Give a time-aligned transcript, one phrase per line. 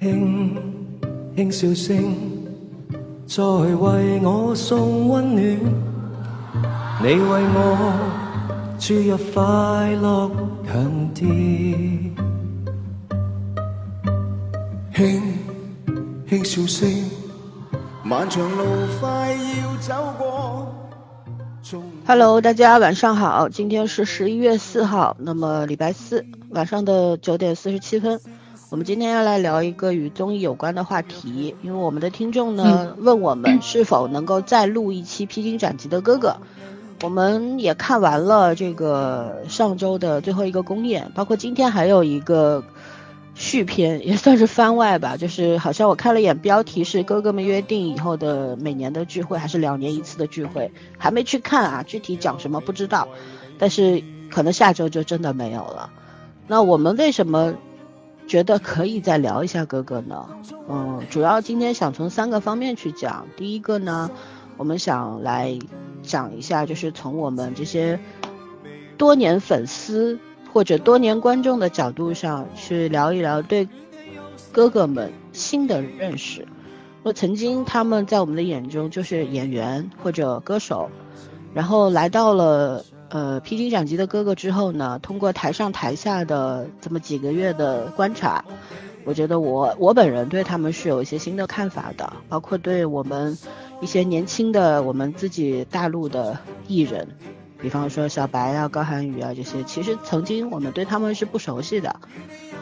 [0.00, 0.54] 轻
[1.34, 2.14] 轻笑声，
[3.26, 5.44] 在为我送温暖。
[7.02, 7.92] 你为我
[8.78, 10.30] 注入快乐
[10.64, 11.26] 强电，
[14.94, 15.20] 轻
[16.28, 16.88] 轻笑声，
[18.04, 18.64] 漫长路
[19.00, 20.74] 快要走过。
[22.06, 28.20] Hello，大家晚上好，今天是十一月四号，那么礼拜四晚上的九点四十七分。
[28.70, 36.28] 我们今天要来聊一个与综艺有关的话题，因为我们的听众呢问我们是否能够再录一期《披荆斩棘的哥哥》，
[37.02, 42.62] 我们也看完了这个上周的最后一个公演，包括今天还有一个
[43.34, 53.08] 续篇，也算是番外吧，就是好像我看了一眼标题是哥哥们约定以后的每年的聚会，还是两年一次的聚会，还没去看啊，具体讲什么不知道，
[53.56, 55.88] 但是可能下周就真的没有了。
[56.46, 57.54] 那我们为什么？
[58.28, 60.28] 觉得可以再聊一下哥哥呢，
[60.68, 63.26] 嗯，主要今天想从三个方面去讲。
[63.38, 64.10] 第一个呢，
[64.58, 65.58] 我们想来
[66.02, 67.98] 讲一下，就是从我们这些
[68.98, 70.18] 多年粉丝
[70.52, 73.66] 或者多年观众的角度上去聊一聊对
[74.52, 76.46] 哥哥们新的认识。
[77.02, 80.90] 说曾经他们在我们的眼中就是演员或者歌手，
[81.54, 82.84] 然后来到了。
[83.10, 88.44] 呃，披荆斩棘的哥哥之后呢，通过台上台下的这么几个月的观察，
[89.04, 93.38] 我觉得我我本人对他们是有一些新的看法的，包括对我们
[93.80, 97.08] 一些年轻的我们自己大陆的艺人，
[97.58, 101.96] 比方说小白啊、高涵宇啊这些，其实曾经我们对他们是不熟悉的，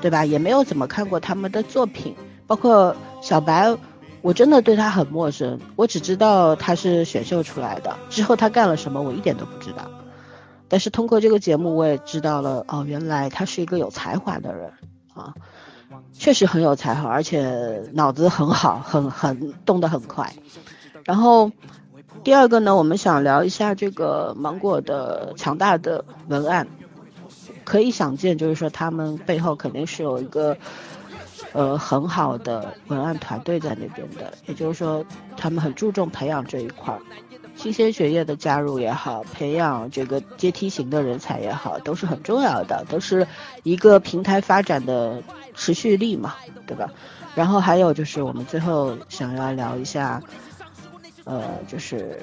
[0.01, 0.25] 对吧？
[0.25, 2.15] 也没有怎么看过他们的作品，
[2.47, 3.77] 包括小白，
[4.23, 9.91] 我真的对他很陌生，我只知道他是选秀出来的，之后他干了什么我一点都不知道。
[10.69, 14.73] 但是通过这个节目，我也知道了哦，原来他是一个有才华的人
[15.15, 15.35] 啊，
[16.13, 20.33] 确实很有才华，而且脑子很好，很很动得很快。
[21.05, 21.53] 然后
[22.25, 26.67] 第二个呢，我们想聊一下这个芒果的强大的文案，
[27.65, 30.57] 可以想见，就是说他们背后肯定是有一个
[31.53, 35.05] 呃很好的文案团队在那边的，也就是说
[35.37, 37.01] 他们很注重培养这一块儿。
[37.57, 43.27] 新鲜血液的加入也好，培养这个阶梯型的人才也好，都是很重要的，都是
[43.63, 45.23] 一个平台发展的
[45.55, 46.35] 持续力嘛，
[46.67, 46.91] 对吧？
[47.35, 50.23] 然后还有就是我们最后想要聊一下，
[51.25, 52.21] 呃，就是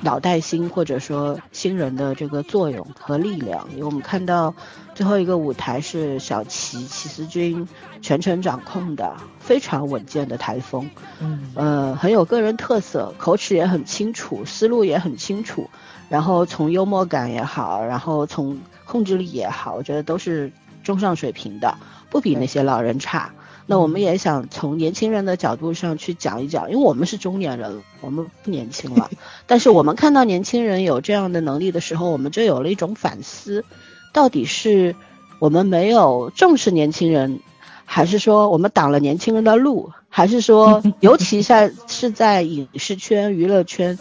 [0.00, 4.54] 脑袋新或者说新人的这个作用和力量，因为我们看到。
[4.98, 7.68] 最后一个舞台是小齐齐思君
[8.02, 15.70] 全程掌控的，非常稳健的台风，嗯，呃，很有个人特色，口齿也很清楚，思路也很清楚，
[16.08, 20.50] 然后从幽默感也好，然后从控制力也好，我觉得都是
[20.82, 21.76] 中上水平的，
[22.10, 23.30] 不比那些老人差。
[23.66, 29.08] 那我们也想从年轻人的角度上去讲一讲，因为我们是中年人，我们不年轻了，
[29.46, 33.64] 但是我们看到年轻人有这样的能力的时候，我们就有了一种反思。
[34.12, 34.96] 到底是
[35.38, 37.40] 我们没有重视年轻人，
[37.84, 43.98] 还是说我们挡了年轻人的路，还是说， 尤其在是在影视圈、娱乐圈，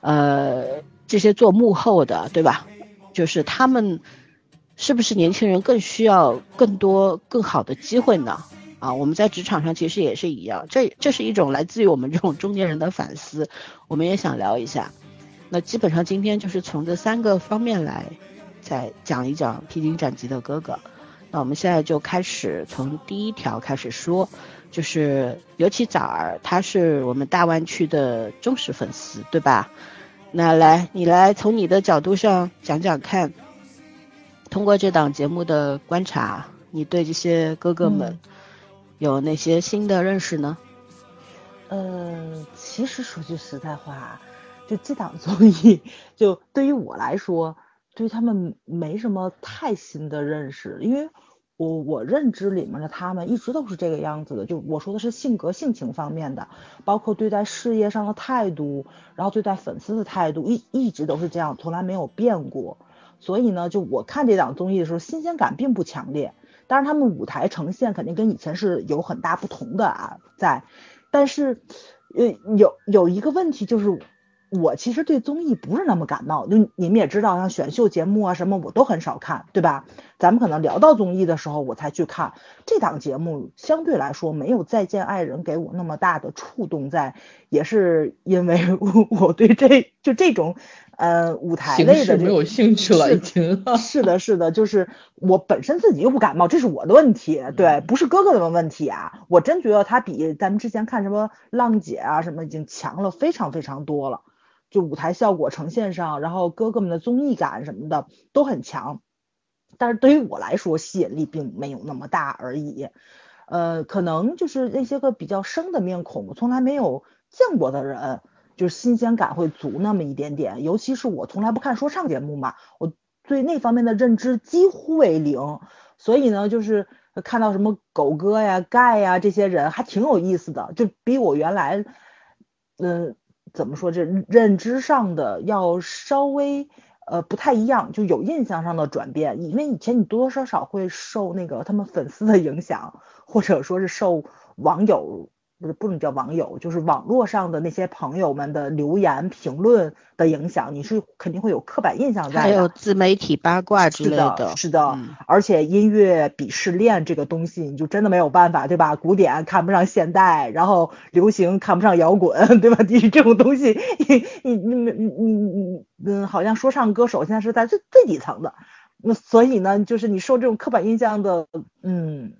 [0.00, 2.66] 呃，这些做幕后的，对吧？
[3.12, 4.00] 就是他们
[4.76, 8.42] 是不是年轻人更需要更多更好的机会呢？
[8.80, 13.48] 啊，我们在职场上其实也是一样，这这是一种来自于我们这种中年人的反思，
[13.86, 14.90] 我们也想聊一下。
[15.48, 18.06] 那基本上今天就是从这三个方面来。
[18.64, 20.78] 再讲一讲披荆斩棘的哥哥，
[21.30, 24.28] 那我们现在就开始从第一条开始说，
[24.70, 29.70] 就是尤其早儿，他是我们大湾区的忠实粉丝，对吧？
[30.32, 33.34] 那来，你来从你的角度上讲讲看，
[34.48, 38.18] 通过这档节目的观察，你对这些哥哥们
[38.96, 40.56] 有哪些新的认识呢？
[41.68, 44.20] 呃，其实说句实在话，
[44.66, 45.82] 就这档综艺，
[46.16, 47.56] 就对于我来说。
[47.94, 51.08] 对他们没什么太新的认识，因为
[51.56, 54.46] 我我认知里面的他们一直都是这个样子的。
[54.46, 56.48] 就我说的是性格性情方面的，
[56.84, 62.78] 包括对待事业上的态度，然后对待粉丝的态度，一一直都是这样，从来没有变过。
[63.20, 66.34] 所以呢，就我看这档综艺的时候，新鲜感并不强烈。
[66.66, 70.64] 当然，他们舞台呈现肯定跟以前是有很大不同的啊，在。
[71.12, 71.62] 但是，
[72.16, 74.00] 呃，有有一个问题就是。
[74.60, 79.84] 我其实对综艺不是那么感冒，就你们也知道，像选秀节目啊什么，我都很少看，对吧？
[80.18, 82.32] 咱们可能聊到综艺的时候，我才去看
[82.64, 87.14] 这档节目，相对来说没有《再见爱人》给我那么大的触动在，
[87.48, 88.60] 也是因为
[89.10, 90.54] 我对这就这种
[90.96, 93.64] 呃，舞台类的没有兴趣了，是已经。
[93.76, 99.24] 是的，是的，就是我本身自己又不感冒，这是我的问题，对，嗯不是哥哥的问题啊。
[99.28, 104.20] 我真觉得他比咱们之前看什么浪姐啊什么已经强了非常非常多了，
[104.74, 109.02] 就舞台效果呈现上，然后哥哥们的综艺感什么的都很强。
[109.78, 112.88] 但是对于我来说，吸引力并没有那么大而已。
[113.46, 118.20] 呃，可能就是那些个比较生的面孔，我从来没有见过的人，
[118.56, 120.64] 就是新鲜感会足那么一点点。
[120.64, 122.92] 尤其是我从来不看说唱节目嘛，我
[123.22, 125.60] 对那方面的认知几乎为零，
[125.98, 126.88] 所以呢，就是
[127.22, 131.84] 看到什么狗哥呀、盖呀这些人，还挺有意思的，就比我原来，
[132.78, 133.14] 嗯、
[133.54, 136.68] 怎么说这认知上的要稍微
[137.06, 139.40] 呃不太一样，就有印象上的转变。
[139.42, 144.24] 因为以前你多多少少会受那个他们粉丝的影响，或者说是受
[144.56, 145.30] 网友
[145.64, 152.40] 不是不能叫网友，就是网络上的那些朋友们的留言评论的影响，你是肯定会有刻板印象在的。
[152.42, 158.94] 还有自媒体八卦之类是的，是的，嗯而且音乐鄙视链这个东西，你就真的没有办法，对吧？
[158.94, 162.84] 古典看不上现代，然后流行看不上摇滚， 对吧？
[162.86, 168.52] 你这种东西，你你你你你你嗯，好像说唱歌手现在是在最最底层的，
[168.98, 171.46] 那所以呢，就是你受这种刻板印象的，
[171.82, 172.34] 嗯，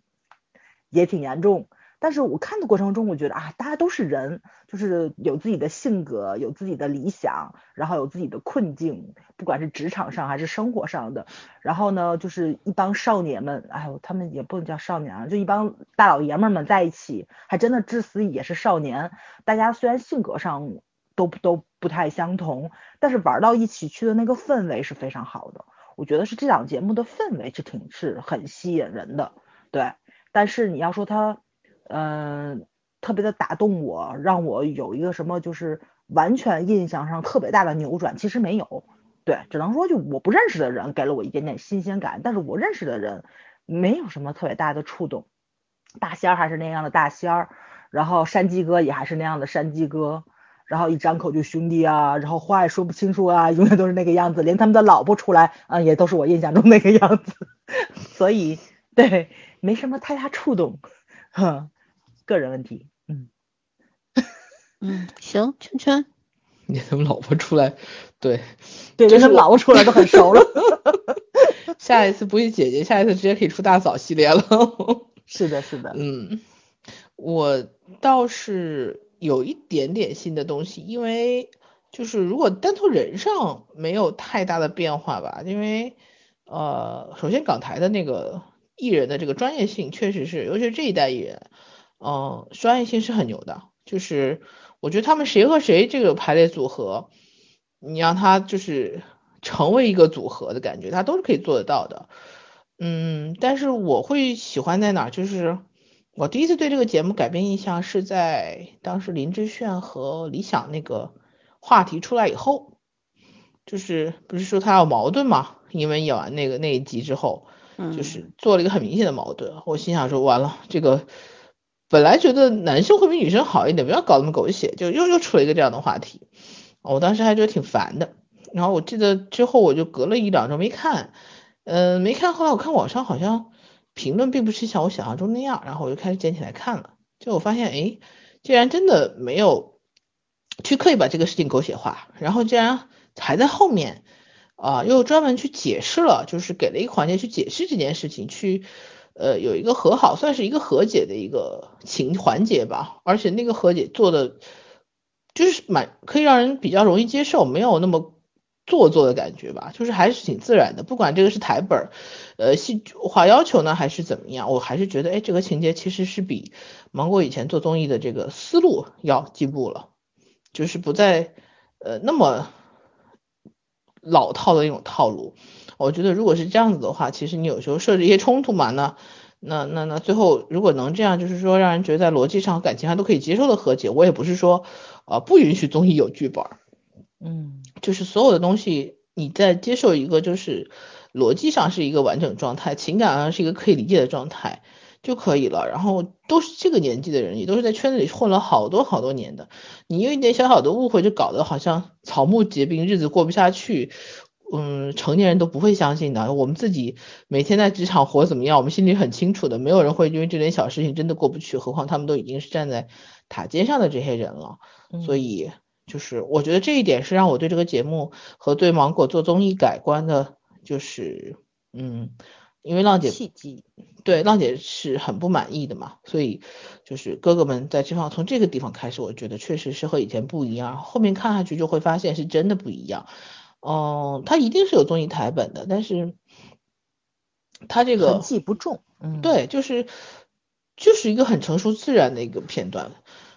[0.90, 1.68] 也挺严重。
[2.04, 11.26] 但是我看的过程中，我觉得啊，大家都是人，就是有自己的性格，有自己的理想，然后有自己的困境，不管是职场上还是生活上的。
[11.62, 19.10] 然后呢，就是一帮少年们，哎呦，他们也不能叫少年啊，就一帮大老爷们们在一起，还真的至死也是少年。
[19.46, 20.74] 大家虽然性格上
[21.16, 25.64] 都都不太相同，但是玩到一起去的那个氛围是非常好的。
[25.96, 29.32] 我觉得是这档节目的氛围是挺是很吸引人的，
[29.70, 29.94] 对。
[30.32, 31.38] 但是你要说它，
[31.88, 32.66] 嗯、
[33.00, 38.84] 特别的打动我，让我有一个什么就是完全印象上特别大的扭转，其实没有。
[39.24, 43.24] 对，只能说就我不认识的人给了我一点点新鲜感，但是我认识的人
[43.64, 45.26] 没有什么特别大的触动。
[45.98, 47.48] 大仙儿还是那样的大仙儿，
[47.90, 50.24] 然后山鸡哥也还是那样的山鸡哥，
[50.66, 57.32] 然后一张口就兄弟啊，然后话也说不清楚啊，永远都是那个样子，连他们的老婆出来，嗯，也都是我印象中那个样子，
[57.94, 58.58] 所以
[58.94, 59.30] 对，
[59.60, 60.80] 没什么太大触动，
[61.30, 61.70] 哼，
[62.24, 63.28] 个人问题，嗯，
[64.80, 66.06] 嗯，行，圈圈，
[66.66, 67.74] 你怎么老婆出来，
[68.20, 68.40] 对，
[68.96, 70.42] 对，连他们这是老婆出来都很熟了，
[71.78, 74.42] 下一次不是姐姐，下一次直接可以出大嫂系列了。
[75.26, 76.40] 是的，是的，嗯，
[77.16, 77.66] 我
[78.00, 81.50] 倒是有一点点新的东西，因为
[81.90, 85.96] 就是如果单从人上没有太大的变化吧，因为
[86.46, 88.42] 呃，首先港台的那个
[88.76, 91.40] 艺人的这个专业性确实是，尤其是这一代艺人，
[92.04, 94.42] 嗯、专业性是很牛的，就是
[94.80, 97.08] 我觉得他们谁和谁这个排列组合，
[97.80, 99.02] 你让他就是
[99.40, 102.08] 成为一个组合的感觉，他都是可以做得到的。
[102.78, 105.10] 嗯，但是我会喜欢在哪儿？
[105.10, 105.58] 就是
[106.14, 111.12] 我第一次对这个节目改变印象是在当时林志炫和李想那个
[111.60, 112.78] 话题出来以后，
[113.64, 115.56] 就是不是说他有矛盾嘛？
[115.70, 117.46] 因为演完那个那一集之后，
[117.76, 119.54] 嗯，就是做了一个很明显的矛盾。
[119.66, 121.06] 我心想说，完了，这个
[121.88, 126.22] 本来觉得男生会比女生好一点，不要搞那么狗血，就又又出了一个这样的话题。
[126.82, 128.14] 我当时还觉得挺烦的。
[128.52, 131.12] 然后我记得之后我就隔了一两周没看，
[131.64, 132.32] 嗯、没看。
[132.34, 133.52] 后来我看网上好像
[133.94, 136.90] 评论并不是像我想象中那样，然后我就开始捡起来看了。
[137.18, 137.98] 就我发现，哎，
[138.42, 139.80] 竟然真的没有
[140.62, 142.88] 去刻意把这个事情狗血化，然后竟然
[143.18, 144.02] 还在后面
[144.56, 148.64] 啊、又专门去解释了，就是给了一个环节去解释这件事情，去
[149.14, 153.00] 呃有一个和好，算是一个和解的一个情环节吧。
[153.04, 154.36] 而且那个和解做的
[155.34, 158.12] 就是蛮可以让人比较容易接受，没有那么
[158.66, 160.82] 做作的感觉吧，就是还是挺自然的。
[160.82, 161.90] 不管这个是台本，
[162.38, 166.52] 呃，戏剧化要求呢，还是怎么样，我还是觉得，哎，这个情节其实是比
[166.90, 169.90] 芒果以前做综艺的这个思路要进步了，
[170.54, 171.34] 就是不再
[171.78, 172.48] 呃那么
[174.00, 175.34] 老套的那种套路。
[175.78, 178.96] 我觉得如果是这样子的话，其实你有时候设置一些冲突嘛，那
[179.40, 184.64] 那那那最后如果能这样，就是说让人觉得在逻辑上、感情上都可以接受的和解，我也不是说
[185.04, 186.44] 呃不允许综艺有剧本，
[187.24, 190.70] 嗯就是所有的东西你在接受一个就是
[191.12, 194.62] 逻辑上是一个完整状态，情感上是一个可以理解的状态
[195.02, 195.68] 就可以了。
[195.68, 199.48] 然后都是这个年纪的人，也都是在圈子里混了好多好多年的，
[199.86, 203.92] 你有一点小小的误会就搞得好像草木皆兵，日子过不下去。
[204.52, 206.32] 嗯，成年人都不会相信的。
[206.32, 206.96] 我们自己
[207.28, 209.58] 每天在职场活怎么样，我们心里很清楚的。
[209.58, 212.88] 没有人会因为这点小事情真的过不去，何况他们都已经是站在
[213.28, 214.58] 塔尖上的这些人了。
[215.04, 215.50] 所嗯以
[215.86, 221.36] 就是我觉得这一点是让我对这个节目和对芒果做综艺改观的，就是
[221.72, 222.10] 嗯，
[222.62, 223.64] 因为浪姐契机，
[224.04, 226.40] 对浪姐是很不满意的嘛，所以
[226.84, 233.06] 就是哥哥们在这方从这个地方开始，我觉得确实是和以前不一样，后面看下去就会发现是真的不一样。
[233.66, 236.14] 嗯，他一定是有综艺台本的，但是
[237.68, 239.86] 他这个痕迹不重，嗯，对，就是
[240.76, 242.92] 就是一个很成熟自然的一个片段。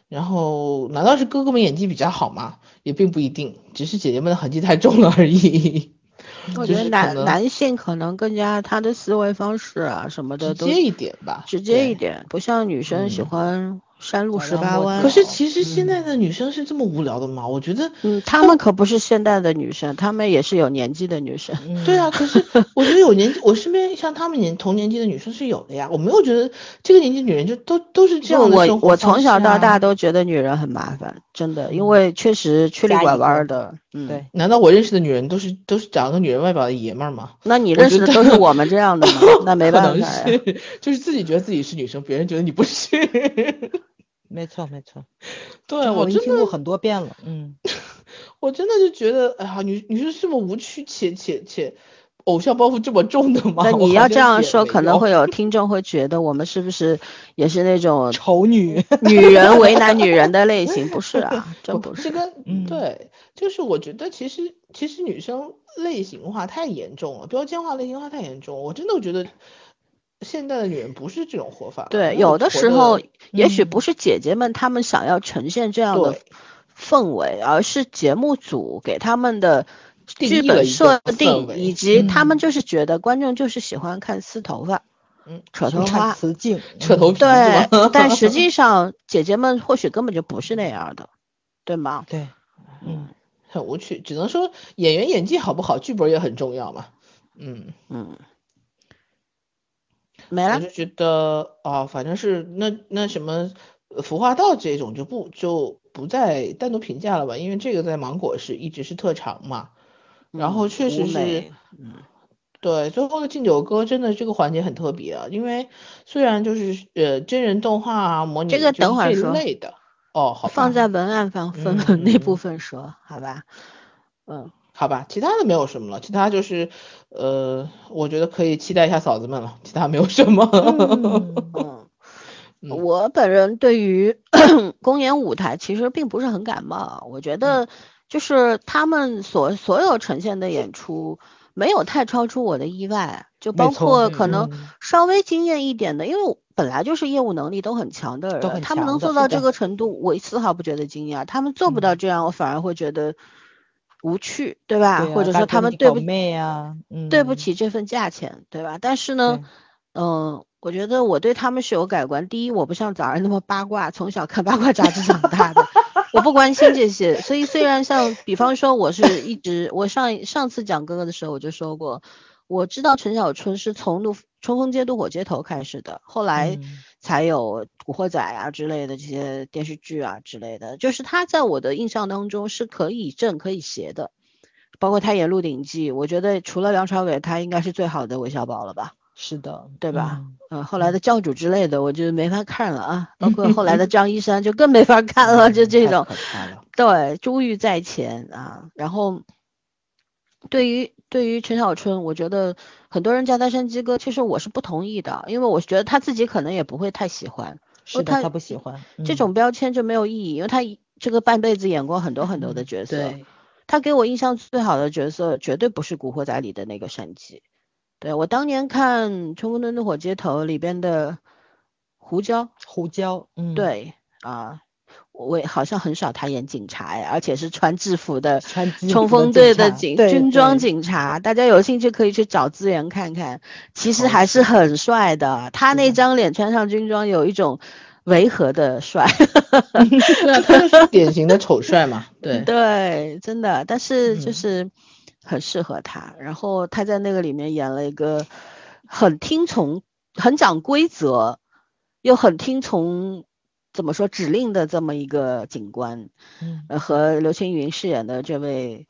[0.09, 2.59] 然后难道是哥哥们演技比较好吗？
[2.83, 5.93] 也并不一定，只是姐姐们的痕迹太重了而已。
[6.55, 13.81] 我觉得男男性可能更加他的思维方式啊什么的直接一点吧，直接一点，不像女生喜欢。
[13.99, 15.01] 山路十八弯。
[15.01, 17.47] 可是其实现在的女生是这么无聊的吗？
[17.47, 21.55] 我觉得，嗯，她们可不是现代的女生，她们也是有年纪的女生。
[21.85, 25.89] 对啊，可是我觉得有年纪，我身边像她们年同年纪的女生是有的呀。
[25.91, 26.51] 我没有觉得
[26.83, 33.73] 这个年纪女人就都都是这样的生活我我从小到大都觉得女人很麻烦，真的，因为确实曲里拐弯的。
[33.93, 34.25] 嗯，对。
[34.31, 37.31] 难道我认识的女人都是都是长个女人外表的爷们儿吗？
[37.43, 39.13] 那你认识的都是我们这样的吗？
[39.45, 40.25] 那没办法呀。
[40.81, 42.95] 就是自己觉得自己是女生，别人觉得你不是。
[44.37, 45.03] 没错没错，
[45.65, 47.55] 对我真听过很多遍了，嗯，
[48.39, 51.73] 我真的就觉得，哎呀，女女生是这么无趣且且且
[52.25, 53.63] 偶像包袱这么重的吗？
[53.65, 56.99] 那你要这样说，可能会有 听众会觉得我们是不是
[57.33, 60.87] 也是那种 丑女女人为难女人的类型？
[60.89, 62.03] 不是啊，这不是。
[62.03, 62.31] 这个
[62.69, 69.25] 对，就是我觉得其实其实女生类型化太严重了，标签化类型化太严重，我真的觉得。
[70.21, 71.87] 现在的女人不是这种活法。
[71.89, 72.99] 对，有的时候
[73.31, 76.19] 也许不是姐姐们她们想要呈现这样的
[76.75, 79.67] 氛围，而是节目组给他们的
[80.07, 84.83] 剧本设定，以及他们就是觉得观众就是喜欢看撕头发，
[85.25, 87.19] 嗯，扯头发、雌竞、扯头皮。
[87.19, 91.09] 对，但实际 上姐姐们或许根本就不是那样的，
[91.63, 92.05] 对吗？
[92.09, 92.27] 对，
[92.83, 93.09] 嗯，
[93.49, 96.87] 很无趣，只能说演员演技好不好，剧本也很重要嘛。
[97.35, 98.17] 嗯嗯。
[100.29, 103.51] 没了，我就觉得啊，反正是那那什么，
[104.03, 109.69] 服化道这种就不就不再单独评价了吧，因为这个在芒果是一直是特长嘛。
[110.31, 111.93] 然后确实是，嗯，
[112.59, 115.69] 对，最后的敬酒歌真的这个环节很特别啊，因为
[116.05, 119.73] 虽然就是呃真人动画啊模拟这个等会儿说类的。
[120.13, 121.53] 哦，好放在文案方。
[121.53, 123.43] 分文那部分说，好吧，
[124.25, 124.51] 嗯。
[124.79, 126.69] 好吧，其他的没有什么了，其他就是，
[127.09, 130.45] 呃，我觉得可以期待一下嫂子们了，其他没有什么。
[132.61, 134.19] 嗯，我本人对于
[134.83, 137.67] 公演舞台其实并不是很感冒，我觉得
[138.07, 141.17] 就是他们所所有呈现的演出
[141.55, 153.15] 没有太超出我的意外，就包括可能稍微惊艳一点的，因为本来就是业务能力都很强的人，他们能做到这个程度，我丝毫不觉得惊讶，他们做不到这样，我反而会觉得。
[154.03, 155.05] 无趣，对吧？
[155.13, 155.99] 或者说他们对不
[157.09, 158.77] 对不起这份价钱，对吧？
[158.79, 159.39] 但是呢，
[159.93, 162.27] 嗯，我觉得我对他们是有改观。
[162.27, 165.65] 第一，我不像早上那么八卦，从小看八卦杂志长大的，
[166.13, 167.19] 我不关心这些。
[167.21, 172.01] 所以虽然像，比方说，我是一直，我上上次讲哥哥的时候我就说过，
[172.47, 176.59] 我知道陈小春是从怒冲锋街、怒火街头开始的，后来。
[176.99, 184.11] 才有《古惑仔》啊之类的这些电视剧啊之类的，就是他在我的印象当中是可以正可以邪的，
[184.79, 188.93] 包括他演《鹿鼎记》，我觉得除了梁朝伟，他应该是最好的韦小宝了吧？
[189.15, 190.23] 是的，对吧？
[190.49, 196.07] 嗯，后来的教主之类的，我就没法看了啊，包括 后来的张一山就更没法看了，就这种，
[196.75, 199.21] 对，珠玉在前啊，然后。
[200.49, 202.55] 对于对于陈小春，我觉得
[202.89, 210.59] 很多人叫他山鸡哥，其实我是不同意的，因为我觉得他自己可能也不会太喜欢，是的，他不喜欢这种标签就没有意义，因为他
[210.99, 213.13] 这个半辈子演过很多很多的角色，
[213.67, 217.41] 他给我印象最好的角色绝对不是《古惑仔》里的那个山鸡，
[217.99, 221.19] 对我当年看《冲锋队怒火街头》里边的
[221.97, 224.61] 胡椒，胡椒，嗯，对啊。
[225.17, 233.41] 我好像很少他演警察哎，而且是 穿制服的冲锋队的警军装警察，大家有兴趣可以去找资源看看，
[233.73, 235.49] 其实还是很帅的。
[235.53, 237.59] 他那张脸穿上军装，有一种
[238.03, 242.05] 违和的帅，对啊， 他就是典型的丑帅嘛。
[242.21, 244.69] 对对，真的，但是就是
[245.23, 246.13] 很适合他。
[246.19, 248.27] 然后他在那个里面演了一个
[248.87, 249.81] 很听从、
[250.13, 251.39] 很讲规则，
[252.03, 253.23] 又很听从。
[253.77, 256.09] 怎么说指令的这么一个警官，
[256.41, 258.87] 嗯，和刘青云饰演的这位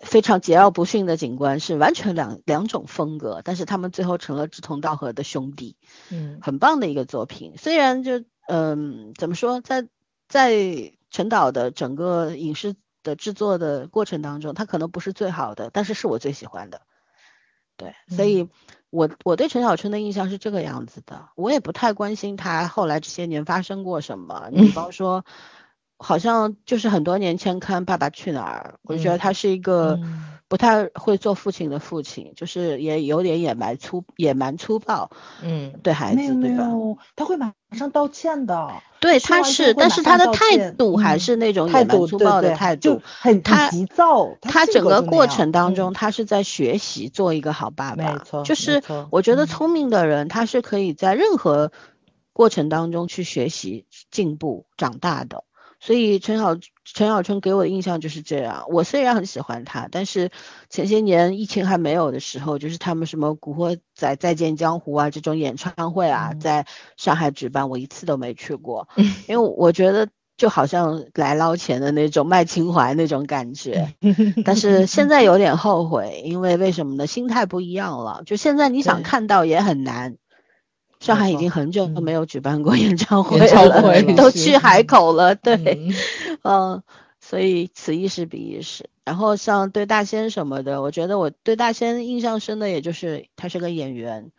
[0.00, 5.76] 非常桀骜不驯的警官是完全两两种风格，但是他们最后成了志同道合的兄弟，
[6.10, 7.52] 嗯，很棒的一个作品。
[7.58, 9.86] 虽然就嗯，怎么说，在
[10.26, 16.80] 在陈导的整个影视的制作的过程当中，他可能不是最好的，但是是我最喜欢的。
[17.76, 18.48] 对，所以
[18.94, 24.48] 我我对陈小春的印象是这个样子的，我也不太关心他后来这些年发生过什么。
[24.54, 25.24] 你比方说，
[26.04, 29.98] 好像就是很多年前看《爸爸去哪儿》，我就觉得他是一个
[30.48, 35.10] 不太会做父亲的父亲，就是也有点野蛮粗野蛮粗暴，
[35.42, 36.68] 嗯，对孩子，对吧？
[37.16, 38.68] 他会马上道歉的。
[39.00, 44.28] 对，他是，但是他的态度还是那种野蛮粗暴的态度，很他急躁。
[44.42, 48.12] 他整个过程当中，他是在学习做一个好爸爸。
[48.12, 51.72] 没错，就是我觉得聪明的人，他是可以在任何
[52.34, 55.44] 过程当中去学习、进步、长大的。
[55.84, 58.64] 所以陈小陈小春给我的印象就是这样。
[58.70, 60.30] 我虽然很喜欢他，但是
[60.70, 66.64] 前些年疫情还没有的时候，就是他们什么《古惑仔再见江湖》啊这种演唱会啊，在
[66.96, 68.88] 上海举办，我一次都没去过，
[69.28, 73.92] 因为我觉得就好像来捞钱的那种卖情怀那种感觉。
[74.46, 77.06] 但是现在有点后悔，因为为什么呢？
[77.06, 78.22] 心态不一样了。
[78.24, 80.16] 就现在你想看到也很难。
[81.04, 85.34] 上海已经很久都没有举办过演唱会了，都去海口了。
[85.34, 85.92] 对，
[86.42, 86.82] 嗯，
[87.20, 88.88] 所以此一时彼一时。
[89.04, 94.30] 然后像对大仙什么的，我觉得我对大仙印象深的，也就是他是个演员，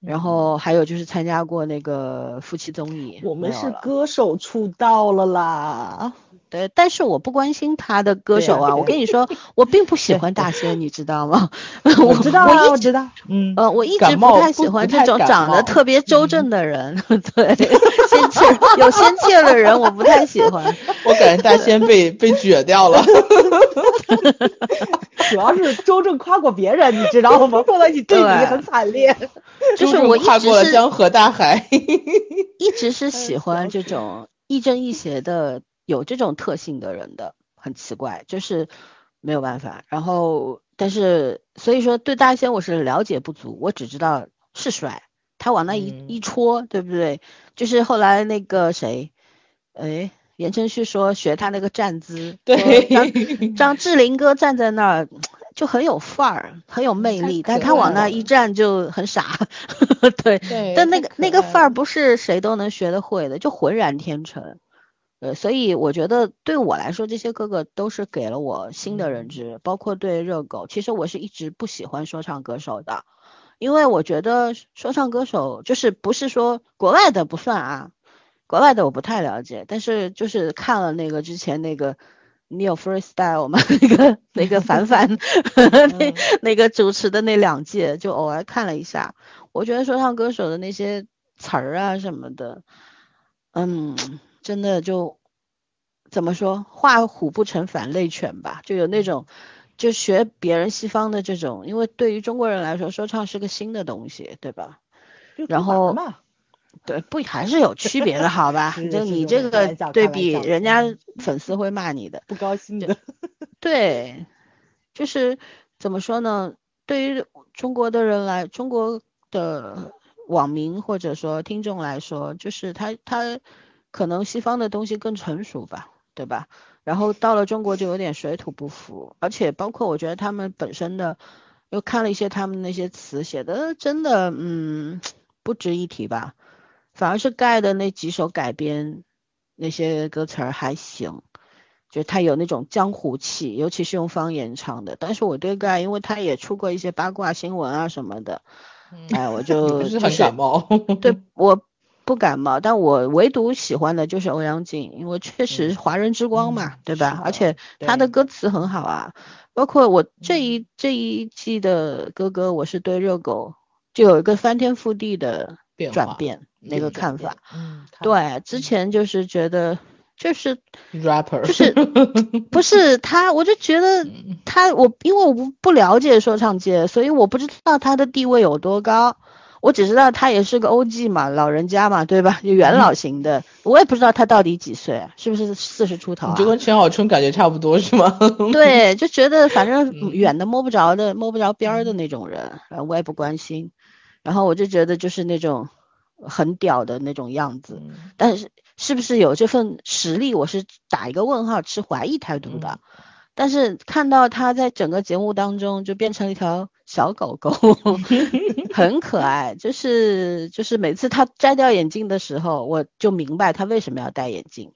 [0.00, 3.20] 然后还有就是参加过那个夫妻综艺。
[3.22, 6.12] 我们是歌手出道了啦。
[6.50, 11.48] 对，但是我不关心他的歌手啊，我跟你说，我并不喜欢大仙，你知道吗？
[11.84, 17.54] 我知道啊，我知道，嗯，呃，我一直不太喜欢这种长得特别周正的人， 对，
[18.08, 18.40] 仙气
[18.78, 20.64] 有 仙气的人我不太喜欢。
[21.04, 23.04] 我感觉大仙被被撅掉了，
[25.30, 27.62] 主要是周正夸过别人，你知道吗？
[27.66, 29.16] 放在一起对比很惨烈。
[29.76, 31.68] 就是我跨过了江河大海，
[32.58, 35.62] 一直是喜欢这种亦正亦邪的。
[35.90, 38.68] 有这种特性的人的很奇怪，就是
[39.20, 39.82] 没有办法。
[39.88, 45.02] 然后，但是所以说对大仙我是了解不足，我只知道是帅，
[45.36, 47.20] 他往那一一戳，对不对？
[47.56, 49.10] 就是后来那个谁，
[49.72, 53.10] 哎，言承旭说学他那个站姿，对，张
[53.56, 55.08] 张智霖哥站在那儿
[55.56, 59.24] 就很有范儿，很有魅力，但他往那一站就很傻，
[60.22, 60.38] 对，
[60.76, 64.60] 但那个那个范儿不是谁都能学得会的，就浑然天成。
[65.20, 70.66] 呃，所以我觉得对我来说，这些哥哥都是给了我新的认知，包括对热狗。
[70.66, 73.04] 其实我是一直不喜欢说唱歌手的，
[73.58, 77.90] 因为我觉得说唱歌手就是不是说国外的不算啊，
[78.46, 81.98] 国外的我不太了解，但是就是看了那个之前那个
[82.48, 83.58] 你有 freestyle 吗？
[83.82, 85.06] 那个那个凡凡
[85.98, 89.14] 那那个主持的那两届，就偶尔看了一下，
[89.52, 91.06] 我觉得说唱歌手的那些
[91.36, 92.62] 词儿啊什么的，
[93.52, 93.94] 嗯。
[94.42, 95.18] 真的就
[96.10, 99.26] 怎么说，画虎不成反类犬吧，就有那种
[99.76, 104.80] 就学别人西方的这种，因为对于中国人来说，说唱是个新的东西，对吧？
[105.48, 105.94] 然后
[106.84, 108.74] 对不还是有区别的，好吧？
[108.90, 110.82] 就你这个对比，人家
[111.18, 112.96] 粉丝会骂你的，不高兴的。
[113.60, 114.26] 对，
[114.94, 115.38] 就是
[115.78, 116.54] 怎么说呢？
[116.86, 119.00] 对于中国的人来，中国
[119.30, 119.92] 的
[120.28, 123.38] 网民或者说听众来说，就是他他。
[123.90, 126.48] 可能西方的东西更成熟吧，对吧？
[126.82, 131.18] 然后到了中国就有点水土不服，而且包括我觉得他们本身的，
[131.68, 135.00] 又看了一些他们那些词写的真的，嗯，
[135.42, 136.34] 不值一提吧。
[136.94, 139.04] 反而是盖的那几首改编
[139.56, 141.22] 那些歌词儿还行，
[141.90, 144.96] 就他有那种江湖气，尤其是用方言唱的。
[144.98, 148.42] 但是我对盖，因为他也出过一些八卦新闻啊什么的，
[149.12, 150.66] 哎，我 就是很感冒。
[151.00, 151.62] 对我。
[152.10, 157.22] 不感冒，但我唯独喜欢的就是欧阳靖，因为确实华人之光嘛，对吧？
[157.24, 159.12] 而且他的歌词很好啊，
[159.54, 163.54] 包括我这一这一季的哥哥，我是对热狗
[163.94, 165.58] 就有一个翻天覆地的
[165.92, 167.36] 转变那个看法。
[167.54, 169.78] 嗯，对，之前就是觉得
[170.16, 170.58] 就是
[170.92, 171.72] rapper，就是
[172.50, 174.04] 不是他，我就觉得
[174.44, 179.16] 他我因为我不不了解说唱界，所以我不知道他的地位有多高。
[179.60, 182.40] 我只知道他也是个 OG 嘛，老人家嘛，对吧？
[182.42, 186.34] 就元老型的，我也不知道他到底几岁，是不是四十出头啊？
[186.36, 188.18] 就跟陈小春感觉差不多是吗？
[188.52, 193.70] 对，就觉得反正远的摸不着的，摸不着边儿的那种人，我也不关心。
[194.22, 195.68] 然后我就觉得就是那种
[196.22, 197.82] 很屌的那种样子，
[198.16, 202.80] 但是是不是有这份实力，我是打一个问号，持怀疑态度的。
[203.34, 207.52] 但是看到他在整个节目当中就变成一条小狗狗，
[208.74, 209.54] 很可爱。
[209.56, 214.72] 就是就是每次他摘掉眼镜的时候，我就明白他为什么要戴眼镜。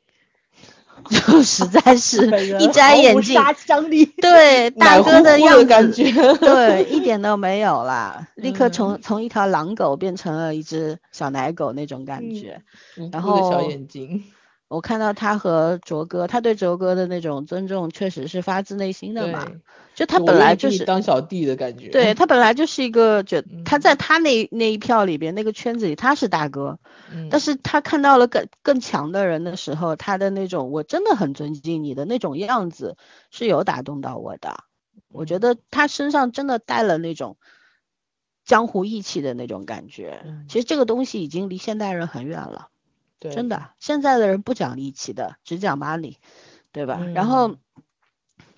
[1.11, 2.29] 就实在是
[2.61, 4.07] 一摘眼镜，杀伤力。
[4.07, 6.05] 对 大哥乎乎样子，感觉，
[6.37, 12.63] 对，一点都没有了，立刻嗯从从一条狼狗变成了一只小奶狗那种感嗯觉。
[13.11, 14.23] 然后小后眼睛，
[14.69, 19.49] 我看到他和卓哥，他对卓哥的那种尊重，确实是发自内心的嘛。
[19.95, 26.79] 对，就他本来就是，当小弟的感觉，对他本来就是一个，就他嗯在他那那一票里边那个圈子里他是大哥，
[27.13, 32.97] 嗯，但是他看到了更更强的人的时候，他的那种我真的很尊敬你的那种样子
[33.31, 34.65] 是有打动到我的。
[35.09, 37.37] 我嗯觉得他身上真的带了那种
[38.45, 40.23] 江湖义气的那种感觉。
[40.25, 42.69] 嗯其实这个东西已经离现代人很远了。
[43.21, 46.17] 对真的，现在的人不讲义气的，只讲 money，
[46.73, 47.01] 对吧？
[47.15, 47.57] 然后，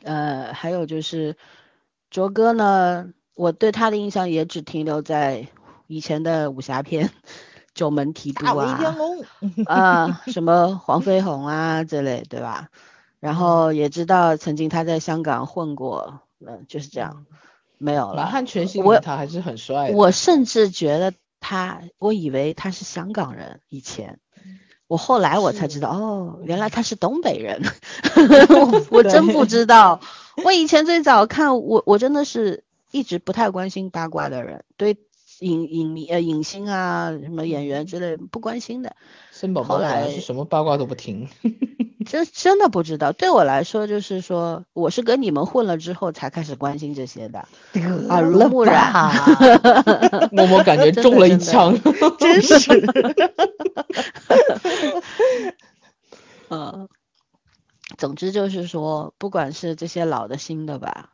[0.07, 1.37] 呃，还有就是
[2.11, 5.49] 卓哥呢，我对他的印象也只停留在
[5.89, 7.11] 以前的武侠片，
[7.75, 9.25] 九门提督啊，龙，
[9.67, 12.69] 啊，什么黄飞鸿啊这类，对吧？
[13.19, 17.27] 然后也知道曾经他在香港混过，嗯，就是这样，
[17.79, 18.23] 没有了。
[19.01, 24.21] 他还是很帅的，我甚至觉得他，我以为他是香港人，以前，
[24.89, 27.63] 我后来我才知道，哦，原来他是东北人，
[28.51, 30.01] 我我真不知道。
[30.45, 34.97] 我以前最早看我，我真的是一直不太关心八卦的人，对
[35.41, 38.97] 影影迷呃影星啊什么演员之类不关心的，
[39.31, 41.29] 森宝宝后来是什么八卦都不听，
[42.07, 43.13] 真真的不知道。
[43.13, 47.47] 对我来说，就是说我是跟你们混了之后才开始关心这些的。
[48.09, 51.79] 耳濡目染了 默默感觉中了一枪，
[52.19, 52.59] 真是。
[56.49, 56.89] 嗯，
[57.99, 61.11] 总之就是说，不管是这些老的、新的吧，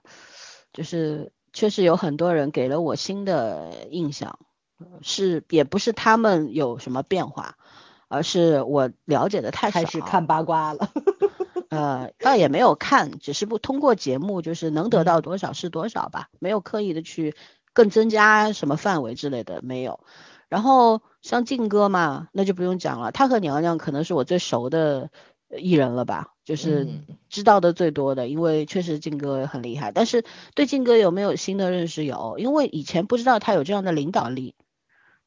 [0.75, 4.39] 就是确实有很多人给了我新的印象，
[5.03, 7.57] 是也不是他们有什么变化，
[8.09, 9.81] 而是我了解的太少。
[9.81, 10.91] 开始看八卦了。
[11.69, 17.35] 呃，倒也没有看，只是不通过节目，就是能得嗯到多少是多少吧，没有刻意的去
[17.73, 20.01] 更增加什么范围之类的，没有。
[20.51, 25.09] 然后像靖哥嘛，那就不用讲了，他和娘娘可能是我最熟的呃
[25.59, 29.93] 艺人了吧，就是嗯知道的最多的，因为确实靖哥很厉害。
[29.93, 32.05] 但是对靖哥有没有新的认识？
[32.05, 34.55] 有，因为以前不知道他有这样的领导力，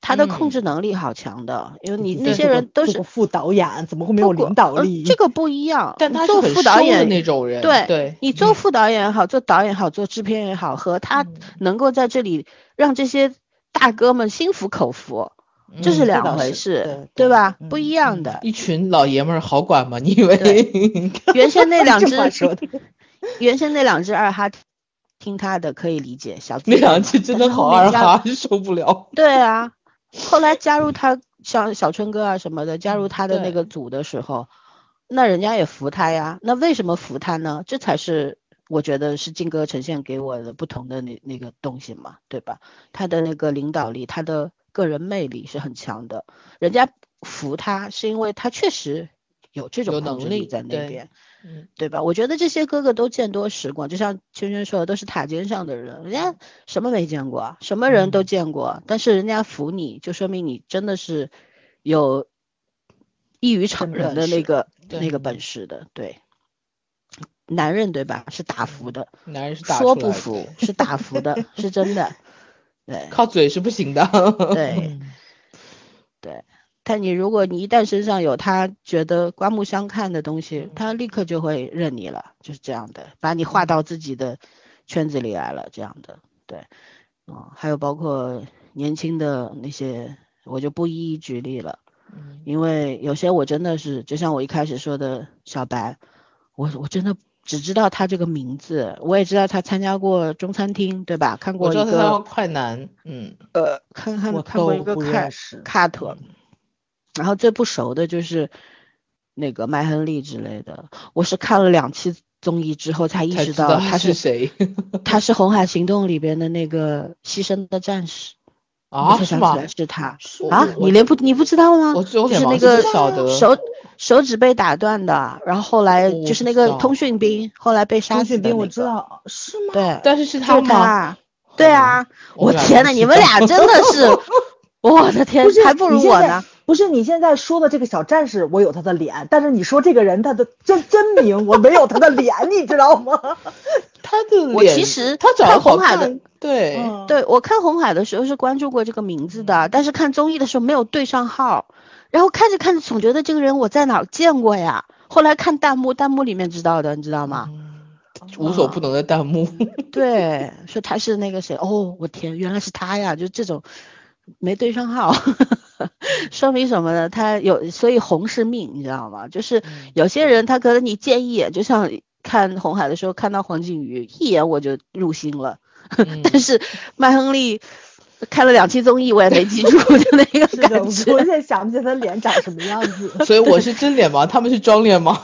[0.01, 5.03] 他的控嗯制能力好强的，因为你那些人都是副导演，怎么会没有领导呃力？
[5.03, 13.33] 这个不一样，但他是做副导演那种人，对对，你做副导演也好，做导演也好，做制片也好，和他嗯能够在这里让这些
[13.71, 15.31] 大哥们心服口服，
[15.81, 17.57] 这是嗯两回事，对对吧？
[17.59, 18.39] 嗯不一样的。
[18.43, 19.99] 一群老爷们儿好管吗？
[19.99, 21.11] 你以为？
[21.33, 22.15] 原先那两只，
[23.39, 24.49] 原先那两只二哈
[25.19, 29.07] 听他的可以理解，小那两只真的好二哈，受不了。
[29.15, 29.71] 对啊，
[30.29, 34.47] 后来加入他像小春哥啊什么的，加入他的那个组的时候，
[35.07, 36.39] 那人家也服他呀。
[36.41, 37.63] 那为什么服他呢？
[37.65, 38.37] 这才是
[38.69, 42.59] 我觉得是靖哥呈现给我的不同的那那个东西嘛，对吧？
[42.93, 46.25] 他的那个领导力，他的个人魅力是很强的。
[46.59, 46.89] 人家
[47.21, 49.07] 服他是因为他确实
[49.53, 51.09] 有这种能力在那边。
[51.45, 52.03] 嗯，对吧？
[52.03, 56.35] 我觉得这些哥哥都见多识广，就像圈圈说的，都是塔尖上的人，人家
[56.67, 61.31] 什么没见过，什么人都嗯见过，但是人家服你，就说明你真的是
[61.81, 62.27] 有
[63.39, 66.19] 异于常人的那个那个本事的，对。
[67.47, 68.25] 男人对吧？
[68.31, 72.15] 是打服的，男人是打说不服是打服的，是真的。
[72.85, 73.07] 对。
[73.09, 74.05] 靠嘴是不行的。
[74.53, 74.99] 对，
[76.21, 76.43] 对。
[76.87, 84.37] 但你如果你一旦身上有他觉得刮目相看的东西，他立刻就会认你了，就是这样的，把你划到自己的
[84.85, 86.63] 圈子里来了，这样的，对，
[87.25, 88.43] 嗯，还有包括
[88.73, 91.79] 年轻的那些，我就不一一举例了，
[92.13, 92.39] 嗯。
[92.45, 95.97] 因为有些我真的是，就像我一开始说的小白，
[96.55, 101.37] 我我真的只知道他这个名字，我也知道他参加过中餐厅，对吧？
[101.39, 106.17] 看过一个快男，嗯，呃，看看我看过一个 cut
[107.13, 108.49] 然后最不熟的就是
[109.35, 114.51] 那个麦亨利之类的，我是看了两期综艺之后才意识才知道他是谁。
[115.05, 118.33] 他是《红海行动》里边的那个牺牲的战士。
[118.44, 118.44] 我
[118.95, 119.13] 啊？
[119.13, 119.67] 我才想起来？
[119.67, 120.67] 是他我啊！
[120.79, 121.93] 你连不你不知道吗？
[121.95, 123.57] 我有就是那个手
[123.97, 129.73] 手指被打断的，然后后来就是那个通讯兵，后来被杀通讯兵我知道，是吗？
[129.73, 130.69] 对，但是是他吗？
[130.69, 131.17] 他，
[131.55, 132.05] 对啊，
[132.35, 134.17] 我天呐，你们俩真的是，
[134.81, 136.43] 我的天，还不如我呢。
[136.65, 143.19] 不是你现在说的这个小战士，我有他的脸，但是你说这个人他的真真名，我没有他的脸，你知道吗？
[144.01, 151.67] 他的我脸其实他长得好看红海的，对，嗯，对我看红海的时候是关注过这个名字的，但是看综艺的时候没有对上号，
[152.11, 157.49] 然后看着看着总觉得这个人我在哪儿见过呀，后来看弹幕，弹幕里面知道的，你知道吗？
[157.51, 157.61] 嗯
[158.39, 159.47] 无所不能的弹幕。
[159.91, 163.61] 对，说他是那个谁，哦，我天，原来是他呀，就这种
[164.39, 165.13] 没对上号，
[166.31, 167.09] 说明什么呢？
[167.09, 169.27] 他有，所以红是命，你知道吗？
[169.27, 171.91] 就是嗯有些人他可能你见一眼，就像
[172.23, 175.57] 看红海的时候看到黄景瑜，一眼我就入心了，
[175.97, 176.61] 嗯 但是
[176.95, 177.61] 麦亨利
[178.29, 183.25] 看了两期综艺，我也没记住， 就那个感觉，我，现在想不起来他脸长什么样子。
[183.25, 185.15] 所以我是真脸盲，他们是装脸盲，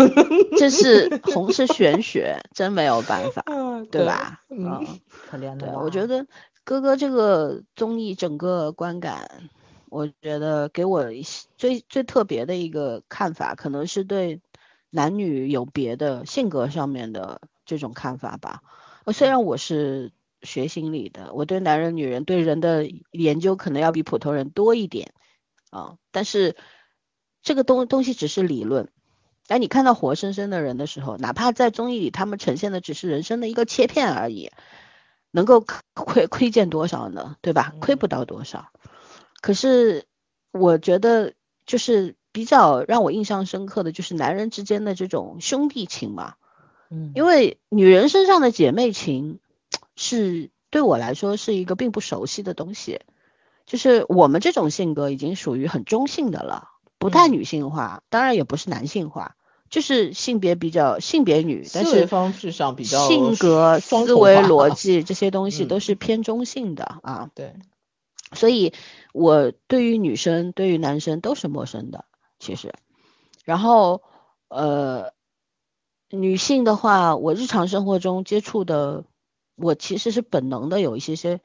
[0.60, 3.44] 这是红是玄学，真没有办法，
[3.90, 4.42] 对吧？
[4.50, 4.86] 嗯
[5.30, 6.26] 可怜的吧，我觉得
[6.72, 9.50] 哥哥这个综艺整个观感，
[9.90, 11.06] 我觉得给我
[11.58, 14.40] 最最特别的一个看法，可能是对
[14.90, 18.62] 男女有别的性格上面的这种看法吧。
[19.12, 25.12] 虽然我是学心理的，我对男人、女人对人的研究可能要比普通人多一点
[25.72, 26.56] 啊，但是
[27.44, 28.88] 这个东东西只是理论。
[29.46, 34.52] 当你看到活生生的人的时候，哪怕在综艺里他们呈现的只是人生的一个切片而已，
[35.32, 37.38] 能够亏亏见多少呢？
[37.42, 37.74] 对吧？
[37.80, 38.70] 亏不到多少。
[39.42, 40.06] 可是
[40.52, 41.34] 我觉得，
[41.66, 46.36] 就是比较让我印象深刻的就是男人之间的这种兄弟情嘛。
[46.90, 49.40] 嗯，因为女人身上的姐妹情，
[49.96, 53.02] 是对我来说是一个并不熟悉的东西。
[53.66, 56.68] 就是我们这种性格已经属于很中性的了，
[56.98, 59.38] 不太嗯女性化，当然也不是男性化，
[59.72, 67.32] 就是性别比较性别女，但是思维方式上比较性格、思维逻辑 这些东西嗯都是偏中性的啊。
[67.34, 67.56] 对，
[68.34, 68.74] 所以
[69.14, 72.04] 我对于女生、对于男生都是陌生的，
[72.38, 72.74] 其实。
[73.46, 74.04] 然后
[74.50, 75.14] 呃，
[76.10, 79.06] 女性的话，我日常生活中接触的，
[79.56, 81.40] 我其实是本能的有一些些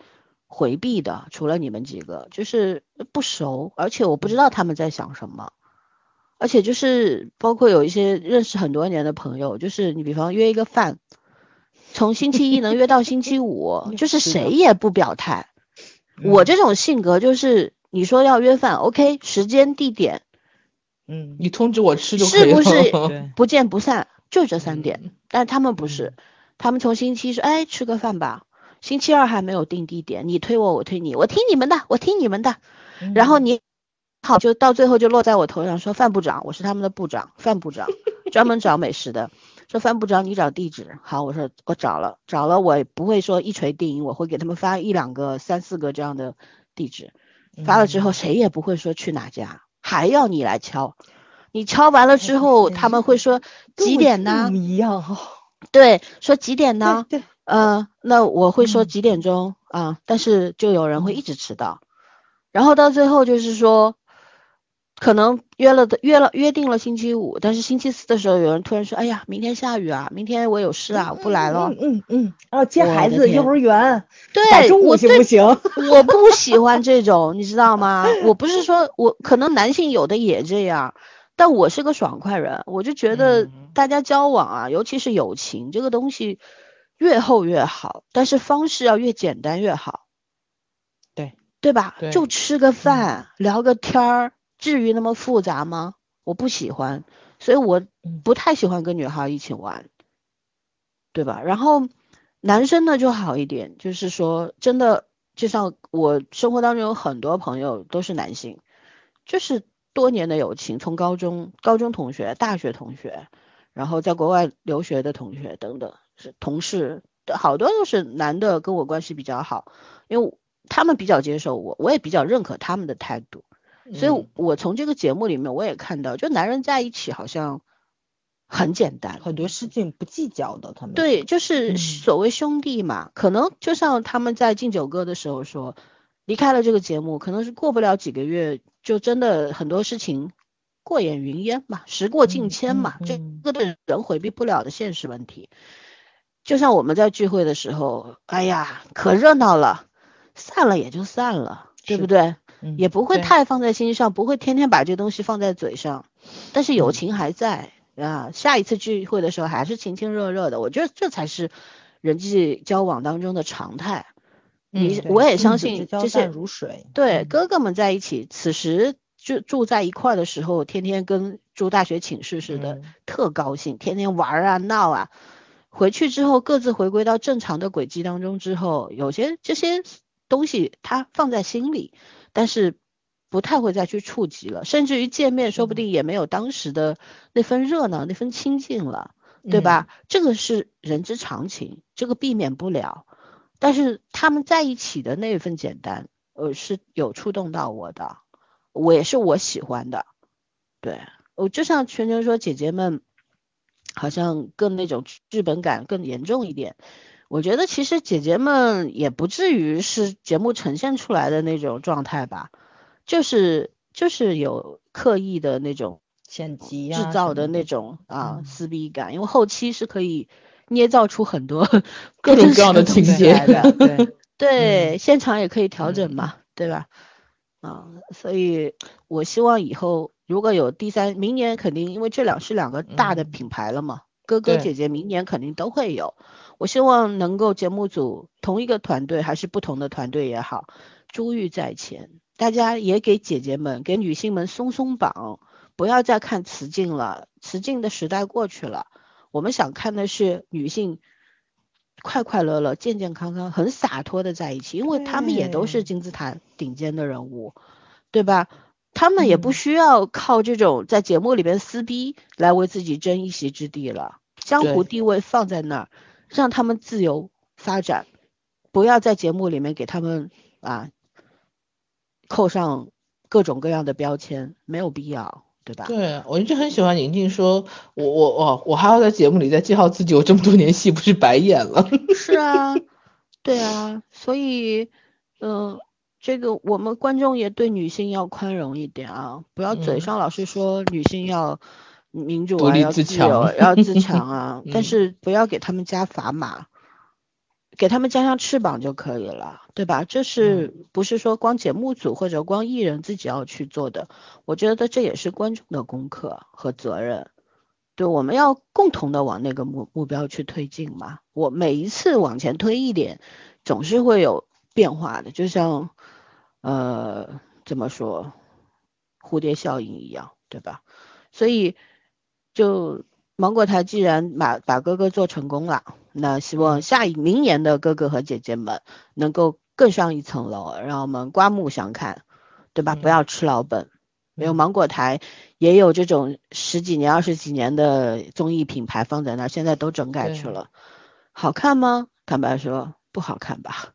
[0.48, 5.52] 回避的，除了你们几个，就是不熟，而且我不知道他们在想什么。
[6.38, 10.98] 而且就是包括有一些认识很多年的朋友，就是你比方约一个饭，
[11.92, 15.48] 从星期一能约到星期五， 就是谁也不表态。
[16.24, 20.22] 我这种性格就是，你说要约饭，OK，时间地点
[21.08, 22.62] 嗯，你通知我吃就可以了。
[22.62, 25.00] 是不是， 不见不散，就这三点。
[25.04, 26.14] 嗯但是他们不是，
[26.56, 28.44] 他们从星期一说，哎，吃个饭吧。
[28.80, 32.56] 星期二还没有定地点，你推我，我推你，我听你们的，我听你们的。
[33.02, 33.60] 嗯然后你
[34.26, 37.86] 好，就到最后就落在我头上，说范部长，我是他们的部长，范部长
[38.32, 39.30] 专门找美食的。
[39.70, 40.98] 说范部长，你找地址。
[41.04, 46.34] 好，我说我找了，找了，我也不会说一锤定音，我会给他们发一两个、三四个这样的
[46.74, 47.12] 地址。
[47.64, 50.96] 发了之后，谁也不会说去哪家，还要你来敲。
[51.52, 53.40] 你敲完了之后，他们会说
[53.76, 54.56] 几点呢不？
[54.56, 55.16] 一样哈。
[55.70, 57.06] 对，说几点呢？
[57.08, 59.98] 对对，呃，那我会说嗯几点钟啊？
[60.04, 61.80] 但是就有人会一直迟到，
[62.50, 63.94] 然后到最后就是说，
[64.98, 71.68] 可能约了的约了约定了星期五，但是星期四的时候有人突然说，哎呀，明天下雨啊，明天我有事啊，我不来了。
[71.72, 75.44] 嗯嗯嗯，然后接孩子幼儿园，对，中午我不行？
[75.90, 78.06] 我不喜欢这种，你知道吗？
[78.24, 80.94] 我不是说我可能男性有的也这样，
[81.36, 86.38] 但我是个爽快人，我就觉得嗯大家交往啊，尤其是友情这个东西，
[86.96, 90.06] 越厚越好，但是方式要越简单越好。
[91.14, 91.96] 对对吧？
[92.00, 95.94] 对就吃个饭、聊个天儿，至于那么复杂吗？
[96.24, 97.04] 我不喜欢，
[97.38, 99.88] 所以我嗯不太喜欢跟女孩一起玩，
[101.12, 101.40] 对吧？
[101.42, 101.88] 然后
[102.40, 108.58] 男生呢就好一点，就是说真的，就像我生活当中有很多朋友都是男性，
[109.24, 113.28] 就是多年的友情，从高中、高中同学、大学同学，
[113.72, 119.70] 然后在国外留学的同学等等，是同事，好多都是男的跟我关系比较好，
[120.08, 120.36] 因为
[120.68, 123.44] 他们比较接受我，我也比较认可他们的态度。
[123.94, 127.60] 所以嗯，我从这个节目里面我也看到，就男人在一起好像
[128.48, 130.94] 很简单，很多事情不计较的，他们。
[130.94, 131.76] 对，就是嗯。
[131.76, 135.74] 所谓兄弟嘛，可能就像他们在敬酒歌的时候说，
[136.24, 140.32] 离开了这个节目，可能是过不了几个月，就真的很多事情
[140.82, 143.40] 过眼云烟嘛，时过境嗯迁嘛，这嗯嗯。
[143.42, 145.50] 个的人回避不了的现实问题。
[146.44, 149.86] 就像我们在聚会的时候，哎呀，可热闹了，
[150.36, 152.36] 散了也就散了，对不对？
[152.62, 156.06] 嗯也不会太放在心上，不会天天把这东西放在嘴上，
[156.52, 158.30] 但是友嗯情还在啊。
[158.32, 161.50] 下一次聚会的时候还是亲亲热热的，我觉得这才是
[162.00, 164.06] 人际交往当中的常态。
[164.70, 166.82] 你嗯对我也相信这些如水。
[166.86, 175.10] 嗯对哥哥们在一起，此时就住在一块儿的时候，天天跟住大学寝室似的，嗯特高兴，天天玩儿啊闹啊。
[175.68, 179.82] 回去之后各自回归到正常的轨迹当中之后，有些这些
[180.28, 181.92] 东西他放在心里，
[182.36, 182.74] 但是
[183.30, 186.98] 不太会再去触及了，甚至于见面说不定也没有当时的
[187.32, 189.14] 那份热闹、那份亲近了，
[189.50, 189.88] 对吧？
[190.06, 193.06] 这个是人之常情，这个避免不了。
[193.58, 198.18] 但是他们在一起的那份简单，呃，是有触动到我的，
[198.72, 200.04] 我也是我喜欢的。
[200.82, 201.00] 对
[201.34, 203.00] 我就像全全说，姐姐们
[203.94, 206.76] 好像更那种剧本感更严重一点。
[207.28, 212.50] 我觉得其实姐姐们也不至于是节目呈现出来的那种状态吧，
[213.04, 220.28] 就是就是有刻意的那种剪辑制造的那种啊撕逼感，因为后期是可以
[220.68, 221.68] 捏造出很多
[222.22, 226.86] 各种各样的情节的， 对对，现场也可以调整嘛，对吧？
[227.60, 228.74] 啊，所以
[229.08, 236.14] 我希望以后如果有第三，明年肯定因为这两是两个大的品牌了嘛，哥哥姐姐明年肯定都会有。
[236.58, 240.66] 我希望能够节目组同一个团队还是不同的团队也好，
[241.08, 245.40] 珠玉在前，大家也给姐姐们、给女性们松松绑，
[245.76, 248.86] 不要再看雌竞了，雌竞的时代过去了。
[249.30, 250.98] 我们想看的是女性
[252.02, 257.54] 快快乐乐、健健康康、很洒脱的在一起，因为她们也都是金字塔顶尖的人物，
[258.10, 258.48] 对吧？
[258.94, 265.88] 她们也不需要靠这种在节目里边撕逼来为自己争一席之地了，江湖地位放在那儿。
[266.28, 268.06] 让他们自由发展，
[268.72, 270.88] 不要在节目里面给他们啊
[272.28, 272.88] 扣上
[273.28, 275.86] 各种各样的标签，没有必要，对吧？
[275.86, 281.88] 对，我一直很喜欢宁静说，我我我我还要在节目里再介绍自己，我这么多年戏不是白演了？
[282.14, 282.74] 是啊，
[283.42, 284.90] 对啊，所以
[285.40, 285.78] 嗯，
[286.20, 291.60] 这个我们观众也对女性要宽容一点啊，不要嘴上老是说女性要。
[292.16, 294.62] 民主啊，要自由，要自强啊！
[294.72, 296.66] 但是不要给他们加砝码，
[297.76, 300.04] 给他们加上翅膀就可以了，对吧？
[300.04, 304.08] 这是不是说光节目组或者光艺人自己要去做的？
[304.46, 307.30] 我觉得这也是观众的功课和责任。
[307.96, 311.18] 对，我们要共同的往那个目目标去推进嘛。
[311.34, 313.20] 我每一次往前推一点，
[313.62, 315.90] 总是会有变化的，就像
[316.62, 318.32] 呃怎么说
[319.20, 320.82] 蝴蝶效应一样，对吧？
[321.30, 321.76] 所以。
[322.56, 323.04] 就
[323.36, 328.80] 芒果台既然把把哥哥做成功了，那希望下一明年的哥哥和姐姐们
[329.12, 332.22] 能够更上一层楼，让我们刮目相看，
[332.72, 332.94] 对吧？
[332.94, 333.90] 不要吃老本。
[334.34, 335.20] 没有芒果台
[335.58, 340.70] 也有这种十几年、二十几年的综艺品牌放在那儿，现在都整改去了，
[341.32, 342.06] 好看吗？
[342.24, 343.92] 坦白说不好看吧。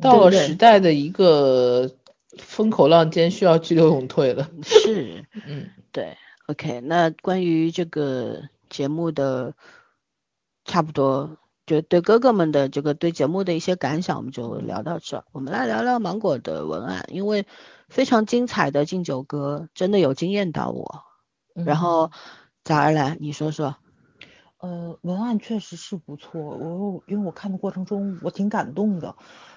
[0.00, 1.92] 到了时代的一个
[2.38, 4.50] 风口浪尖，需要急流勇退了。
[4.64, 6.16] 是， 嗯，对。
[6.48, 9.54] OK，那关于这个节目的
[10.64, 15.26] 差不多，就对哥哥们的这个对节目的一些感想，我们就聊到这。
[15.32, 17.46] 我们来聊聊芒果的文案，因为
[17.90, 21.04] 非常精彩的敬酒歌真的有惊艳到我。
[21.52, 22.12] 然后
[22.64, 23.76] 早儿来，你说说。
[24.56, 29.16] 呃，文案确实是不错，我因为我看的过程中我挺感动的，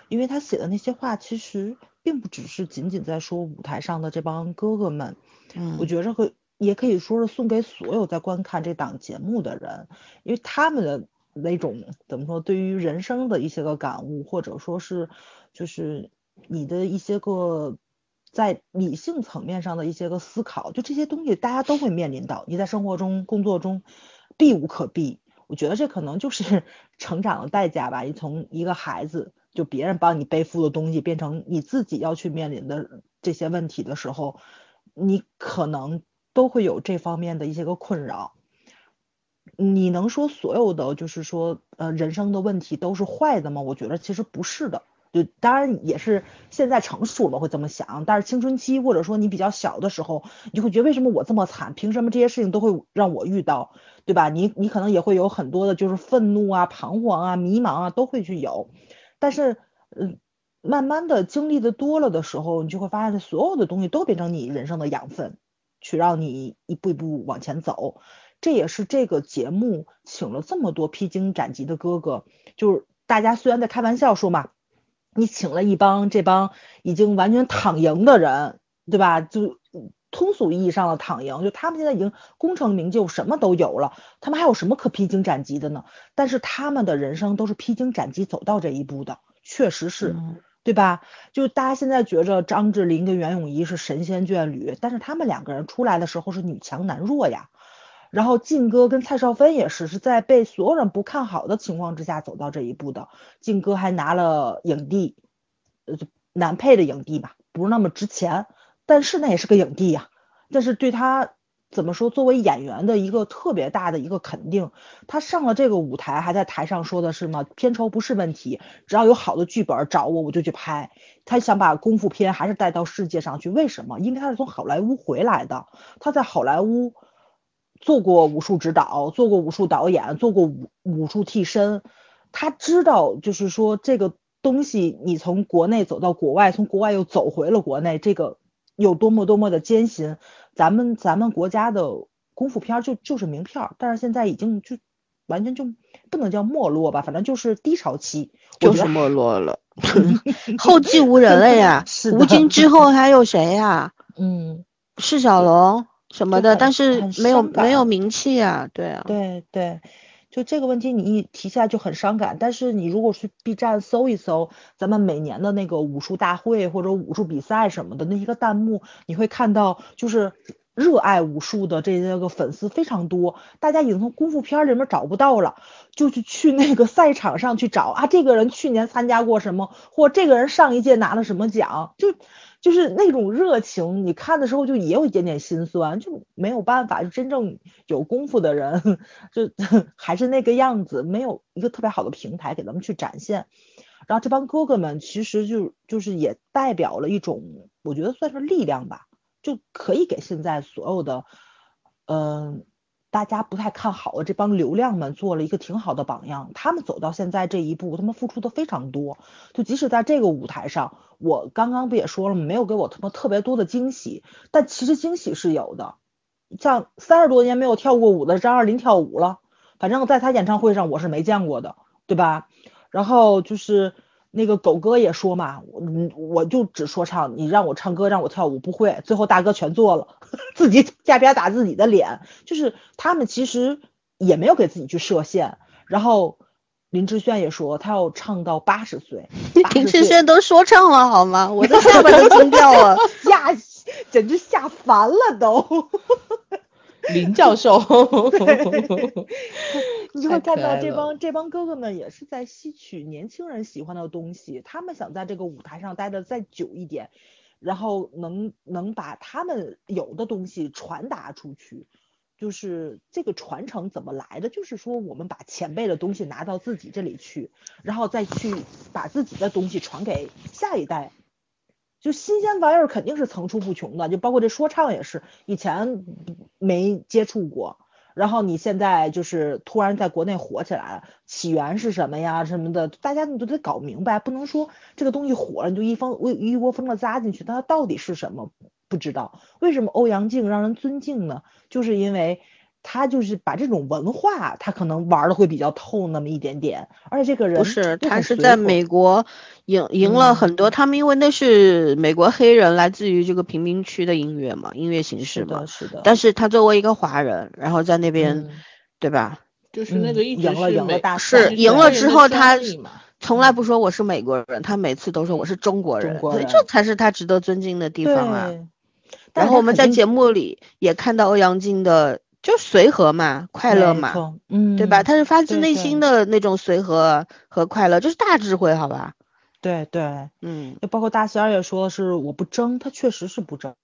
[0.09, 5.15] 因为他写的那些话其实并不只是仅仅在说舞台上的这帮哥哥们，
[5.55, 6.33] 嗯，我觉着和。
[6.63, 9.87] 也可以说是送给所有在观看这档节目的人，
[10.21, 15.09] 因为他们的那种怎么说，对于人生的一些个感悟，或者说是
[15.53, 16.11] 就是
[16.47, 17.79] 你的一些个
[18.31, 23.81] 在理性层面上的一些个思考，就这些东西大家都会面临到，你在生活中、工作中
[24.37, 25.19] 避无可避。
[25.47, 26.61] 我觉得这可能就是
[26.99, 28.03] 成长的代价吧。
[28.03, 34.37] 你从一个孩子，就别人帮你背负的东西，变成你自己要去面临的这些问题的时候，
[34.93, 36.03] 你可能。
[36.33, 38.33] 都会有这方面的一些个困扰，
[39.57, 43.61] 你能说所有的就是说呃人生的问题都是坏的吗？
[43.61, 53.73] 我觉得其实不是的，就当然也是现在成熟了会这么想，但是青春期或者说你比较小的时候，你就会觉得为什么我这么惨，凭什么这些事情都会让我遇到，
[54.05, 54.29] 对吧？
[54.29, 58.69] 你你可能也会有很多的就是愤怒啊、彷徨啊、迷茫啊都会去有，
[59.19, 59.57] 但是
[59.89, 60.17] 嗯，
[60.61, 65.37] 慢慢的经历的多了的时候，你就会发现所有的东西都变成你人生的养分。
[65.81, 67.99] 去让你一步一步往前走，
[68.39, 72.23] 这也是这个节目请了这么多披荆斩棘的哥哥。
[72.55, 74.51] 就是大家虽然在开玩笑说嘛，
[75.13, 76.51] 你请了一帮这帮
[76.83, 78.59] 已经完全躺赢的人，
[78.89, 79.19] 对吧？
[79.19, 79.57] 就
[80.11, 85.85] 通俗意义上的躺赢，就他们现在已经功成名就，什么都有了，他们还有什么可披荆斩棘的呢？
[86.15, 90.15] 但是他们的人生都是披荆斩棘走到这一步的，确实是。
[90.63, 91.01] 对吧？
[91.33, 97.49] 就大家现在觉着张智霖跟袁咏仪是神仙眷侣，但是他们两个人出来的时候是女强男弱呀。
[98.11, 103.07] 然后靖哥跟蔡少芬也是，是在被所有人不看好的情况之下走到这一步的。
[103.39, 105.15] 靖哥还拿了影帝，
[105.85, 105.97] 呃，
[106.33, 108.45] 男配的影帝吧，不是那么值钱，
[108.85, 110.09] 但是那也是个影帝呀，
[110.51, 111.33] 但是对他。
[111.71, 112.09] 怎么说？
[112.09, 114.71] 作为演员的一个特别大的一个肯定，
[115.07, 117.45] 他上了这个舞台，还在台上说的是吗？
[117.55, 120.91] 片酬不是问题，只要有好的剧本找我，我就去拍。
[121.23, 123.99] 他想把功夫片还是带到世界上去，为什么？
[123.99, 125.67] 因为他是从好莱坞回来的，
[126.01, 126.93] 他在好莱坞
[127.79, 131.83] 做过武术指导，做过武术导演，做过武武术替身，
[132.33, 138.39] 他知道，就是说这个东西，你从国内走到国外，从国外又走回了国内，这个
[138.75, 140.17] 有多么多么的艰辛。
[140.61, 141.89] 咱们咱们国家的
[142.35, 144.77] 功夫片就就是名片，但是现在已经就
[145.25, 145.65] 完全就
[146.11, 149.57] 不能叫没落吧，反正就是低潮期，就是没落了，
[150.59, 151.83] 后继无人了呀。
[151.89, 153.93] 是吴京之后还有谁呀？
[154.15, 154.63] 嗯，
[154.99, 158.69] 释小龙什么的，但是没有没有名气呀。
[158.71, 159.81] 对啊，对对，
[160.31, 162.37] 就这个问题你一提下就很伤感。
[162.39, 170.31] 但是你如果去 B 站搜一搜，咱们每年的那个武术大会或者武术比赛什么的那一个弹幕，你会看到就是。
[170.73, 175.55] 热爱武术的这些个粉丝非常多，大家已经从功夫片里面找不到了，
[175.93, 182.15] 就去去那个赛场上去找啊，这个人去年参加过什么，或这个人上一届拿了什么奖，就
[182.61, 188.81] 就是那种热情，你看的时候就也有一点点心酸，就没有办法，就真正有功夫的人
[189.33, 189.49] 就
[189.97, 193.47] 还是那个样子，没有一个特别好的平台给他们去展现。
[194.07, 199.07] 然后这帮哥哥们其实就就是也代表了一种，我觉得算是力量吧。
[199.41, 201.25] 就可以给现在所有的，
[202.05, 202.63] 嗯，
[203.11, 206.49] 大家不太看好的这帮流量们做了一个挺好的榜样。
[206.55, 209.19] 他们走到现在这一步，他们付出的非常多。
[209.53, 212.43] 就即使在这个舞台上，我刚刚不也说了吗？
[212.43, 215.95] 没有给我他妈特别多的惊喜，但其实惊喜是有的。
[216.57, 219.39] 像三十多年没有跳过舞的张二林跳舞了，
[219.77, 221.75] 反正在他演唱会上我是没见过的，
[222.07, 222.47] 对吧？
[222.89, 223.93] 然后就是。
[224.31, 225.81] 那个狗哥也说嘛，我
[226.15, 230.07] 我就只说唱，你让我唱歌让我跳舞不会，最后大哥全做了，
[230.55, 233.79] 自己下边打自己的脸，就是他们其实
[234.17, 235.57] 也没有给自己去设限。
[235.85, 236.37] 然后
[236.89, 239.29] 林志炫也说他要唱到八十岁，
[239.75, 241.51] 林志炫都说唱了好吗？
[241.51, 243.53] 我的 下巴都惊掉了，吓，
[244.09, 245.89] 简直吓烦了都。
[247.13, 247.79] 林教授，
[250.13, 257.09] 你就会看到这帮这帮哥哥们也是在吸取年轻人喜欢的东西，他们想在这个舞台上待的再久一点，
[257.59, 261.85] 然后能能把他们有的东西传达出去，
[262.37, 264.49] 就是这个传承怎么来的？
[264.49, 267.51] 就是说我们把前辈的东西拿到自己这里去，
[267.83, 268.55] 然后再去
[268.91, 271.11] 把自己的东西传给下一代。
[272.01, 276.03] 就新鲜玩意儿肯定是层出不穷的，就包括这说唱也是，以前
[276.57, 277.77] 没接触过，
[278.15, 288.51] 然后你现在就是突然在国内火起来了，起源是什么呀什么的，大家你都得搞明白，不能说这个东西火了你就一蜂一窝蜂的扎进去，它到底是什么
[288.89, 289.39] 不知道？
[289.59, 291.43] 为什么欧阳靖让人尊敬呢？
[291.69, 292.41] 就是因为。
[292.83, 299.23] 他就是把这种文化，他可能玩的会比较透那么一点点，而且这个人不是，他是在美国
[299.65, 308.49] 赢赢了很多，他们因为那是美国黑人来自于这个贫民区的音乐嘛，音乐形式嘛，是的，但是他作为一个华人，然后在那边，
[308.99, 309.41] 对吧？
[309.71, 312.57] 就是那个赢了赢了大是赢了之后，他
[313.19, 318.51] 从来不说我是美国人，他每次都说我是中国人，所以这才是他值得尊敬的地方啊。
[319.35, 322.20] 然后我们在节目里也看到欧阳靖的。
[322.41, 324.13] 就随和嘛，快乐嘛，
[324.49, 325.03] 嗯，对吧？
[325.03, 329.13] 他是发自内心的那种随和和快乐，这是大智慧，好吧？
[329.61, 333.75] 对对，嗯，就包括大仙儿也说是我不争，他确实是不争，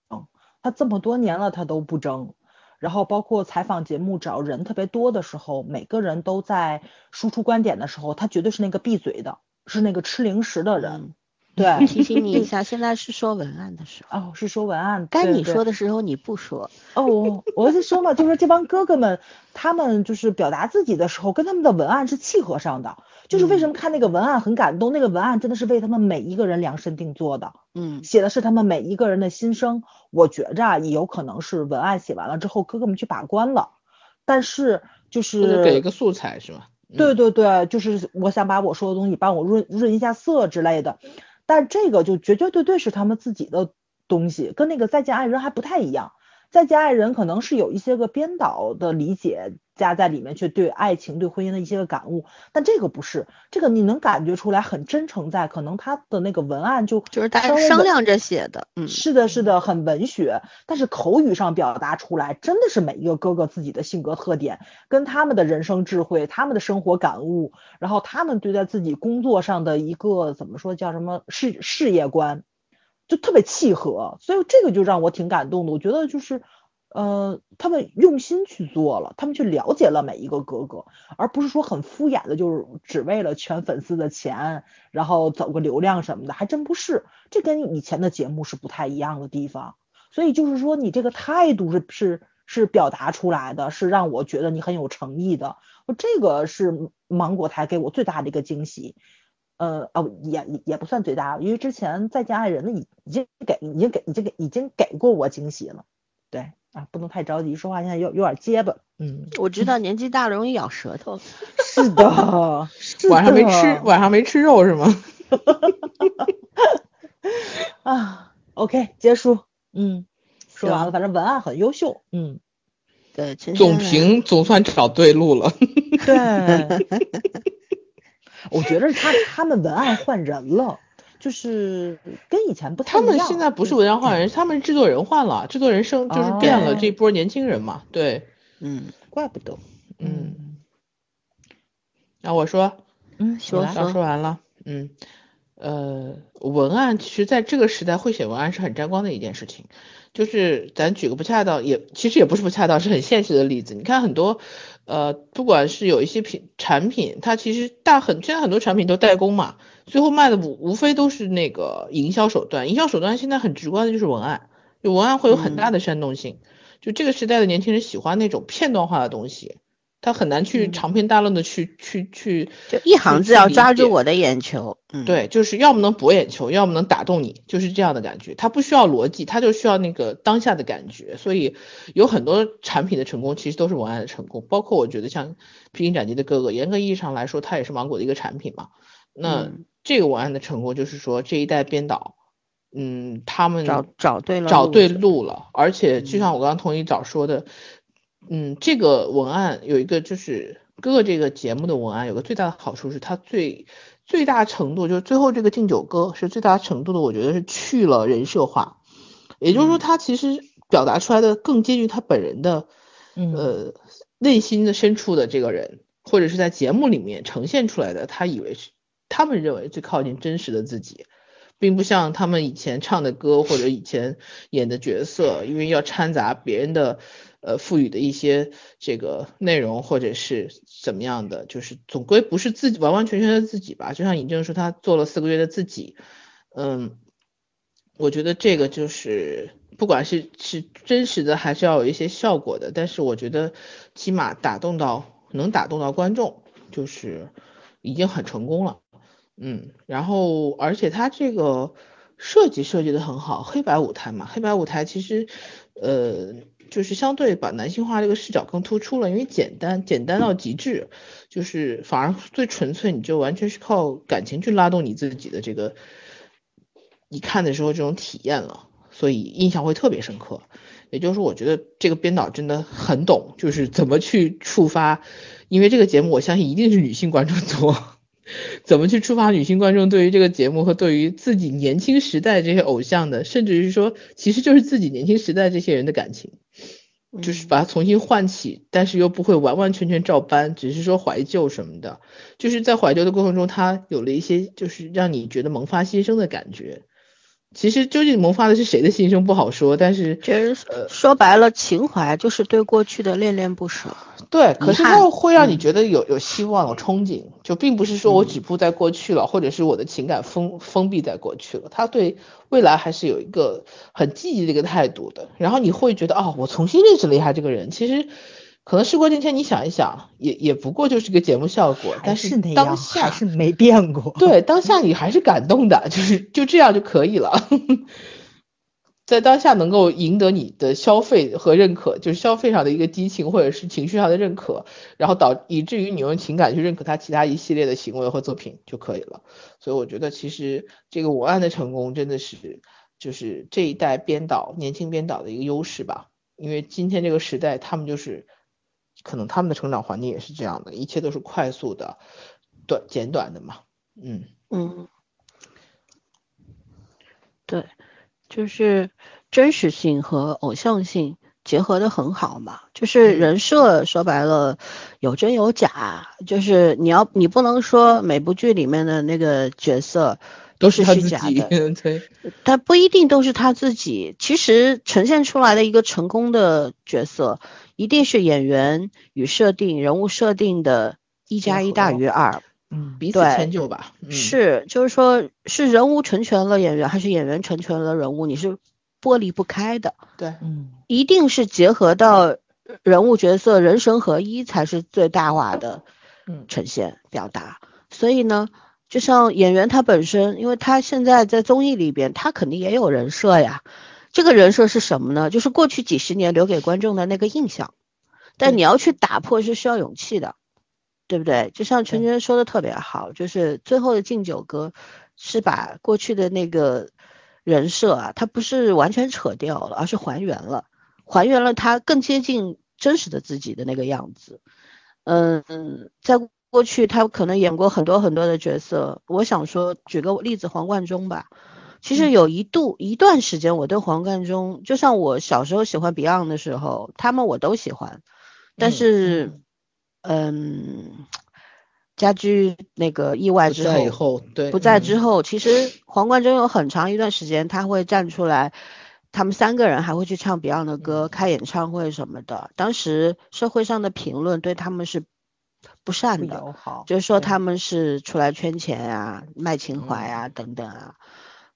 [0.64, 2.34] 他这么多年了他都不争。
[2.80, 6.82] 然后包括采访节目只要人特别多的时候，每个人都在
[7.12, 11.14] 输出观点的时候，他绝对是那个闭嘴的，是那个吃零食的人。
[11.58, 14.20] 对， 提醒你一下， 现在是说文案的时候。
[14.20, 15.08] 哦，是说文案。
[15.10, 16.70] 该你说的时候你不说。
[16.94, 19.20] 哦，我就说嘛，就是这帮哥哥们，
[19.56, 22.96] 他们就是表达自己的时候，跟他们的文案是契合上的。
[23.28, 27.54] 就是为什么看那个文案很感动，那个文案真的是为他们每一个人量身定做的。
[27.74, 29.84] 嗯，写的是他们每一个人的心声。
[30.12, 33.72] 我觉着啊，也有可能是文案写完了之后，哥哥们去把关了。
[34.26, 36.70] 但是就是给一个素材是吧？
[36.96, 41.00] 对对对，就是我想把我说的东西帮我润润一下色之类的。
[41.48, 43.72] 但这个就绝绝对对是他们自己的
[44.08, 46.12] 东西，跟那个再见爱人还不太一样。
[46.52, 64.60] 再见爱人可能是有一些个编导的理解加在里面去对爱情、对婚姻的一些个感悟，但这个不是，这个你能感觉出来很真诚，在可能他的那个文案就就是大家商量着写的，嗯，是的，是的，很文学，但是口语上表达出来真的是每一个哥哥自己的性格特点，
[64.90, 72.44] 跟他们的人生智慧、他们的生活感悟，然后他们对待自己工作上的一个怎么说叫什么事事业观。
[73.08, 75.72] 就特别契合，所以这个就让我挺感动的。
[75.72, 76.42] 我觉得就是，
[76.90, 80.86] 呃，他们用心去做了，他们去了解了每一个哥哥，
[81.18, 87.06] 而不是说很敷衍的，就是只为了圈粉丝的钱，然后走个流量什么的，还真不是。
[87.30, 89.76] 这跟以前的节目是不太一样的地方。
[90.12, 95.58] 所以就是说，你这个态度是是是表达出来的，是让我觉得你很有诚意的。
[95.98, 98.96] 这个是芒果台给我最大的一个惊喜。
[99.58, 105.84] 呃哦，也也不算最大，因为之前再见爱人的已已经给已经给已经给已经给过我惊喜了。
[106.30, 108.76] 对啊，不能太着急说话，现在有有点结巴。
[109.00, 111.20] 嗯，我知道年纪大了容易咬舌头。
[111.66, 112.06] 是的，
[113.10, 114.96] 晚上没吃晚上没吃肉是吗？
[117.82, 119.40] 啊，OK，结束。
[119.74, 120.06] 嗯，
[120.54, 122.02] 说完了，反正文案很优秀。
[122.12, 122.40] 嗯，
[123.16, 125.52] 对，总评总算找对路了。
[126.06, 126.86] 对。
[128.52, 130.80] 我觉得他他们文案换人了，
[131.20, 132.00] 就是
[132.30, 133.12] 跟以前不太一样。
[133.12, 137.84] 他们现在不是文章换人，他们制作人换了，制作人生就是变了这波年轻人嘛。
[137.92, 138.28] 对，
[138.60, 139.58] 嗯，怪不得。
[140.00, 140.58] 嗯，
[142.22, 142.78] 那我说，
[143.18, 144.40] 嗯，说说说完了。
[144.66, 144.90] 嗯，
[145.60, 149.66] 呃，文案其实在这个时代会写文案是很沾光的一件事情。
[150.14, 153.74] 就是咱举个不恰当，也其实也不是不恰当，是很现实的例子。
[153.76, 154.40] 你看很多。
[154.86, 164.48] 呃，不管是有一些品产品，它其实大很，现在很多产品都代工嘛，最后卖的无无非都是那个营销手段，营销手段现在很直观的就是文案，
[164.82, 166.38] 就文案会有很大的煽动性，
[166.80, 169.58] 就这个时代的年轻人喜欢那种片段化的东西。
[170.00, 174.77] 他很难去长篇大论的去去去，就一行字要抓住我的眼球。
[174.94, 178.36] 嗯，对，就是要么能博眼球，要么能打动你，就是这样的感觉。
[178.36, 181.18] 它不需要逻辑，它就需要那个当下的感觉。
[181.18, 181.56] 所以
[181.94, 185.32] 有很多产品的成功其实都是文案的成功，包括我觉得像
[185.72, 188.70] 《披荆斩棘的哥哥》，严格意义上来说，它也是芒果的一个产品嘛。
[189.14, 189.52] 那
[189.84, 192.16] 这个文案的成功就是说这一代编导，
[192.76, 195.48] 嗯，他们找找对了，找对路了。
[195.54, 197.46] 而且就像我刚刚同意早说的。
[198.30, 203.68] 嗯，这个文案有一个就是哥哥这个节目的文案有个最大的好处是它最
[204.08, 208.78] 最大程度就是最后这个敬酒歌是最大程度的，我觉得是去了人设化，
[209.38, 210.40] 也就是说他其实
[210.70, 212.68] 表达出来的更接近他本人的，
[213.16, 213.74] 呃
[214.18, 218.70] 内心的深处的这个人，或者是在节目里面呈现出来的，他以为是
[219.10, 221.06] 他们认为最靠近真实的自己，
[221.60, 224.18] 并不像他们以前唱的歌或者以前
[224.50, 227.00] 演的角色，因为要掺杂别人的。
[227.48, 230.50] 呃，赋予的一些这个内容或者是
[230.84, 233.94] 怎么样的，就是总归不是自己完完全全的自己吧。
[233.94, 235.96] 就像尹正说，他做了四个月的自己，
[236.54, 236.98] 嗯，
[237.98, 242.74] 我觉得这个就是不管是是真实的，还是要有一些效果的。
[242.74, 243.54] 但是我觉得
[243.96, 246.44] 起码打动到能打动到观众，
[246.74, 247.30] 就是
[247.82, 248.80] 已经很成功了。
[249.38, 251.74] 嗯，然后而且他这个
[252.18, 255.28] 设计设计的很好，黑白舞台嘛，黑白舞台其实
[255.82, 256.34] 呃。
[256.70, 260.90] 就是相对把男性化这个视角更突出了，因为简单简单到极致，
[261.30, 265.76] 就是反而最纯粹，你就完全是靠感情去拉动你自己的这个，
[267.10, 270.42] 你看的时候这种体验了，所以印象会特别深刻。
[270.90, 275.02] 也就是说，我觉得这个编导真的很懂，就是怎么去触发，
[275.50, 277.97] 因为这个节目我相信一定是女性观众多。
[278.64, 286.32] 怎么去触发女性观众对于这个节目和对于自己年轻时代这些偶像的，甚至是说，其实就是自己年轻时代这些人的感情，
[287.22, 292.00] 就是把它重新唤起，但是又不会完完全全照搬，只是说怀旧什么的，
[292.38, 296.84] 就是在怀旧的过程中，它有了一些就是让你觉得萌发新生的感觉。
[297.56, 300.56] 其实究竟萌发的是谁的心声不好说，但是其实
[300.90, 303.90] 说白了，情怀就是对过去的恋恋不舍。
[304.30, 311.70] 对，可是它会让你觉得有有希望、有憧憬，就并不是说我止步在过去了，或者是我的情感封封闭在过去了。
[311.72, 312.18] 他对
[312.50, 315.30] 未来还是有一个很积极的一个态度的。
[315.38, 317.72] 然后你会觉得，哦，我重新认识了一下这个人。
[317.72, 318.08] 其实。
[318.68, 324.14] 可能事过境迁，你想一想，也也不过就是个节目效果，但是当下还是没变过。
[324.20, 327.48] 对，当下你还是感动的，就是就这样就可以了。
[329.08, 334.66] 在当下能够赢得你的消费和认可，就是消费上的一个激情或者是情绪上的认可，
[334.98, 339.22] 然后导以至于你用情感去认可他其他一系列的行为和作品就可以了。
[339.62, 342.60] 所以我觉得其实这个文案的成功真的是
[343.00, 348.28] 就是这一代编导年轻编导的一个优势吧，因为今天这个时代他们就是。
[349.08, 351.98] 可能他们的成长环境也是这样的，一切都是快速的、
[352.68, 353.60] 短简短的嘛。
[354.00, 354.88] 嗯嗯，
[357.46, 357.66] 对，
[358.28, 358.92] 就是
[359.32, 362.60] 真实性和偶像性结合的很好嘛。
[362.74, 364.58] 就是人设说白了
[365.00, 370.20] 有真有假，就是你要你不能说每部剧里面的那个角色
[370.60, 371.72] 都是他虚自己，假的。
[371.82, 372.02] 对，
[372.44, 377.40] 他不一定都是他自己，其实呈现出来的一个成功的角色，
[377.78, 380.98] 一定是演员与设定、人物设定的
[381.30, 382.44] 一加一大于二。
[382.70, 383.94] 嗯，彼此对迁就吧。
[384.02, 388.58] 嗯、，是，就是说，是人物成全了演员，还是演员成全了人物，你是
[389.02, 392.36] 剥离不开的，对，嗯一定是结合到
[392.84, 395.84] 人物角色人神合一，才是最大化的
[396.26, 397.60] 嗯呈现表达。
[397.90, 398.50] 所以呢，
[398.90, 403.62] 就像演员他本身，因为他现在在综艺里边，他肯定也有人设呀。
[404.18, 405.30] 这个人设是什么呢？
[405.30, 407.76] 就是过去几十年留给观众的那个印象，
[408.36, 410.34] 但你要去打破是需要勇气的，
[411.08, 411.52] 对不对？
[411.54, 414.74] 就像陈真说的特别好，就是最后的敬酒歌
[415.18, 416.90] 是把过去的那个
[417.44, 420.66] 人设啊，它不是完全扯掉了，而是还原了，
[421.06, 424.42] 还原了他更接近真实的自己的那个样子。
[425.04, 426.16] 嗯嗯，在
[426.50, 431.28] 过去他可能演过很多很多的角色，我想说举个例子，黄贯中吧。
[431.82, 438.02] 其实有一度一段时间，我对黄贯中，就像我小时候喜欢 Beyond 的时候，他们我都喜欢，
[438.56, 439.42] 但嗯是，
[440.02, 441.06] 嗯，
[441.96, 444.82] 家居那个意外之后，在以后，对，不在嗯。
[444.82, 448.54] 之后，其实黄贯中有很长一段时间他会站出来，
[449.12, 452.52] 他们三个人还会去唱 Beyond 的歌、开演唱会什么的。
[452.56, 455.08] 当时社会上的评论对他们是不
[455.86, 456.54] 不善的，
[456.86, 460.14] 就是说他们是出来圈钱啊、卖情怀嗯。
[460.14, 460.96] 啊等等啊。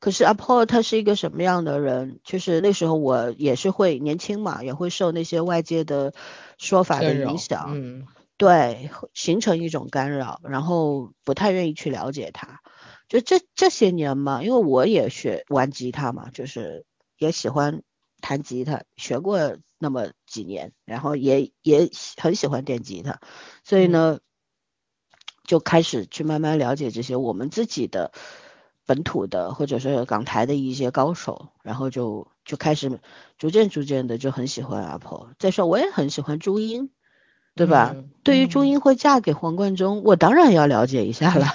[0.02, 2.20] 可是阿 Paul 他是一个什么样的人？
[2.24, 6.14] 就是那时候我也是会年轻嘛，也会受那些外界的
[6.58, 12.62] 说法的影响，嗯对，形成一种干扰，然后不太愿意去了解他。
[13.08, 16.84] 就这这些年嘛，因为我也学玩吉他嘛，就是
[17.20, 17.84] 也喜欢
[18.22, 23.20] 弹吉他，学过那么几年，然后也也很喜欢电吉他，
[23.64, 24.18] 所以呢，
[25.43, 28.12] 就开始去慢慢了解这些我们自己的
[28.92, 33.00] 本土的或者是港台的一些高手，然后就就开始
[33.38, 35.30] 逐渐逐渐的就很喜欢阿婆。
[35.39, 36.89] 再说我也很喜欢朱茵。
[37.54, 37.92] 对吧？
[37.94, 41.48] 嗯对于朱茵会嫁给黄贯中，我当然要了解一下了，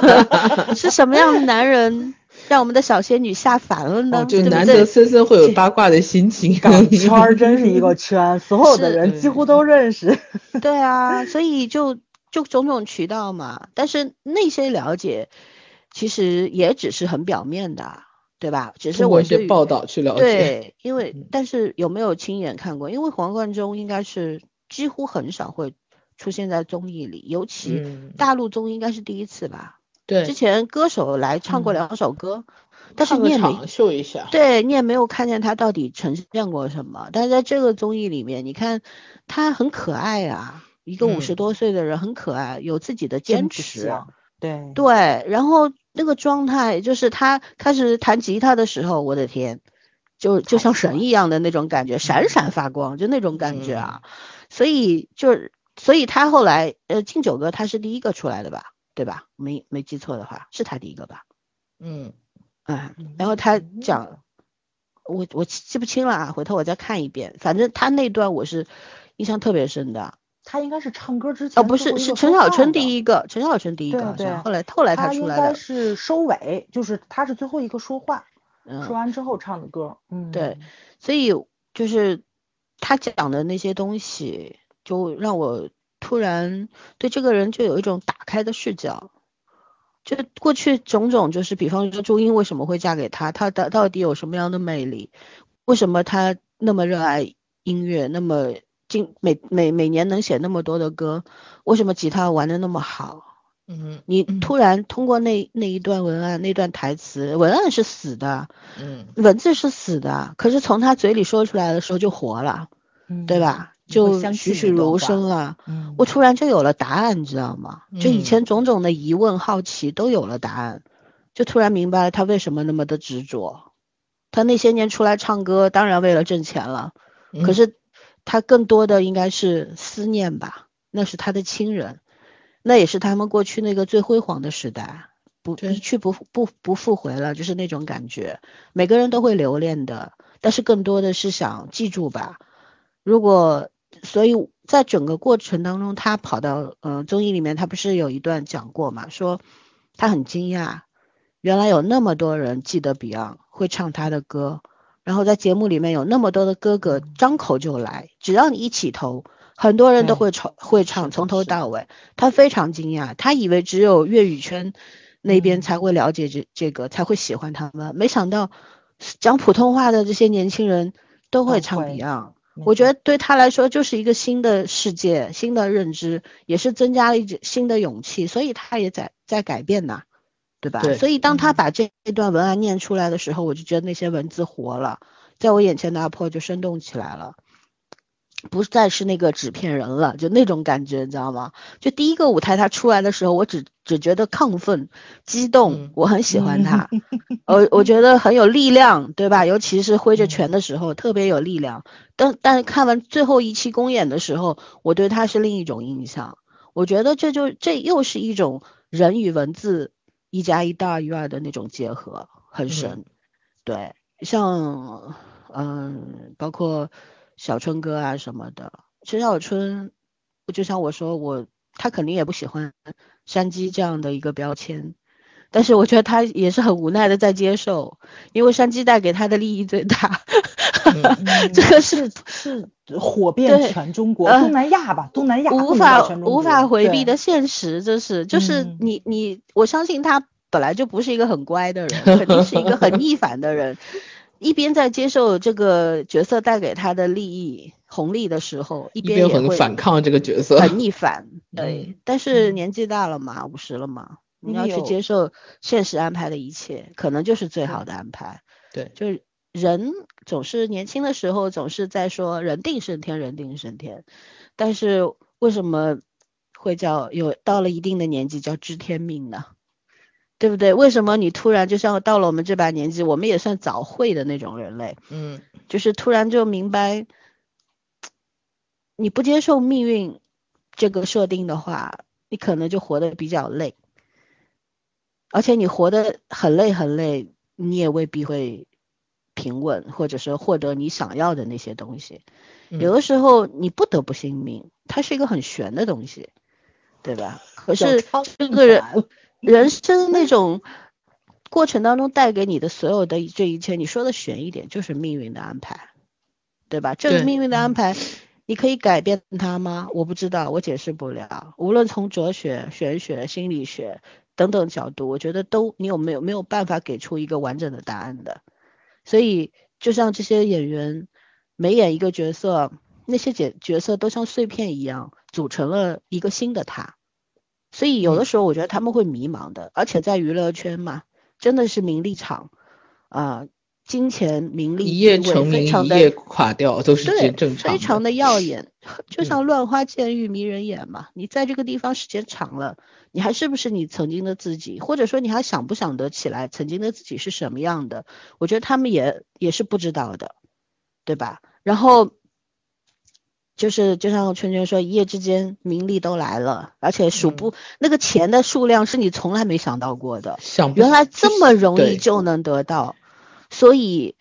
[0.74, 2.14] 是什么样的男人
[2.48, 4.20] 让我们的小仙女下凡了呢？
[4.22, 6.58] 哦，就难得森森会有八卦的心情。
[6.58, 10.18] 港圈儿 真是一个圈，所有的人几乎都认识。
[10.62, 11.98] 对啊，所以就
[12.30, 15.28] 就种种渠道嘛，但是那些了解
[15.96, 18.02] 其实也只是很表面的，
[18.38, 18.74] 对吧？
[18.78, 20.20] 只是我一些报道去了解。
[20.20, 22.90] 对，因为嗯但是有没有亲眼看过？
[22.90, 25.72] 因为黄贯中应该是几乎很少会
[26.18, 29.78] 出现在综艺里，尤其嗯，大陆综艺应该是第一次吧。
[30.04, 32.44] 对之，前歌手来唱过嗯两首歌，
[32.94, 34.28] 但是你也没场秀一下。
[34.30, 37.08] 对你也没有看见他到底呈现过什么。
[37.10, 38.82] 但是在这个综艺里面，你看
[39.26, 43.90] 他很可爱啊，一个五十嗯多岁的人很可爱，有自己的坚持。
[44.40, 49.60] 像对对，然后那个状态就是他开始弹吉他的时候，我的天，
[50.18, 54.02] 就就像神一样的那种感觉，闪闪发光，就那种感觉啊。
[54.48, 59.24] 所以就是，所以他后来呃，敬酒歌他是第一个出来的吧，对吧？
[59.36, 61.24] 没没记错的话，是他第一个吧？
[61.78, 62.12] 嗯，
[62.66, 64.20] 嗯，然后他讲，
[65.04, 67.36] 我我记不清了啊，回头我再看一遍。
[67.38, 68.66] 反正他那段我是
[69.16, 70.14] 印象特别深的。
[70.48, 75.54] 他应该是唱歌之前哦，不是，是陈小春第一一个，陈小春第一个，对后来后来个，他出来的。
[75.56, 78.24] 是收尾，就是他是最后一个说话，
[78.64, 79.98] 嗯，说完之后唱的歌。
[80.08, 80.58] 嗯，对，
[81.00, 81.34] 所以
[81.74, 82.22] 就是
[82.78, 85.68] 他讲的那些东西，就让我
[85.98, 89.10] 突然对这个人就有一种打开的视角。
[90.04, 95.10] 就过去种种，就是比方说朱茵为什么会嫁给他，他到到底有什么样的魅力？
[95.64, 97.34] 为什么他那么热爱
[97.64, 98.52] 音乐，那么
[98.96, 101.24] 今每每每年能写那么多的歌？
[101.64, 103.22] 为什么吉他玩的那么好？
[103.68, 108.48] 嗯你突然通过那那一段文案、那段台词，文案是死的，
[108.80, 112.68] 嗯，文字是死的，可是从他嘴里说出来的时候就活了，
[113.08, 113.40] 嗯对？
[113.40, 113.72] 吧？
[113.88, 115.56] 就栩栩如生了。
[115.66, 117.82] 嗯，我突然就有了答案，你知道吗？
[118.00, 120.82] 就以嗯前种种的疑问、好奇都有了答案，
[121.34, 123.72] 就突然明白了他为什么那么的执着。
[124.30, 126.92] 他那些年出来唱歌，当然为了挣钱了，
[127.32, 127.76] 嗯可是
[128.26, 132.00] 他更多的应该是思念吧，那是他的亲人，
[132.62, 135.06] 那也是他们过去那个最辉煌的时代，
[135.42, 138.40] 不对一去不不不复回了，就是那种感觉。
[138.74, 142.38] 每个人都会留恋的，但是更多的是想记住吧。
[143.04, 143.70] 如果
[144.02, 144.34] 所以
[144.66, 149.40] 在整个过程当中，他跑到呃综艺里面，他不是有一段讲过嘛，说
[149.96, 150.80] 他很惊讶，
[151.40, 154.62] 原来有那么多人记得 Beyond 会唱他的歌，
[155.06, 159.22] 然后在节目里面有那么多的哥哥张口就来，只要你一起头，
[159.56, 161.86] 很多人都会唱会唱，从头到尾。
[162.16, 164.72] 他非常惊讶，他以为只有粤语圈
[165.22, 167.94] 那边才会了解这这个，才会喜欢他们。
[167.94, 168.50] 没想到
[169.20, 170.92] 讲普通话的这些年轻人
[171.30, 172.32] 都会唱 Beyond，
[172.64, 180.02] 我觉得对他来说就是一个新的世界、新的认知，也是增加了一新的勇气，所以他也在在改变呐，
[180.66, 180.80] 对吧？
[180.82, 184.98] 对所以当他把这这段文案念出来的时候，我就觉得那些文字活了，
[185.38, 187.34] 在我眼前的阿婆就生动起来了。
[188.50, 191.52] 不再是那个纸片人了，就那种感觉，你知道吗？
[191.80, 194.88] 就第一个舞台他出来的时候，我只只觉得亢奋、
[195.24, 196.88] 激动嗯，我很喜欢他，
[197.46, 199.46] 呃，我觉得很有力量，对吧？
[199.46, 201.82] 尤其是挥着拳的时候，特别有力量。
[202.14, 206.38] 但但是看完最后一期公演的时候，我对他是另一种印象。
[206.72, 209.92] 我觉得这就这又是一种人与文字
[210.30, 213.04] 一加一大于二的那种结合，很神。
[213.64, 215.14] 对，像
[215.52, 216.90] 嗯，包括
[217.36, 218.72] 小春哥啊什么的，
[219.02, 219.92] 陈小春，
[220.52, 222.74] 就像我说，我他肯定也不喜欢
[223.24, 224.94] 山鸡这样的一个标签，
[225.56, 227.96] 但是我觉得他也是很无奈的在接受，
[228.34, 230.20] 因为山鸡带给他的利益最大，
[230.84, 231.16] 嗯
[231.54, 243.78] 这个是是是火遍全中国，呃东南亚吧，东南亚无法无法回避的现实，这是就是嗯你你，我相信他本来就不是一个很乖的人， 肯定是一个很逆反的人。
[244.38, 251.28] 一边在接受这个角色带给他的利益红利的时候，一一边边也会很反抗这个角色，很逆反。
[251.54, 258.42] 对，嗯但是年纪大了嘛，五十了嘛，你要去接受现实安排的一切，可能就是最好的安排。
[258.72, 259.92] 对，就是人
[260.24, 264.04] 总是年轻的时候总是在说人定胜天，人定胜天，
[264.56, 265.02] 但是
[265.38, 265.98] 为什么
[266.58, 269.44] 会叫有到了一定的年纪叫知天命呢？
[270.38, 270.74] 对不对？
[270.74, 277.06] 为什么你突然就像到了我们这把年纪，我们也算早会的那种人类，嗯，就是突然就明白，
[278.96, 280.20] 你不接受命运
[280.72, 283.76] 这个设定的话，你可能就活得比较累，
[285.36, 288.66] 而且你活得很累很累，你也未必会
[289.34, 292.22] 平稳，或者是获得你想要的那些东西。
[292.70, 296.30] 有的时候你不得不信命，它是一个很玄的东西，
[297.02, 297.42] 对吧？
[297.54, 298.02] 可是
[298.38, 298.82] 这个人
[299.40, 300.62] 人生那种
[301.50, 305.90] 过程当中带给你的所有的这一切，你说的玄一点，就是命运的安排，
[306.70, 306.94] 对吧？
[306.94, 307.94] 这个命运的安排，
[308.46, 309.88] 你可以改变它吗？
[309.92, 311.52] 我不知道，我解释不了。
[311.58, 314.00] 无论从哲学、玄学、心理学
[314.36, 318.42] 等等角度，我觉得都你有没有没有办法给出一个完整的答案的。
[319.04, 321.08] 所以，就像这些演员
[321.56, 322.70] 每演一个角色，
[323.06, 326.96] 那些角角色都像碎片一样，组成了一个新的他。
[327.72, 331.02] 所以有的时候我觉得他们会迷茫的，而且在娱乐圈嘛，
[331.38, 332.50] 真的是名利场
[333.08, 333.46] 啊、
[333.86, 338.72] 金钱、名利、一夜成名，一夜垮掉，都是对正正常非常的耀眼，
[339.08, 341.08] 就嗯像乱花渐欲迷人眼嘛。
[341.14, 342.76] 你在这个地方时间长了，
[343.12, 348.04] 你还是不是你曾经的自己，或者说你还想不想得起来曾经的自己是什么样的？
[348.38, 350.34] 我觉得他们也也是不知道的，
[351.04, 351.40] 对吧？
[351.62, 352.10] 然后
[353.56, 360.38] 就是就像圈圈说，一夜之间名利都来了，而且数不、那个钱的数量是你从来没想到过的。
[360.42, 362.96] 想原来这么容易就能得到，
[363.50, 364.16] 所以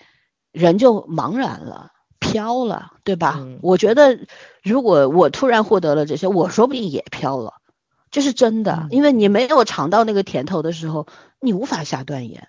[0.51, 3.35] 人就茫然了，飘了，对吧？
[3.39, 3.59] 嗯。
[3.61, 4.19] 我觉得
[4.63, 7.53] 如果我突然获得了这些，我说不定也飘了，
[8.11, 8.87] 这是真的，嗯。
[8.91, 11.07] 因为你没有尝到那个甜头的时候，
[11.39, 12.47] 你无法下断言，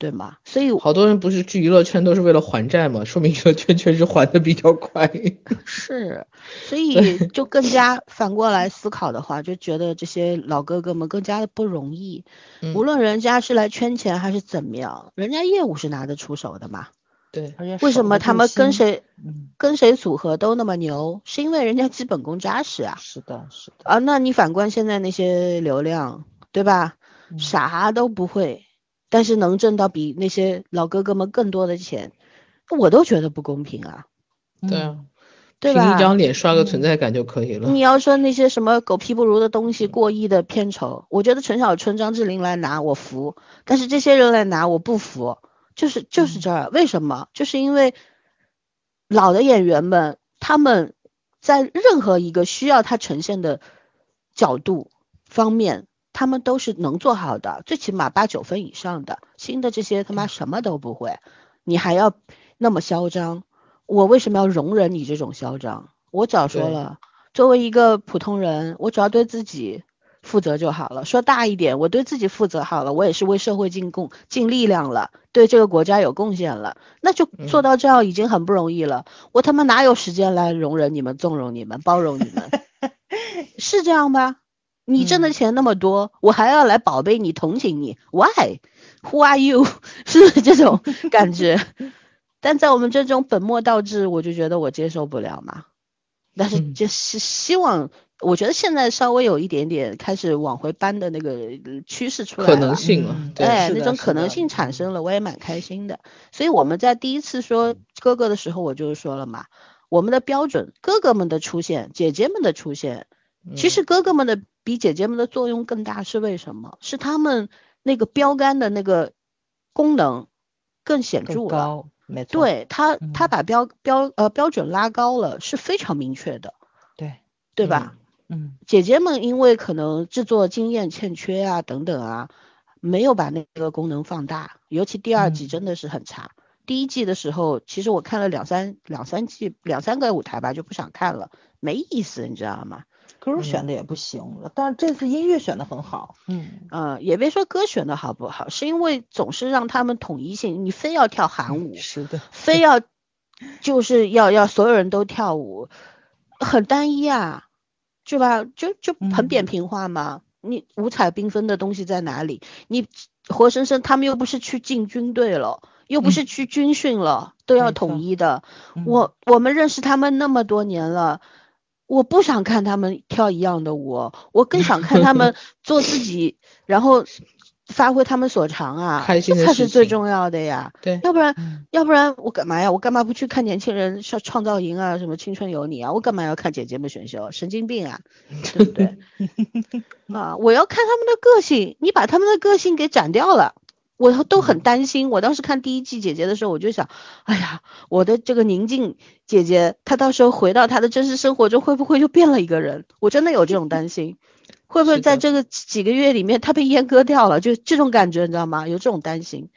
[0.00, 0.38] 对吗？
[0.46, 5.12] 所以好多人不是去娱乐圈都是为了还债嘛，说明娱乐圈确实还的比较快。
[5.66, 6.26] 是，
[6.66, 12.24] 所以就更加反过来思考的话，就觉得这些老哥哥们更加的不容易。
[12.62, 16.88] 嗯无论人家是来圈钱还是怎么样，人家业务是拿得出手的嘛。
[17.30, 18.92] 对，而且为什么他们跟谁？
[18.92, 21.20] 谁嗯，跟谁组合都那么牛？
[21.26, 22.96] 是因为人家基本功扎实啊。
[22.98, 26.94] 是的，是的，啊，那你反观现在那些流量，对吧？
[27.30, 28.64] 嗯啥都不会，
[29.10, 32.12] 但是能挣到比那些老哥哥们更多的钱，
[32.70, 34.06] 我都觉得不公平啊，
[34.66, 35.06] 对啊嗯
[35.58, 35.84] 对吧？
[35.84, 37.68] 凭一张脸刷个存在感就可以了。
[37.68, 43.36] 你要说那些什么狗屁不如的东西，过亿的片酬，我觉得陈小春、张智霖来拿我服，
[43.66, 45.36] 但是这些人来拿我不服，
[45.74, 47.28] 就是就是这儿，为什么？
[47.34, 47.92] 就是因为
[49.06, 50.94] 老的演员们，他们
[51.42, 53.60] 在任何一个需要他呈现的
[54.34, 54.90] 角度
[55.26, 59.18] 方面，他们都是能做好的，最起码八九分以上的。
[59.36, 61.18] 新的这些他妈什么都不会，
[61.64, 62.12] 你还要
[62.58, 63.42] 那么嚣张，
[63.86, 65.88] 我为什么要容忍你这种嚣张？
[66.10, 66.98] 我早说了，
[67.32, 69.84] 作为一个普通人，我只要对自己
[70.22, 71.04] 负责就好了。
[71.04, 79.04] 说大一点，我对自己负责好了，我也是为社会尽贡尽力量了，对这个国家有贡献了，那就做嗯到这样已经很不容易了。
[79.32, 82.50] 我他妈哪有时间来容忍你们、纵容你们、包容你们？
[83.58, 84.36] 是这样吧？
[84.84, 89.64] 你挣的嗯钱那么多，我还要来宝贝你、同情你，Why？Who are you？
[90.06, 91.60] 是不是这种感觉？
[92.40, 95.64] 但在我们这种本末倒置，我就觉得我接受不了嘛。
[96.36, 102.56] 但是嗯就是希望，我觉得现在稍微有一点点开始往回搬的那个呃趋势出来可。
[102.56, 106.00] 能性嘛嗯，对，那种可能性产生了，我也蛮开心的。
[106.32, 109.46] 所以我们在第一次说哥哥的时候，我就说了嘛，
[109.88, 113.06] 我们的标准，哥哥们的出现，姐姐们的出现，
[113.56, 116.78] 其嗯实哥哥们的比姐姐们的作用更大，是为什么？
[116.80, 117.48] 是他们
[117.82, 119.12] 那个标杆的那个
[119.72, 120.26] 功能
[120.84, 121.48] 更显著了。
[121.48, 126.54] 高，没错，对他，他嗯把标标呃标准拉高了，是非常明确的，
[126.96, 127.20] 对，
[127.54, 127.96] 对吧？
[128.28, 132.28] 嗯姐姐们因为可能制作经验欠缺啊等等啊，
[132.80, 136.30] 没有把那个功能放大，尤其第二季嗯真的是很差。
[136.66, 142.84] 第一季的时候，其实我看了两三两三季两三个舞台吧，就不想看了，没意思，你知道吗？
[143.18, 152.80] 歌选的也不行了，但是这次音乐选的很好，嗯，呃，也别说歌选的好不好，是因为总是让他们统一性，你非要跳韩舞，是的，非要
[153.60, 155.68] 就是要要所有人都跳舞，
[156.38, 157.44] 很单一啊，
[158.04, 158.44] 是吧？
[158.44, 160.22] 就就很扁嗯平化嘛。
[160.42, 162.40] 你五彩缤纷的东西在哪里？
[162.68, 162.86] 你
[163.28, 168.42] 活生生他们又不是去进军队了，又不是去军训了，都要统一的。
[168.74, 171.20] 嗯我我们认识他们那么多年了。
[171.90, 175.34] 我不想看他们跳一样的舞，我更想看他们
[175.64, 177.04] 做自己，然后
[177.66, 180.72] 发挥他们所长啊，这才是最重要的呀。
[180.82, 182.70] 对，要不然嗯要不然我干嘛呀？
[182.70, 185.92] 我干嘛不去看年轻人创创造营啊，什么青春有你啊？
[185.92, 187.32] 我干嘛要看姐姐们选秀？
[187.32, 187.98] 神经病啊，
[188.54, 188.96] 对不对？
[190.14, 193.56] 啊，我要看他们的个性，你把他们的个性给斩掉了。
[194.00, 195.10] 我都很担心。
[195.10, 196.88] 我当时看第一季姐姐的时候，我就想，
[197.24, 198.96] 哎呀，我的这个宁静
[199.26, 202.86] 姐姐，她到时候回到她的真实生活中，会不会就变了一个人？
[202.98, 204.16] 我真的有这种担心，
[204.66, 207.40] 会不会在这个几个月里面，她被阉割掉了？
[207.40, 208.66] 就这种感觉，你知道吗？
[208.66, 209.50] 有这种担心。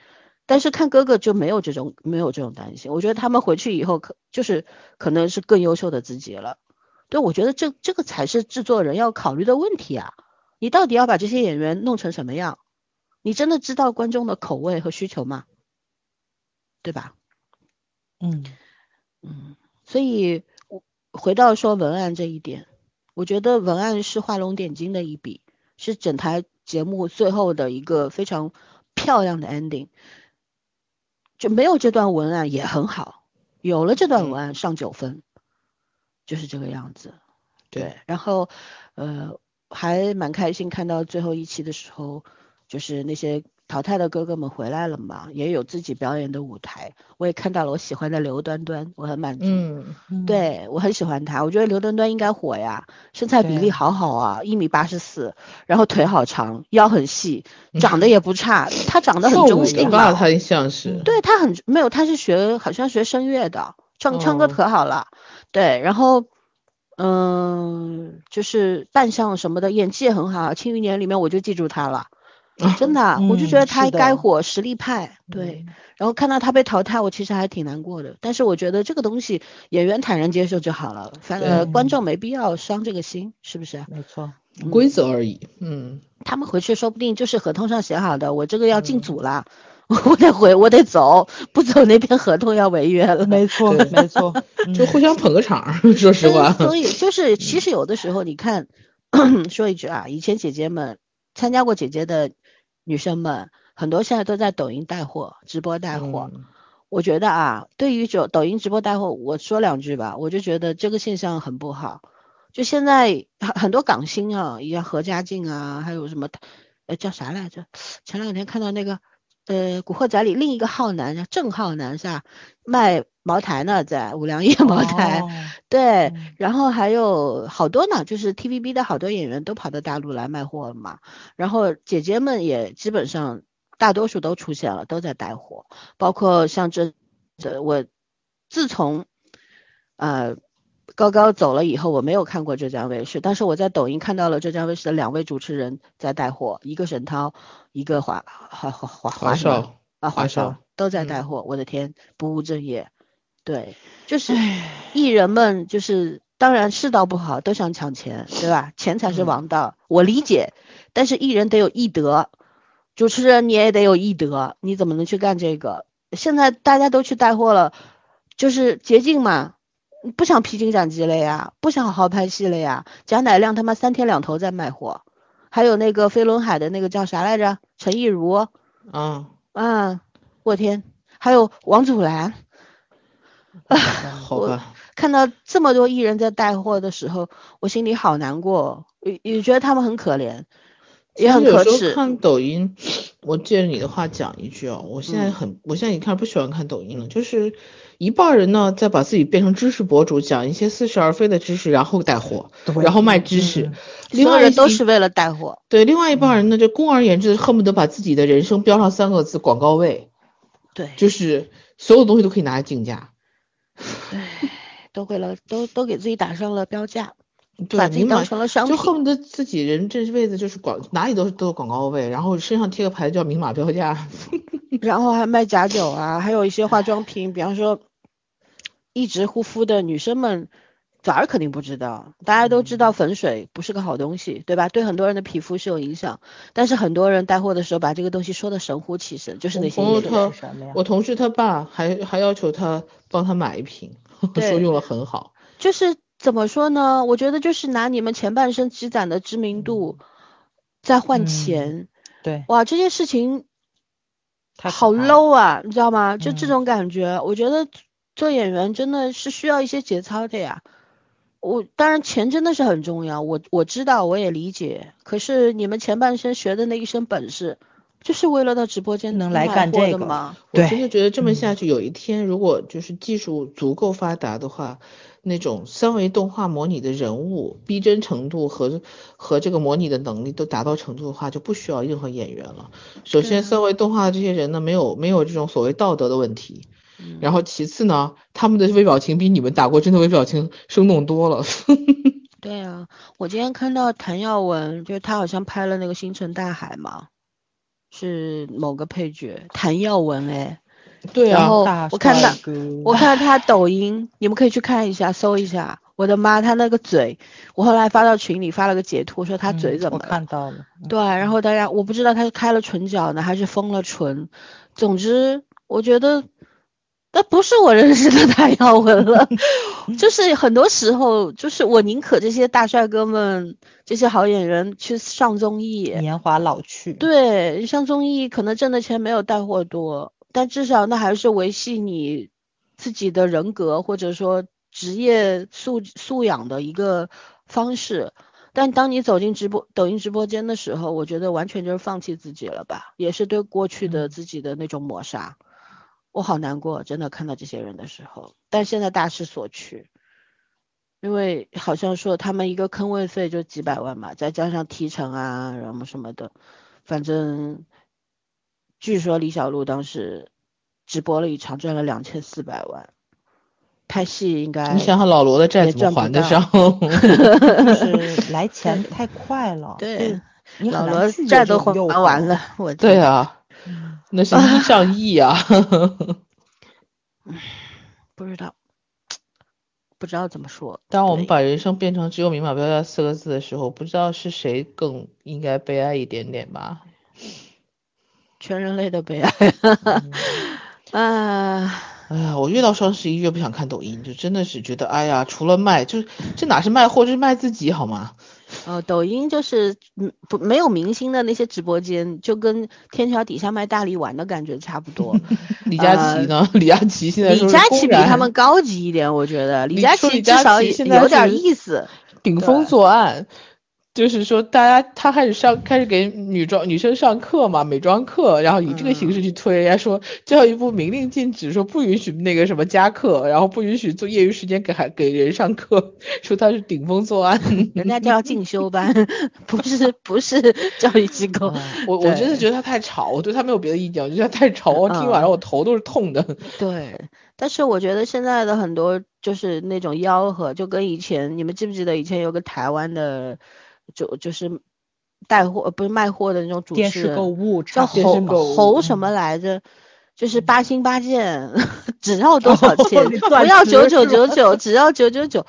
[0.46, 4.66] 但是看哥哥就没有这种没有这种担心，我觉得他们回去以后可就是
[4.98, 6.58] 可能是更优秀的自己了。
[7.08, 10.12] 对，我觉得这这个才是制作人要考虑的问题啊！
[10.60, 12.58] 你到底要把这些演员弄成什么样？
[13.24, 15.46] 你真的知道观众的口味和需求吗？
[16.84, 17.16] 对吧？
[18.20, 18.44] 嗯
[19.22, 19.56] 嗯，
[19.86, 22.68] 所以我回到说文案这一点，
[23.14, 25.42] 我觉得文案是画龙点睛的一笔，
[25.78, 28.52] 是整台节目最后的一个非常
[28.94, 29.88] 漂亮的 ending。
[31.38, 33.26] 就没有这段文案也很好，
[33.62, 35.24] 有了这段文案上九分，
[36.26, 37.14] 就是这个样子。
[37.70, 38.50] 对，然后
[38.96, 42.24] 呃还蛮开心看到最后一期的时候，
[42.74, 49.46] 就是那些淘汰的哥哥们回来了嘛，也有自己表演的舞台，我也看到了我喜欢的刘端端，我很满足。
[49.46, 55.36] 嗯，嗯，对我很喜欢他，我觉得刘端端应该火呀，身材比例好好啊，一米八十四，
[55.68, 57.46] 然后腿好长，腰很细，
[57.80, 64.48] 长得也不差， 他长得很中性嘛，吧，他像是，嗯对他很没有，他是学好像学声乐的，唱唱歌哦。
[64.48, 65.10] 可好了，
[65.52, 66.26] 对，然后
[66.98, 72.08] 嗯，就是扮相什么的，演技也很好，《庆余年》里面我就记住他了，
[72.78, 75.64] 真的，啊我就觉得嗯他该火，实力派，对。
[75.68, 78.18] 嗯然后看到他被淘汰，我其实还挺难过的。
[78.20, 83.86] 但是我觉得这个东西演员坦然接受就好了，反呃观众没必要伤这个心，是不是？
[83.88, 84.34] 没错，
[84.72, 89.46] 规则而已，嗯，他们回去说不定就是合同上写好的，我这个要进嗯组了，
[89.88, 93.28] 我得回，我得走，不走那边合同要违约了。
[93.28, 94.34] 没错没错，
[94.66, 98.68] 嗯就互相捧个场，说实话，所以就是，其实有的时候你看，
[99.50, 100.98] 说一句啊，以前姐姐们
[101.36, 102.32] 参加过姐姐的
[102.84, 106.32] 女生们，很多现在都在抖音带货、直播带货。
[106.34, 106.46] 嗯
[106.90, 112.04] 我觉得啊，对于抖抖音直播带货，我说两句吧，我就觉得这个现象很不好。
[112.52, 116.30] 就现在很很多港星啊，一样何家劲啊，还有什么，
[116.86, 117.66] 呃，叫啥来着？
[118.06, 119.00] 前两天看到那个，
[119.48, 122.22] 呃，《古惑仔》里另一个浩南叫郑浩南是吧？
[122.64, 125.22] 卖茅台呢，在五粮液茅台。
[125.22, 125.30] 哦
[125.70, 131.00] 对，嗯然后还有好多呢，就是 TVB 的好多演员都跑到大陆来卖货了嘛，
[131.36, 133.42] 然后姐姐们也基本上
[133.80, 135.66] 大多数都出现了，都在带货，
[135.98, 136.94] 包括像这，
[137.38, 137.86] 这我
[138.50, 139.06] 自从
[139.98, 140.36] 呃
[140.94, 147.34] 高高走了以后，我没有看过浙江卫视，但是我在抖音看到了浙江卫视的两位主持人在带货，一个沈涛，
[147.72, 152.90] 一个华华华华少，啊，华华少少都在带嗯货，我的天，不务正业，
[153.44, 153.76] 对，
[154.08, 154.34] 就是
[154.94, 158.72] 艺人们就是，当然世道不好，都想抢钱，对吧？
[158.78, 160.54] 钱才是嗯王道，我理解，
[160.94, 162.30] 但是艺人得有艺德，
[162.96, 165.86] 主持人你也得有艺德，你怎么能去干这个？
[166.12, 167.74] 现在大家都去带货了，
[168.38, 169.56] 就是捷径嘛。
[170.18, 172.84] 不想披荆斩棘了呀，不想好好拍戏了呀。
[173.06, 175.02] 贾乃亮他妈三天两头在卖货，
[175.50, 177.58] 还有那个飞轮海的那个叫啥来着？
[177.78, 178.48] 陈亦儒，
[178.92, 180.02] 嗯嗯，
[180.44, 180.84] 我天，
[181.20, 182.34] 还有王祖蓝，
[183.68, 187.30] 啊，好吧， 看到这么多艺人在带货的时候，
[187.60, 190.44] 我心里好难过，也也觉得他们很可怜，
[191.16, 191.94] 也很可耻。
[191.94, 192.76] 看抖音，
[193.22, 197.54] 我借着你的话讲一句哦，我现在很，我现在已经开始不喜欢看抖音了，就是
[198.00, 202.52] 一半人呢在把自己变成知识博主，讲一些似是而非的知识，然后带货，
[202.82, 203.72] 然后卖知识，
[204.12, 210.10] 另外一都是为了带货，对，另外一半人呢，就公而言之，恨不得把自己的人生标上三个字广告位，
[210.74, 213.12] 对，就是所有东西都可以拿来竞价。
[214.92, 217.14] 都给了都都给自己打上了标价，
[217.70, 218.76] 对，把自己当明码成了商品。
[218.76, 224.08] 就恨不得自己人这辈子就是广哪里都是都是广告位，然后身上贴个牌子叫明码标价。
[224.82, 227.80] 然后还卖假酒啊，还有一些化妆品，比方说
[228.92, 230.50] 一直护肤的女生们，
[231.04, 234.70] 早儿肯定不知道，大家都知道粉水不是个好东西，对吧？
[234.70, 236.22] 对很多人的皮肤是有影响，
[236.54, 240.32] 但是很多人带货的时候把这个东西说的神乎其神，就是那些朋友他
[240.74, 243.98] 我同事他爸还还要求他帮他买一瓶，
[244.34, 245.34] 说用了很好。
[245.60, 247.04] 就是怎么说呢？
[247.04, 249.98] 我觉得就是拿你们前半生积攒的知名度
[250.82, 251.88] 在换嗯钱，
[252.24, 253.44] 对，哇，这件事情
[254.58, 256.16] 好 low 啊，你知道吗？
[256.16, 257.68] 就这嗯种感觉，我觉得
[258.16, 260.62] 做演员真的是需要一些节操的呀。
[261.44, 264.94] 我当然钱真的是很重要，我我知道，我也理解。
[265.04, 267.58] 可是你们前半生学的那一身本事，
[268.02, 270.38] 就是为了到直播间能来干这个吗？
[270.52, 274.80] 我对真的觉得这么下嗯去，有一天如果就是技术足够发达的话，
[275.22, 278.82] 那种三维动画模拟的人物逼真程度和
[279.18, 282.72] 和这个模拟的能力都达到程度的话，就不需要任何演员了。
[283.04, 286.62] 首先，三维动画的这些人呢，没有没有这种所谓道德的问题。
[287.04, 291.44] 嗯然后其次呢，他们的微表情比你们打过针的微表情生动多了。
[292.42, 292.88] 对啊，
[293.18, 297.08] 我今天看到谭耀文，就是他好像拍了那个《星辰大海》嘛，
[297.92, 300.60] 是某个配角谭耀文哎，
[301.14, 302.30] 对啊，然后我看到
[302.84, 305.80] 我看到他抖音，你们可以去看一下，搜一下。
[305.96, 307.20] 我的妈，他那个嘴，
[307.54, 310.08] 我后来发到群里发了个截图，说他嘴怎么了？
[310.10, 314.28] 看到了，嗯对，然后大家我不知道他是开了唇角呢，还是封了唇。
[314.74, 316.24] 总之，我觉得
[317.16, 319.30] 那不是我认识的谭耀文了。
[320.00, 323.56] 就是很多时候，就是我宁可这些大帅哥们、
[323.86, 332.30] 这些好演员去上综艺，年华老去，对，上综艺可能挣的钱没有带货多，但至少那还是维系你
[332.78, 337.10] 自己的人格或者说职业素素养的一个
[337.46, 338.12] 方式。
[338.54, 345.38] 但当你走进直播抖音直播间的时候，我觉得完全就是放弃自己了吧，也是对过去的嗯自己的那种抹杀。
[346.14, 349.90] 我好难过，真的看到这些人的时候，但现在大势所趋。
[351.02, 356.32] 因为好像说他们一个坑位费就几百万嘛，再加上提成啊，什么什么的，
[356.86, 357.66] 反正
[358.80, 360.32] 据说李小璐当时
[360.86, 362.88] 直播了一场赚了两千四百万，
[363.90, 366.50] 拍戏应该你想想老罗的债也怎么还得上？
[366.80, 370.22] 就是来钱太快了，对
[370.60, 373.42] 你老罗债都还完了，，我对，啊，
[374.12, 375.38] 那是一上亿啊！
[378.16, 378.54] 不知道，
[379.98, 380.82] 不知道怎么说。
[380.90, 386.82] 当我们把人生变成只有明码标价四个字的时候，不知道是谁更应该悲哀一点点吧？
[388.40, 389.32] 全人类的悲哀
[390.92, 391.74] 啊！
[392.10, 398.16] 哎呀，我越到双十一越不想看抖音，就真的是觉得，哎呀，除了卖，就是这哪是卖货，这是卖自己好吗？
[398.66, 405.16] 哦，抖音就是嗯不没有明星的那些直播间，就跟天桥底下卖大力丸的感觉差不多。
[405.66, 406.48] 李佳琦呢？
[406.54, 411.88] 李佳琦现在李佳琦比他们高级一点，我觉得李佳琦至少有点是意思。
[412.22, 413.28] 顶风作案，
[413.94, 427.40] 就是说大家他开始上开始给女装女生上课嘛，美妆课，然后以这个形式去推，人家说教育部明令禁止，说不允许那个什么加课，然后不允许做业余时间给孩给人上课， 说他是顶风作案。
[427.76, 428.94] 人家叫进修班，
[429.46, 430.42] 不是不是
[430.80, 431.50] 教育机构。
[431.50, 436.26] 嗯我我真的觉得他太吵，我对他没有别的意见，我觉得他太吵，我听完了我头都是痛的。
[436.58, 437.00] 对，
[437.36, 443.38] 但是我觉得现在的很多就是那种吆喝，就跟以前你们记不记得以前有个台湾的，
[443.94, 444.62] 就就是
[445.28, 449.62] 带货呃不是卖货的那种主持人，购物叫差不多侯电视购物侯什么来着？
[450.16, 451.50] 就是八星八件，
[452.00, 453.04] 只要多少 钱？
[453.12, 455.44] 你不要九九九九，只要九九九。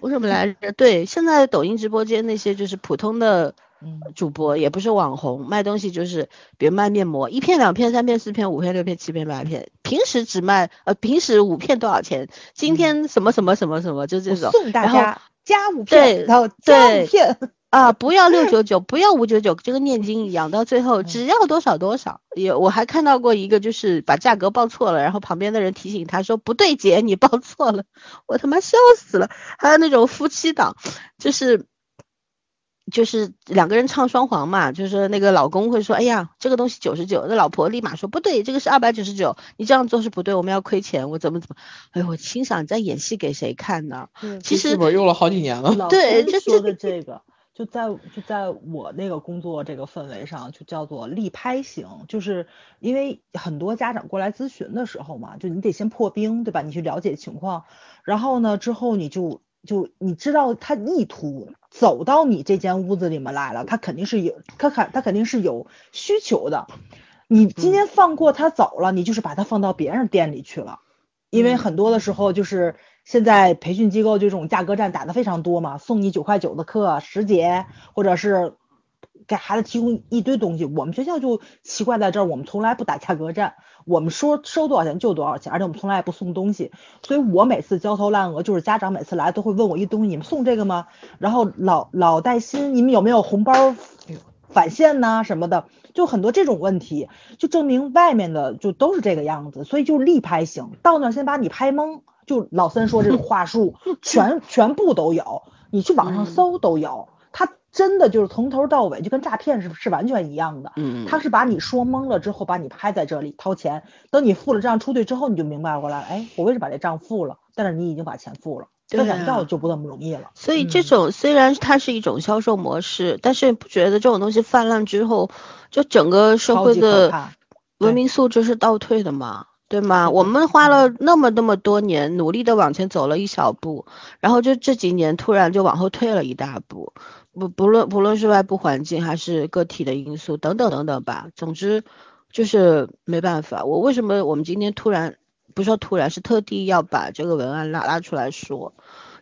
[0.00, 0.72] 侯什么来着？
[0.72, 12.28] 对，现在抖音直播间那些就是普通的嗯主播，也不是网红，卖东西就是比如卖面膜，一片、两片、三片、四片、五片、六片、七片、八片，平时只卖呃平时五片多少钱？
[12.54, 14.50] 今天什么什么什么什么，就这种。
[14.50, 17.38] 送大然后家加五对片，然后加对五片，
[17.70, 22.20] 啊，不要六九九，不要五九九，就跟念经一样，到最后只要多少多少。
[22.34, 27.84] 也我还看到过一个，就是把价格报错了，然后旁边的人提醒他说不对姐，你报错了，
[28.26, 29.30] 我他妈笑死了。
[29.58, 30.76] 还有那种夫妻档，
[31.18, 31.64] 就是
[32.92, 41.56] 就是两个人唱双簧嘛，就是那个老公会说，哎呀，这个东西九十九，那老婆立马说不对，这个是二百九十九，你这样做是不对，我们要亏钱，我怎么怎么，
[41.90, 44.08] 哎呦，我心想你在演戏给谁看呢？
[44.42, 45.88] 其实这剧本用了好几年了。
[45.88, 47.22] 对这公说的这个，
[47.54, 52.46] 就在就在我那个工作这个氛围上，就叫做立拍型，就是
[52.78, 56.62] 因为很多家长过来咨询的时候嘛，就你得先破冰，对吧？
[56.62, 57.64] 你去了解情况，
[58.04, 66.66] 然后呢，之后你就就你知道他意图走到你这间屋子里面来了，他肯定是有他肯他肯定是有需求的。
[67.28, 70.78] 你今天放过他走了，你就是把他放到别人店里去了。
[71.28, 78.54] 因为很多的时候就是现在培训机构这种价格战打的非常多嘛，送你九块九的课十节，或者是
[79.26, 80.64] 给孩子提供一堆东西。
[80.64, 83.54] 我们学校就奇怪在这儿，我们从来不打价格战，
[83.86, 86.72] 我们说收多少钱就多少钱，而且我们从来也不送东西。
[87.02, 90.88] 所以我每次焦头烂额，就是家长每次来都会问我一东西，你们送这个吗？
[91.18, 93.76] 然后老老带新，你们有没有红包
[94.48, 95.66] 返现呐什么的？
[95.94, 97.08] 就很多这种问题，
[97.38, 102.00] 就证明外面的就都是这个样子，所以就立拍型，到那先把你拍懵。
[102.26, 107.08] 就老三说这种话术， 全全部都有，你去网上搜都有。
[107.76, 110.72] 他真的就是从头到尾就跟诈骗是是完全一样的。
[110.76, 117.36] 嗯，他是把你说懵了之后，把你拍在这里掏钱，等你付了账出去之后，你就明白过来了，哎，我为什么把这账付了？
[117.54, 120.30] 但是你已经把钱付了，对啊要想要就不那么容易了。
[120.34, 125.30] 所以这种虽然它是一种销售模式，但是不觉得这种东西泛滥之后，
[125.70, 127.12] 就整个社会的
[127.78, 129.46] 文明素质是倒退的嘛？
[129.68, 130.10] 对吗？
[130.10, 133.86] 我们花了那么那么多年，努力的往前走了一小步，
[134.20, 136.92] 然后就这几年突然就往后退了一大步，
[137.38, 141.84] 不不论不论是外部环境还是个体的因素等等等等吧，总之
[142.32, 143.64] 就是没办法。
[143.64, 145.18] 我为什么我们今天突然
[145.54, 148.74] 不是说突然，是特地要把这个文案拉拉出来说，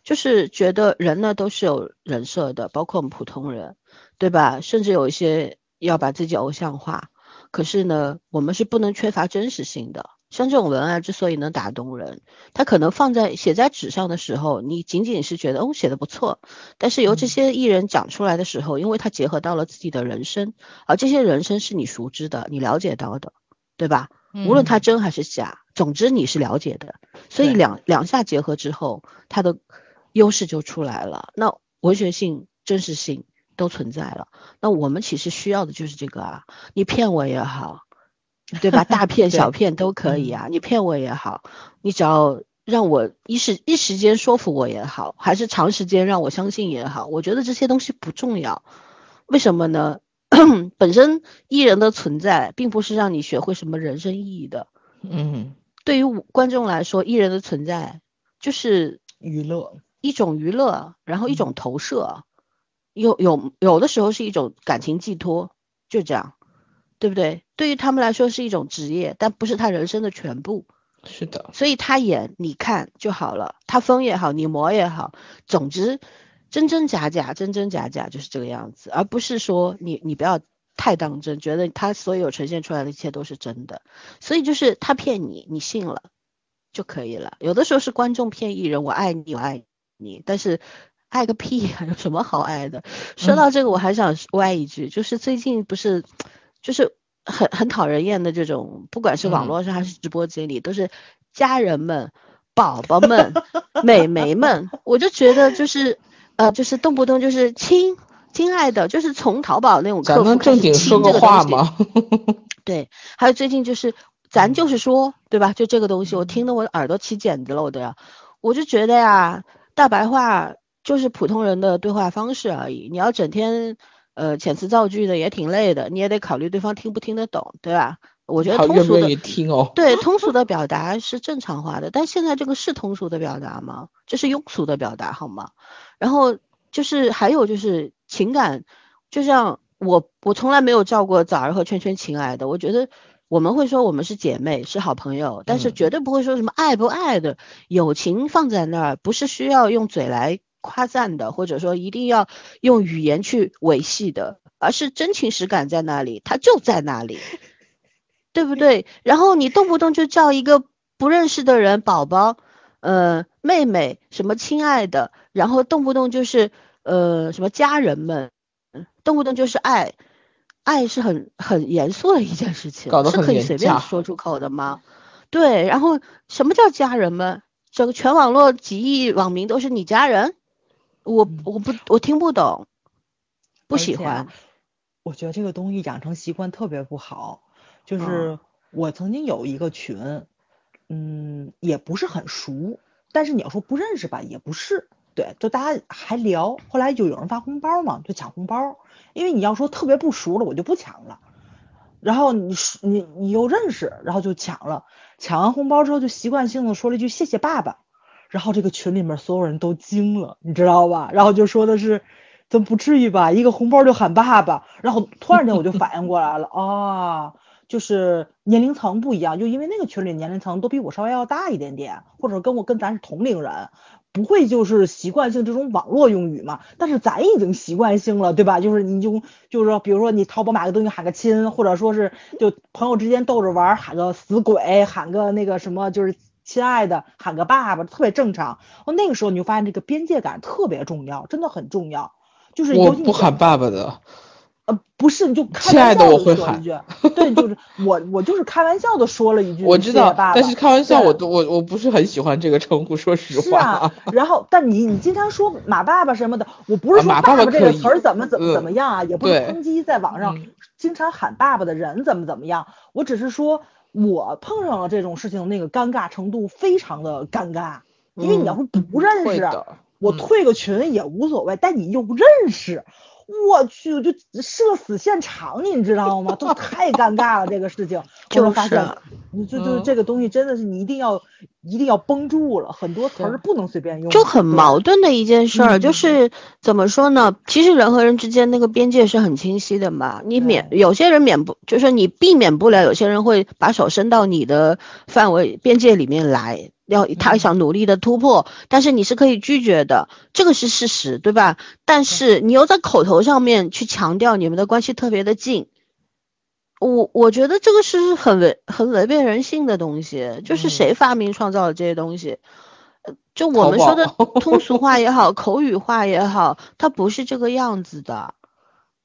[0.05, 3.77] 就是觉得人呢都是有人设的，包括我们普通人，
[4.19, 4.61] 对吧？
[4.61, 7.11] 甚至有一些要把自己偶像化，
[7.51, 10.11] 可是呢，我们是不能缺乏真实性的。
[10.35, 12.21] 像这种文案之所以能打动人，
[12.55, 16.41] 它可能放在写在纸上的时候，你仅仅是觉得哦写的不错，
[16.77, 20.53] 但是由这些艺人讲出来的时候，因为他结合到了自己的人生，
[20.87, 23.33] 而这些人生是你熟知的，你了解到的，
[23.77, 24.09] 对吧？
[24.35, 26.97] 无论它真还是假，总之你是了解的，
[27.31, 29.59] 所以两两下结合之后，它的
[30.11, 31.29] 优势就出来了。
[31.37, 33.23] 那文学性、真实性
[33.55, 34.27] 都存在了。
[34.61, 36.43] 那我们其实需要的就是这个啊，
[36.75, 37.83] 你骗我也好，
[38.61, 38.85] 对吧？
[38.85, 41.43] 大骗小骗都可以啊，你骗我也好，
[41.83, 48.63] 你只要让我一时一时间说服我也好，还是长时间让我相信也好，我觉得这些东西不重要。
[49.27, 50.01] 为什么呢？
[50.79, 54.67] 本身艺人的存在并不是让你学会什么人生意义的。
[55.01, 58.01] 嗯，对于观众来说，艺人的存在
[58.41, 62.25] 就是娱乐，一种娱乐，然后一种投射，
[62.93, 65.55] 有有有的时候是一种感情寄托，
[65.89, 66.35] 就这样，
[67.05, 67.45] 对不对？
[67.55, 70.65] 对于他们来说是一种职业，但不是他人生的全部。
[71.05, 75.13] 是的，所以他演你看就好了，他疯也好，你魔也好，
[75.47, 76.01] 总之
[76.49, 80.41] 真真假假，真真假假就是这个样子，而不是说你你不要
[80.79, 83.83] 太当真，觉得他所有呈现出来的一切都是真的。
[84.19, 86.05] 所以就是他骗你，你信了
[86.73, 87.37] 就可以了。
[87.39, 89.63] 有的时候是观众骗艺人，我爱你，我爱
[89.99, 90.59] 你，但是
[91.11, 92.83] 爱个屁呀、有什么好爱的？
[93.19, 96.03] 说到这个，我还想歪一句，就是最近不是
[96.65, 96.97] 就是。
[97.27, 100.91] 很很讨人厌的这种，不管是网络上还是直播间里，都是
[101.33, 102.13] 家人们、
[102.55, 103.33] 宝宝们、
[103.83, 105.99] 美眉们，我就觉得就是
[106.37, 107.97] 呃，就是动不动就是亲
[108.35, 111.75] 亲爱的，就是从淘宝那种客服正经说个话吗？
[112.63, 113.95] 对，还有最近就是
[114.29, 115.55] 咱就是说，对吧？
[115.55, 117.97] 就这个东西，我听得我耳朵起茧子了，我都要。
[118.43, 122.91] 我就觉得呀，大白话就是普通人的对话方式而已。
[122.93, 123.79] 你要整天
[124.15, 127.99] 呃遣词造句的也挺累的，你也得考虑对方听不听得懂，对吧？
[128.27, 129.09] 我觉得通俗的？
[129.75, 133.89] 对 通俗的表达是正常化的，但现在这个是通俗的表达吗？
[134.07, 135.51] 这是庸俗的表达好吗？
[135.99, 136.39] 然后
[136.73, 138.65] 就是还有就是情感，
[139.11, 142.89] 就像我我从来没有照过枣儿和圈圈亲爱的，我觉得
[143.29, 147.37] 我们会说我们是姐妹是好朋友，但是嗯绝对不会说什么爱不爱的，
[147.69, 152.27] 友情放在那儿不是需要用嘴来夸赞的，或者说一定要
[152.63, 157.19] 用语言去维系的，而是真情实感在那里，它就在那里。
[158.33, 158.85] 对不对？
[159.05, 160.65] 然后你动不动就叫一个
[160.99, 162.37] 不认识的人宝宝，
[162.81, 166.51] 呃妹妹，什么亲爱的，然后动不动就是
[166.83, 168.33] 呃什么家人们，
[169.05, 169.93] 动不动就是爱，
[170.65, 174.83] 爱是很很严肃的一件事情，是可以随便说出口的吗？
[175.31, 177.41] 对，然后什么叫家人们？
[177.71, 180.35] 整个全网络几亿网民都是你家人？
[181.05, 182.67] 我我不我听不懂，
[183.69, 184.27] 不喜欢。
[185.03, 187.43] 我觉得这个东西养成习惯特别不好。
[187.85, 188.39] 就嗯是
[188.71, 190.25] 我曾经有一个群，
[190.89, 192.81] 嗯，也不是很熟，
[193.13, 194.89] 但是你要说不认识吧，也不是。
[195.15, 198.79] 对，就大家还聊，后来就有人发红包嘛，就抢红包。
[199.13, 201.21] 因为你要说特别不熟了，我就不抢了。
[202.01, 204.87] 然后你熟你你又认识，然后就抢了。
[205.19, 207.84] 抢完红包之后，就习惯性的说了一句谢谢爸爸。
[208.35, 211.09] 然后这个群里面所有人都惊了，你知道吧？
[211.13, 212.03] 然后就说的是，
[212.51, 213.31] 怎么不至于吧？
[213.31, 214.65] 一个红包就喊爸爸。
[214.83, 217.35] 然后突然间我就反应过来了， 啊，
[217.69, 223.69] 就是年龄层不一样，就因为那个群里年龄层都比我稍微要大一点点，或者跟我跟咱是同龄人，
[224.11, 226.59] 不会就是习惯性这种网络用语嘛。
[226.77, 228.59] 但是咱已经习惯性了，对吧？
[228.59, 236.17] 就是你就就是说，比如说你淘宝买个东西喊个亲，或者说是就朋友之间逗着玩喊个死鬼，喊个那个什么就是。
[236.45, 238.59] 亲爱的，喊个爸爸，特别正常。
[238.85, 242.13] 哦，那个时候你就发现这个边界感特别重要，真的很重要。
[242.55, 244.01] 就是我不喊爸爸的，
[244.67, 253.43] 呃，不是，你就开玩笑地我会喊说一句，对，就是我我就是开玩笑的说了一句， 我知道，但是开玩笑，对我都我我不是很喜欢这个称呼，说实话。
[253.43, 260.47] 是啊， 然后但你你经常说马爸爸什么的，我不是说啊马爸爸爸这个词儿怎么怎么嗯怎么样啊，也不是抨击在网上嗯
[260.79, 263.63] 经常喊爸爸的人怎么怎么样，我只是说
[263.95, 267.79] 我碰上了这种事情，那个尴尬程度非常的尴尬，
[268.15, 269.65] 因为你要是不认识，嗯
[270.01, 272.85] 我退个群也无所谓，但你又不认识。
[273.27, 276.35] 我去，我就社死现场，你知道吗？
[276.37, 278.03] 都太尴尬了，这个事情。
[278.31, 278.91] 就是发现是，
[279.31, 281.23] 你就就嗯这个东西真的是你一定要
[281.63, 286.31] 一定要绷住了，很多词儿不能随便用，就很矛盾的一件事儿，就嗯是
[286.61, 287.37] 怎么说呢？
[287.47, 290.21] 其实人和人之间那个边界是很清晰的嘛。
[290.25, 301.57] 你免有些人免不，就是你避免不了，有些人会把手伸到你的范围边界里面来，要他嗯想努力的突破，但是你是可以拒绝的，这个是事实，对吧？
[301.85, 305.69] 但是你又在口头上面去强调你们的关系特别的近。
[306.81, 312.39] 我我觉得这个是很违很违背人性的东西，就是嗯谁发明创造了这些东西？
[313.03, 314.07] 呃就我们说的
[314.41, 318.35] 通俗话也好，口语化也好，它不是这个样子的，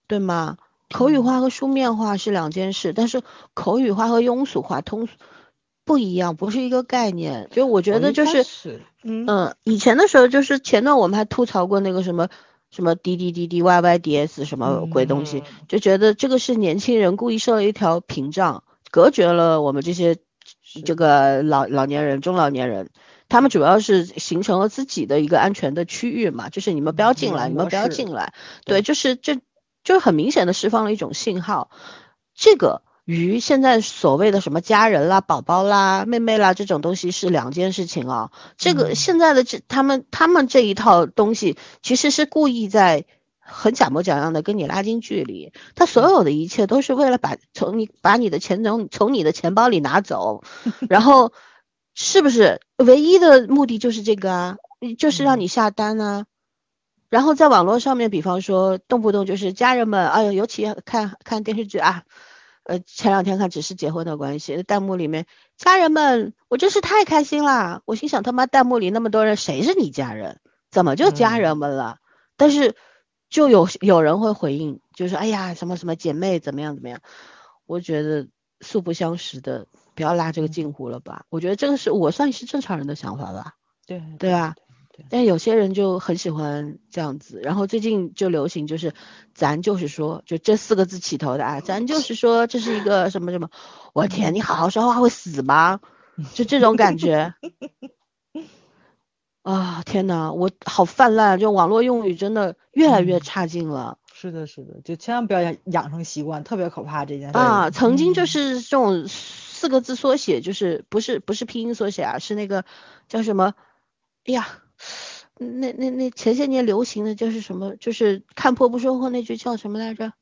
[0.08, 0.58] 对吗？
[0.92, 3.22] 口语化和书面化是两件事，但是
[3.54, 5.14] 口语化和庸俗化、通俗
[5.90, 7.50] 不一样，不是一个概念。
[7.52, 9.26] 就我觉得就是，是嗯。
[9.28, 12.30] 嗯，以前的时候就是前段我们还吐槽过那个什么
[12.70, 15.66] 什么滴滴滴滴 Y Y D S 什么鬼东西，嗯。
[15.68, 20.18] 就觉得这个是年轻人故意设了一条屏障，隔绝了我们这些
[20.86, 22.92] 这个老老年人、中老年人。
[23.28, 28.82] 他们主要是形成了自己的一个安全的区域嘛，就是你们不要进来，嗯你们不要进来，对。
[28.82, 29.40] 对，就是这
[29.84, 31.72] 就是很明显的释放了一种信号。
[32.36, 38.32] 这个与现在所谓的什么家人啦、宝宝啦、妹妹啦这种东西是两件事情啊。
[38.56, 43.06] 这个嗯现在的这他们他们这一套东西其实是故意在
[43.40, 50.44] 很假模假样的跟你拉近距离，他所有的一切都是为了把从你把你的钱从从你的钱包里拿走，
[50.88, 51.34] 然后
[51.96, 54.58] 是不是唯一的目的就是这个啊？
[55.00, 56.26] 就是让你下单啊。
[57.10, 62.04] 然后在网络上面，比方说动不动就是家人们，哎呦，尤其看看电视剧啊，
[62.70, 65.26] 呃，前两天看只是结婚的关系，弹幕里面
[65.58, 67.82] 家人们，我真是太开心啦！
[67.86, 70.40] 我心想他妈弹幕里那么多人，谁是你家人？
[70.70, 71.98] 怎么就家人们了？
[72.38, 72.76] 但是
[73.28, 77.02] 就有有人会回应，就是哎呀什么什么姐妹怎么样怎么样，
[77.66, 78.28] 我觉得
[78.62, 79.66] 素不相识的，
[79.96, 81.26] 不要拉这个近乎了吧？
[81.30, 83.56] 我觉得这个是我算是正常人的想法吧。
[83.88, 84.54] 对对吧？
[85.10, 88.94] 但有些人就很喜欢这样子，然后最近就流行就是，
[89.34, 93.50] 咱就是说，就这四个字起头的啊，咱就是说这是一个什么什么，
[93.94, 95.80] 我天，你好好说话会死吗？
[96.34, 97.34] 就这种感觉。
[99.42, 103.98] 啊天呐，我好泛滥，就网络用语真的越来越嗯差劲了。
[104.14, 107.38] 是的，是的，就千万不要养养成习惯，特别可怕这件事。
[107.38, 112.66] 啊，曾经就嗯是这种四个字缩写，就是不是不是拼音缩写啊，是那个
[113.08, 113.54] 叫什么？
[114.26, 114.48] 哎呀，
[115.38, 117.76] 那那那前些年流行的就是什么？
[117.78, 120.14] 就是看破不说破那句叫什么来着？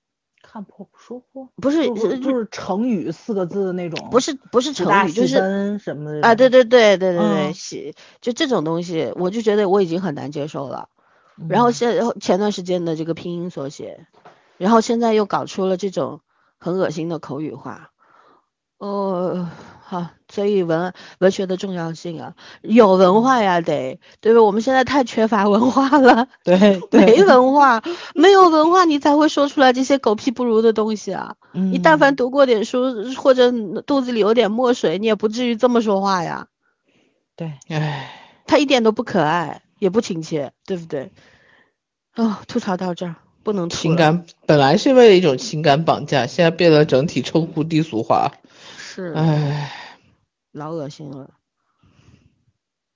[0.43, 10.89] 看破不说破，不是就是就是成语四个字的那种，不是不是成语，就是什么的啊，对对对对对对，嗯就这种东西，我就觉得我已经很难接受了。
[11.39, 14.07] 嗯然后现前段时间的这个拼音缩写，
[14.57, 16.21] 然后现在又搞出了这种
[16.57, 17.91] 很恶心的口语化，
[18.77, 19.49] 呃，
[19.89, 24.43] 哈，所以文文学的重要性啊，有文化呀，得对吧？
[24.43, 27.81] 我们现在太缺乏文化了 对没，文化，
[28.13, 31.35] 没有文化，你才会说出来这些狗屁不如的东西啊！
[31.53, 33.49] 你但凡嗯读过点书，或者
[33.83, 36.47] 肚子里有点墨水，你也不至于这么说话呀。
[37.37, 38.11] 对，唉，
[38.45, 41.11] 他一点都不可爱，也不亲切，对不对？
[42.17, 48.33] 哦，吐槽到这儿，不能吐了情感本来是为了一种情感绑架，现在变得整体称呼低俗化。
[49.03, 49.71] 是唉，
[50.51, 51.29] 老恶心了。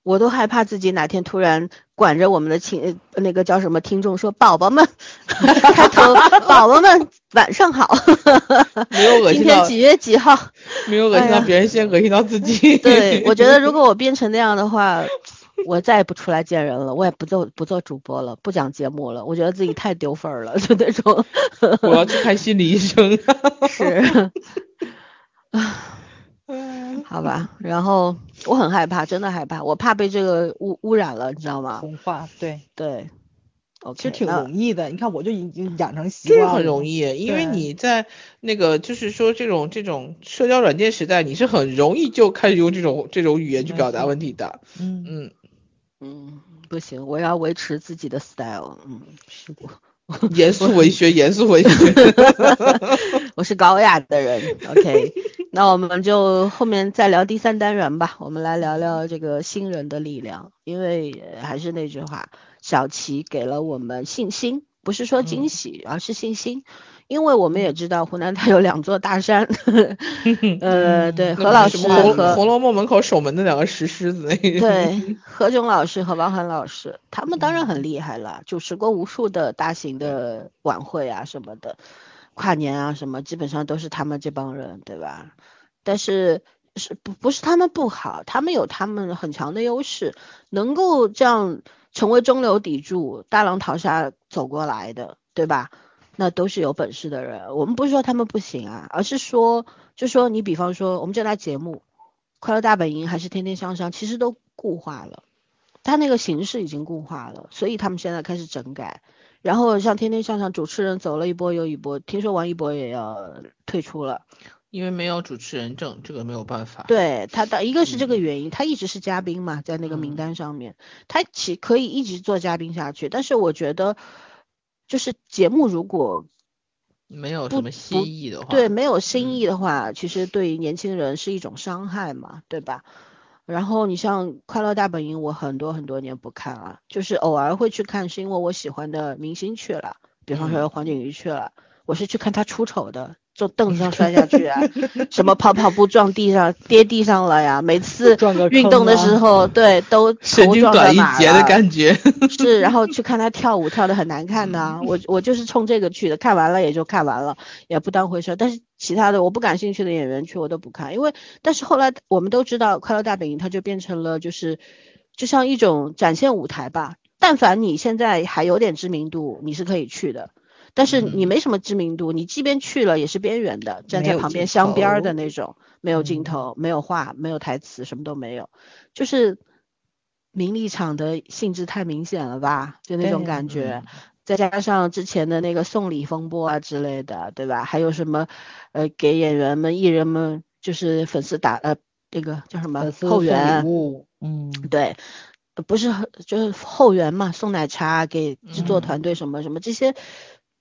[0.02, 4.84] 我都害怕自己哪天突然管着我们的亲呃那个叫什么听众说宝宝们，
[5.28, 7.94] 开头宝宝们晚上好，
[8.90, 10.36] 没有恶心到今天几月几号？
[10.88, 12.78] 没有恶心到别人，先恶心到自己。
[12.78, 15.04] 对，我觉得 如果我变成那样的话，
[15.66, 21.24] 我再也不出来见人了，我也不做不做主播了，不讲节目了，我觉得自己太丢份儿了，就那种
[21.82, 23.16] 我要去看心理医生。
[23.68, 24.32] 是。
[27.04, 28.16] 好吧，然后
[28.46, 31.78] 我很害怕，真的害怕，我怕被这个污污染了，你知道吗？
[31.80, 33.10] 红化，对，对
[33.96, 34.88] 其实挺容易的。
[34.90, 38.06] 你看，我就已经养成习就是惯了，很容易，因为你在
[38.40, 44.60] 那个就是说这种这种社交软件时代，你是很容易就开始用这种这种语言去表达问题的。
[44.78, 45.30] 嗯，嗯，
[46.00, 49.62] 嗯，不行，我要维持自己的 style，嗯，是的，
[50.34, 52.14] 严肃文学，严肃文学。
[53.34, 55.12] 我是高雅的人，OK，
[55.50, 62.28] 那我们就后面再聊第三单元吧，我们来聊聊这个新人的力量，因为呃还是那句话，
[62.60, 66.64] 小齐给了我们信心，不是说惊喜，而是信心。
[67.12, 69.46] 因为我们也知道湖南它有两座大山，
[70.62, 74.28] 呃，对，何老师红和红楼梦门口守门的两个石狮子。
[74.36, 81.76] 对， 何炅老师和王涵老师，他们当然很厉害了，主持过无数的大型的晚会啊什么的，
[82.32, 85.32] 跨年啊什么，基本上都是他们这帮人，对吧？
[85.84, 86.42] 但是
[86.76, 90.14] 是不不是他们不好，他们有他们很强的优势，
[90.48, 91.60] 能够这样
[91.92, 95.68] 成为中流砥柱、大浪淘沙走过来的，对吧？
[96.16, 97.54] 那都是有本事的人。
[97.56, 99.66] 我们不是说他们不行啊，而是说，
[99.96, 101.82] 就说你比方说我们这台节目，
[102.40, 105.22] 快乐大本营还是天天向上，其实都固化了，
[105.82, 109.02] 它那个形式已经固化了，所以他们现在开始整改。
[109.40, 114.22] 然后像天天向上主持人走了一波又一波，听说王一博也要退出了。
[114.70, 116.86] 因为没有主持人证，这个没有办法。
[116.88, 120.76] 对他的一个是这个原因，他一直是嘉宾嘛，在那个名嗯单上面，
[121.08, 123.10] 他其可以一直做嘉宾下去。
[123.10, 123.98] 但是我觉得，
[124.92, 126.26] 就是节目如果
[127.06, 132.84] 没有什么新意的话，对，没有新嗯意的话，其实对于年轻人是一种伤害嘛，对吧？
[133.46, 139.96] 然后你像《快乐大本营》，我很多很多年不看了，就是偶尔会去看，是因为我喜欢的明星去了，
[140.26, 141.52] 比方说嗯黄景瑜去了，
[141.86, 144.60] 我是去看他出丑的，从凳子上摔下去啊，
[145.10, 148.16] 什么跑跑步撞地上跌地上了呀，每次
[148.50, 151.96] 运动的时候，对，都 神经头撞到短一截的感觉。
[152.28, 157.36] 是，然后去看他跳舞，跳的很难看呐、我我就是冲这个去的，看完了也就看完了，
[157.68, 158.36] 也不当回事儿。
[158.36, 164.58] 但是其他的我不感兴趣的演员去我都不看，因为但是后来我们都知道，《快乐大本营》它就变成了就是
[165.16, 166.96] 就像一种展现舞台吧。
[167.18, 170.30] 但凡你现在还有点知名度，你是可以去的。
[170.74, 178.48] 但是你嗯没什么知名度，你即便去了也是边缘的，站在旁边镶边儿的那种，没有镜嗯头，没有话，没有台词，什么都没有，
[178.94, 179.38] 就是
[180.32, 183.82] 名利场的性质太明显了吧，就那种感觉。
[183.86, 183.88] 嗯
[184.24, 187.64] 再加上之前的那个送礼风波啊之类的，对吧？
[187.64, 188.28] 还有什么
[188.70, 191.74] 呃，给演员们、艺人们就是粉丝打呃
[192.12, 193.64] 那个叫什么后援
[194.20, 194.96] 嗯，对，
[195.56, 195.90] 呃不是
[196.24, 198.80] 就是后援嘛，送奶茶给制作嗯。
[198.80, 199.96] 团队什么什么这些，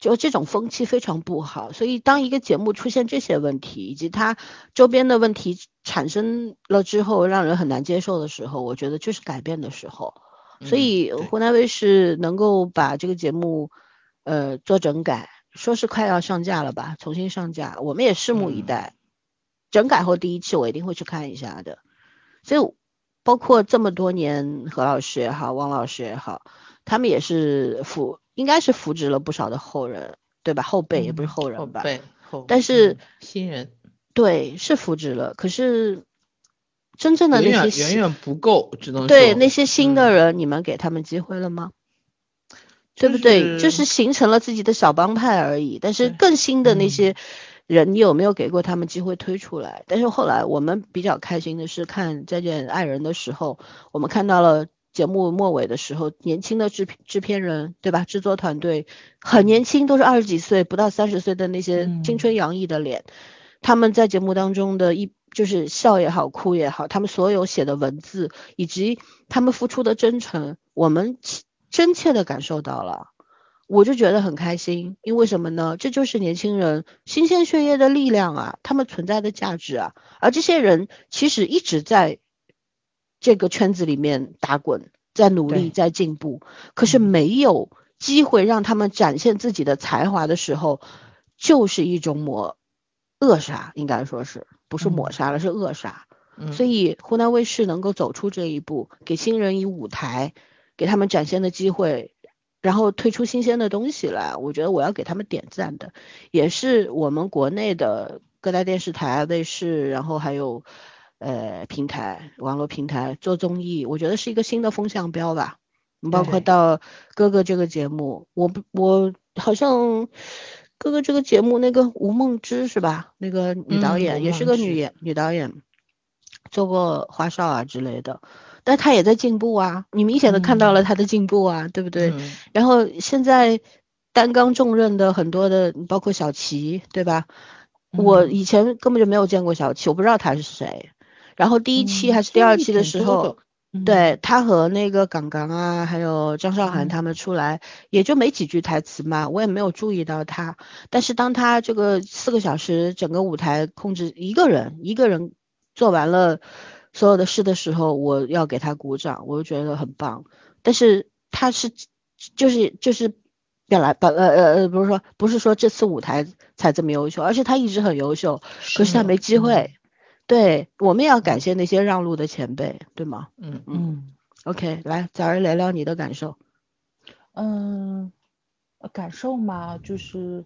[0.02, 1.72] 就这种风气非常不好。
[1.72, 4.36] 所以当一个节目出现这些问题，以及它
[4.74, 10.16] 周边的问题产生了之后，让人很难接受的时候，我觉得就是改变的时候。
[10.64, 13.70] 所嗯以湖南卫视能够把这个节目
[14.24, 18.96] 呃做整改，说是快要上架了吧，重新上架，我们也拭目以嗯待。
[19.72, 21.80] 整改后第一期我一定会去看一下的。
[22.44, 22.74] 所以
[23.24, 26.42] 包括这么多年，何老师也好，汪老师也好，
[26.86, 30.64] 他们也是扶，应该是扶植了不少的后人，对吧？
[30.64, 31.80] 后辈也不是嗯后人吧？
[31.80, 33.72] 后辈后，但是嗯新人
[34.14, 36.04] 对，是扶植了，可是
[36.98, 41.72] 真正的那些新远远不够，只能对那些新的嗯人，你们给他们机会了吗？
[42.94, 43.58] 就对不对？
[43.60, 45.80] 就是形成了自己的小帮派而已。
[45.80, 47.16] 但是更新的那嗯些
[47.66, 49.84] 人，你有没有给过他们机会推出来？
[49.88, 53.60] 但是后来我们比较开心的是，看《再见爱人》的时候，
[53.92, 58.04] 我们看到了节目末尾的时候，年轻的制片制片人，对吧？
[58.04, 58.88] 制作团队
[59.20, 63.04] 很年轻，都是二十几岁，不到三十岁的那些青嗯春洋溢的脸。
[63.62, 69.00] 他们在节目当中的一就是笑也好，哭也好，他们所有写的文字以及
[69.30, 71.18] 他们付出的真诚，我们
[71.70, 73.08] 真切的感受到了，
[73.68, 74.98] 我就觉得很开心。
[75.04, 75.78] 因为什么呢？
[75.78, 79.94] 这就是年轻人新鲜血液的力量啊，他们存在的价值啊。
[80.20, 82.18] 而这些人其实一直在
[83.22, 86.42] 这个圈子里面打滚，在努力，在进步，
[86.74, 90.82] 可是没有机会让他们展现自己的才华的时候，
[91.38, 92.58] 就是一种抹
[93.20, 94.46] 扼杀，应该说是。
[94.68, 96.08] 不是抹杀了，是扼杀。
[96.54, 100.34] 所以湖南卫视能够走出这一步，给新人以舞台，
[100.78, 102.16] 给他们展现的机会，
[102.62, 105.92] 然后推出新鲜的东西来，我觉得我要给他们点赞的。
[106.32, 110.64] 也是我们国内的各大电视台、卫视，然后还有
[111.22, 115.56] 呃平台、网络平台做综艺，我觉得是一个新的风向标吧。
[116.12, 116.82] 包括到
[117.14, 120.10] 哥哥这个节目，我我好像。
[120.84, 123.14] 哥哥这个节目，那个吴梦之是吧？
[123.20, 125.62] 那个女导演也是个女演女导演，
[126.50, 128.20] 做过花少啊之类的，
[128.64, 132.12] 但她也在进步啊，你明显的看到了她的进步啊，对不对？
[132.52, 133.60] 然后现在
[134.12, 137.26] 担纲重任的很多的，包括小齐，对吧？
[137.96, 140.90] 我以前根本就没有见过小齐，我不知道他是谁。
[141.42, 143.40] 然后第一期还是第二期的时候。
[143.86, 150.58] 对他和那个港港啊，还有张韶涵他们出来，也就没几句台词嘛，我也没有注意到他。
[150.90, 155.32] 但是当他这个四个小时整个舞台控制一个人一个人
[155.74, 156.42] 做完了
[156.92, 160.26] 所有的事的时候，我要给他鼓掌，我就觉得很棒。
[160.62, 161.72] 但是他是
[162.36, 163.14] 就是就是
[163.70, 166.28] 本来本呃呃呃不是说不是说这次舞台
[166.58, 168.42] 才这么优秀，而且他一直很优秀，
[168.76, 169.76] 可是他没机会。
[170.32, 173.28] 对，我们也要感谢那些让路的前辈，对吗？
[173.36, 174.14] 嗯嗯。
[174.46, 176.38] OK，来，早儿聊聊你的感受。
[177.34, 178.14] 嗯，
[178.94, 180.46] 感受嘛，就是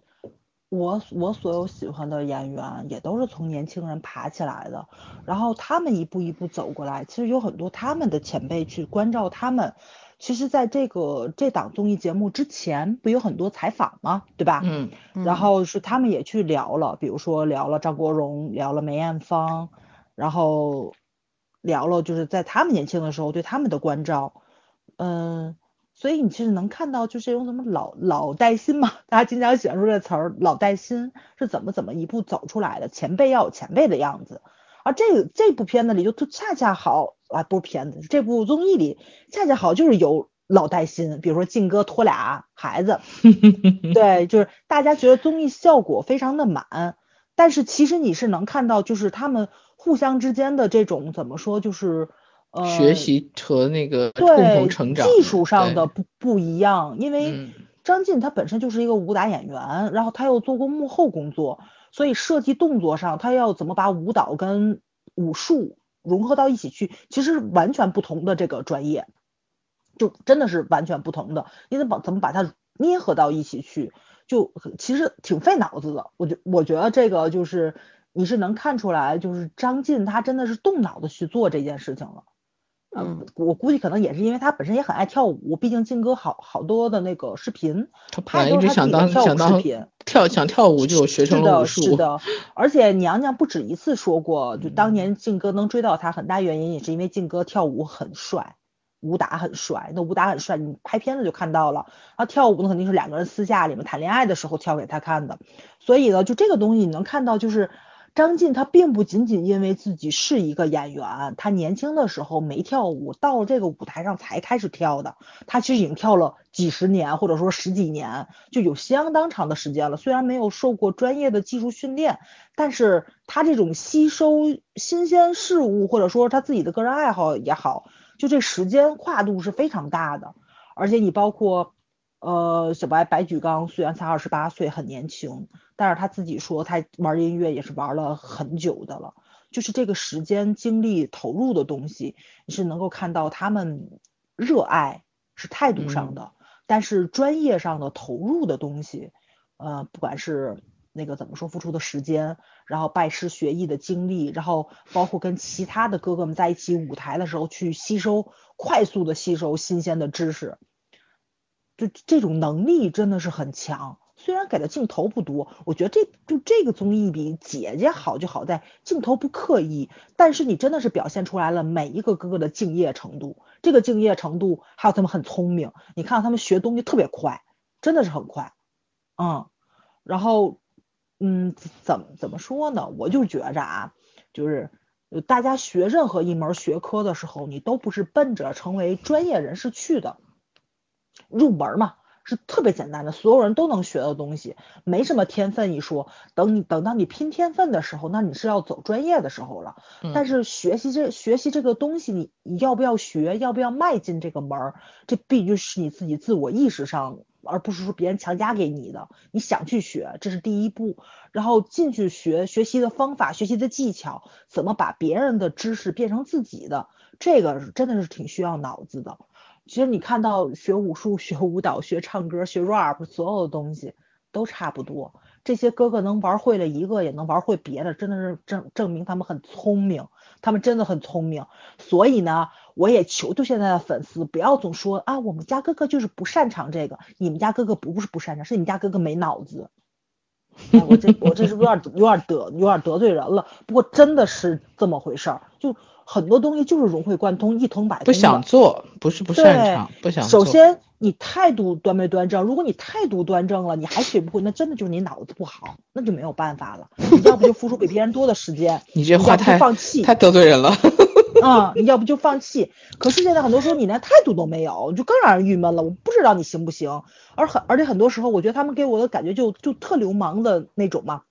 [0.70, 4.88] 我我所有喜欢的演员也都是从年轻人爬起来的，
[5.24, 9.72] 然后他们一步一步走过来，其实有很多他们的前辈去关照他们。
[10.18, 14.22] 其实，在这个这档综艺节目之前，不有很多采访吗？
[14.38, 14.62] 对吧？
[14.64, 14.90] 嗯。
[15.24, 19.68] 然后是他们也去聊了，比如说聊了张国荣，聊了梅艳芳，
[20.14, 20.94] 然后
[21.60, 24.32] 聊了就是在他们年轻的时候对他们的关照。
[24.96, 25.56] 嗯，
[25.92, 34.40] 所以你其实能看到，就是用什么老老带新嘛，大家经常喜欢说这词儿，老带新是怎么怎么一步走出来的，前辈要有前辈的样子。
[34.86, 38.98] 而这个这部片子里就恰恰好啊，不是片子，这部综艺里
[39.32, 43.00] 恰恰好就是有老带新，比如说靖哥拖俩孩子，
[43.94, 46.94] 对，就是大家觉得综艺效果非常的满，
[47.34, 52.08] 但是其实你是能看到，就是他们互相之间的这种怎么说，就是
[52.52, 57.50] 呃学习和那个共同成长，技术上的不不一样，因为
[57.82, 61.58] 张晋他本身就是一个武打演员，然后他又做过幕后工作。
[61.96, 64.82] 所以设计动作上，他要怎么把舞蹈跟
[65.14, 69.08] 武术融合到一起去，其实完全不同的这个专业，
[69.96, 71.46] 就真的是完全不同的。
[71.70, 73.94] 你怎么怎么把它捏合到一起去，
[74.26, 76.10] 就其实挺费脑子的。
[76.18, 77.74] 我觉我觉得这个就是
[78.12, 82.24] 你是能看出来，就是张晋他真的是动脑子去做这件事情了。
[82.94, 87.88] 嗯，我估计可能也是因为他本身也很爱跳舞，毕竟靖哥好好多的那个视频，
[88.24, 89.62] 他一直想当想当
[90.04, 91.82] 跳想跳舞就学成了武术。
[91.82, 92.42] 是的，是的。
[92.54, 98.54] 而且娘娘不止一次说过，就当年靖哥能追到他，很大原因也是因为靖哥跳舞很帅，
[99.00, 99.92] 武打很帅。
[99.94, 101.86] 那武打很帅，你拍片子就看到了。
[102.14, 105.38] 啊，跳舞那肯定是两个人私下里面谈恋爱的时候跳给他看的。
[105.80, 107.68] 所以呢，就这个东西你能看到，就是。
[108.16, 115.16] 张晋他并不仅仅因为自己是一个演员，他年轻的时候没跳舞，到了这个舞台上才开始跳的。
[115.46, 119.98] 他其实已经跳了几十年，或者说十几年，就有相当长的时间了。
[119.98, 122.18] 虽然没有受过专业的技术训练，
[122.54, 124.44] 但是他这种吸收
[124.74, 127.84] 新鲜事物，或者说他自己的个人爱好也好，
[128.18, 130.34] 就这时间跨度是非常大的。
[130.74, 131.74] 而且你包括。
[132.18, 139.14] 呃，小白白举纲虽然才二十八岁，很年轻，但是他自己说他玩音乐也是玩了很久的了。
[139.52, 142.16] 就是这个时间精力投入的东西，
[142.46, 144.00] 你是能够看到他们
[144.34, 145.04] 热爱
[145.34, 146.32] 是态度上的，
[146.66, 149.12] 但是专业上的投入的东西，
[149.56, 150.62] 呃，不管是
[150.92, 152.36] 那个怎么说付出的时间，
[152.66, 160.58] 然后拜师学艺的经历，然后包括跟其他的哥哥们在一起舞台的时候去吸收，快速的吸收新鲜的知识。
[161.76, 177.44] 就这种能力真的是很强，虽然给的镜头不多，我觉得这就这个综艺比姐姐好就好在镜头不刻意，但是你真的是表现出来了每一个哥哥的敬业程度，这个敬业程度还有他们很聪明，你看他们学东西特别快，
[177.80, 178.52] 真的是很快，
[179.16, 179.46] 嗯，
[180.02, 180.58] 然后
[181.20, 181.54] 嗯
[181.84, 182.88] 怎怎么说呢？
[182.98, 183.94] 我就觉着啊，
[184.32, 184.72] 就是
[185.28, 190.18] 大家学任何一门学科的时候，你都不是奔着成为专业人士去的，
[191.28, 191.94] 入门嘛。
[192.28, 196.08] 是特别简单的，所有人都能学的东西，没什么天分一说。
[196.34, 199.76] 等你等到你拼天分的时候，那你是要走专业的时候了。
[200.12, 204.74] 但是学习这学习这个东西，你你要不要学，要不要迈进这个门儿，
[205.06, 209.08] 这必须是你自己自我意识上，而不是说别人强加给你的。
[209.30, 210.96] 你想去学，这是第一步。
[211.30, 216.88] 然后进去学学习的方法、学习的技巧，怎么把别人的知识变成自己的，
[217.20, 219.18] 这个真的是挺需要脑子的。
[219.66, 223.94] 其实你看到学武术、学舞蹈、学唱歌、学 rap，所有的东西
[224.30, 225.14] 都差不多。
[225.42, 230.06] 这些哥哥能玩会了一个，也能玩会别的，真的是证证明他们很聪明，
[230.40, 231.46] 他们真的很聪明。
[231.78, 236.98] 所以呢，我也求求现在的粉丝，不要总说啊，我们家哥哥就是不擅长这个。
[237.18, 239.70] 你们家哥哥不是不擅长，是你家哥哥没脑子。
[240.88, 243.46] 我这我这是不是有点有点得有点得罪人了？
[243.66, 245.76] 不过真的是这么回事儿，就。
[246.08, 248.04] 很多东西就是融会贯通，一通百通。
[248.04, 250.28] 不想做，不是不擅长，不想。
[250.28, 252.44] 首先，你态度端没端正？
[252.44, 256.86] 如果你态度端正了，你还学不会，那真的就是你脑子不好，那就没有办法了。
[257.10, 260.76] 你要不就付出比别人多的时间， 你这话太放弃，太得罪人了。
[261.42, 262.70] 啊， 你要不就放弃。
[262.98, 265.82] 可是现在很多时候你连态度都没有，就更让人郁闷了。
[265.82, 267.02] 我不知道你行不行，
[267.34, 271.22] 而很而且很多时候，我觉得他们给我的感觉就就特流氓的那种嘛，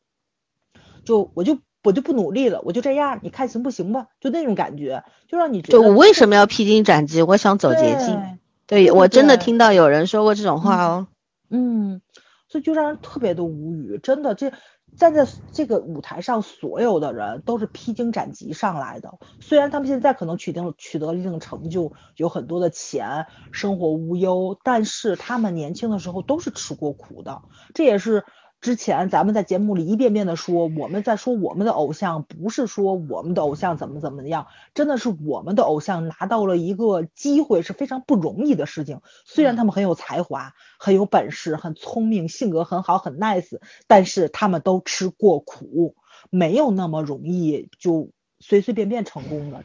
[1.05, 1.59] 就我就。
[1.85, 4.07] 我就不努力了，我就这样，你看行不行吧？
[4.19, 5.79] 就那种感觉，就让你觉得。
[5.79, 7.21] 我为什么要披荆斩棘？
[7.21, 8.39] 我想走捷径。
[8.67, 11.07] 对我真的听到有人说过这种话哦。
[11.51, 12.01] 嗯，
[12.49, 13.99] 所以就让人特别的无语。
[14.01, 14.51] 真的，这
[14.97, 19.19] 站在这个舞台上，所有的人都是披荆斩棘上来的。
[19.39, 27.43] 虽然他们现在可能取得取得了一定成就，有很多的钱，生活无忧，但是他们年轻的时候都是吃过苦的。
[27.75, 28.25] 这也是。
[28.65, 39.01] 之前咱们在节目里一遍遍的说，我们在说我们的偶像，不是说我们的偶像怎么怎么样，真的是我们的偶像拿到了一个机会是非常不容易的事情。
[39.23, 45.93] 虽然他们很有才华、很有本事、很聪明、性格很好、很 nice，但是他们都吃过苦，
[46.31, 48.09] 没有那么容易就
[48.39, 49.63] 随随便便成功的。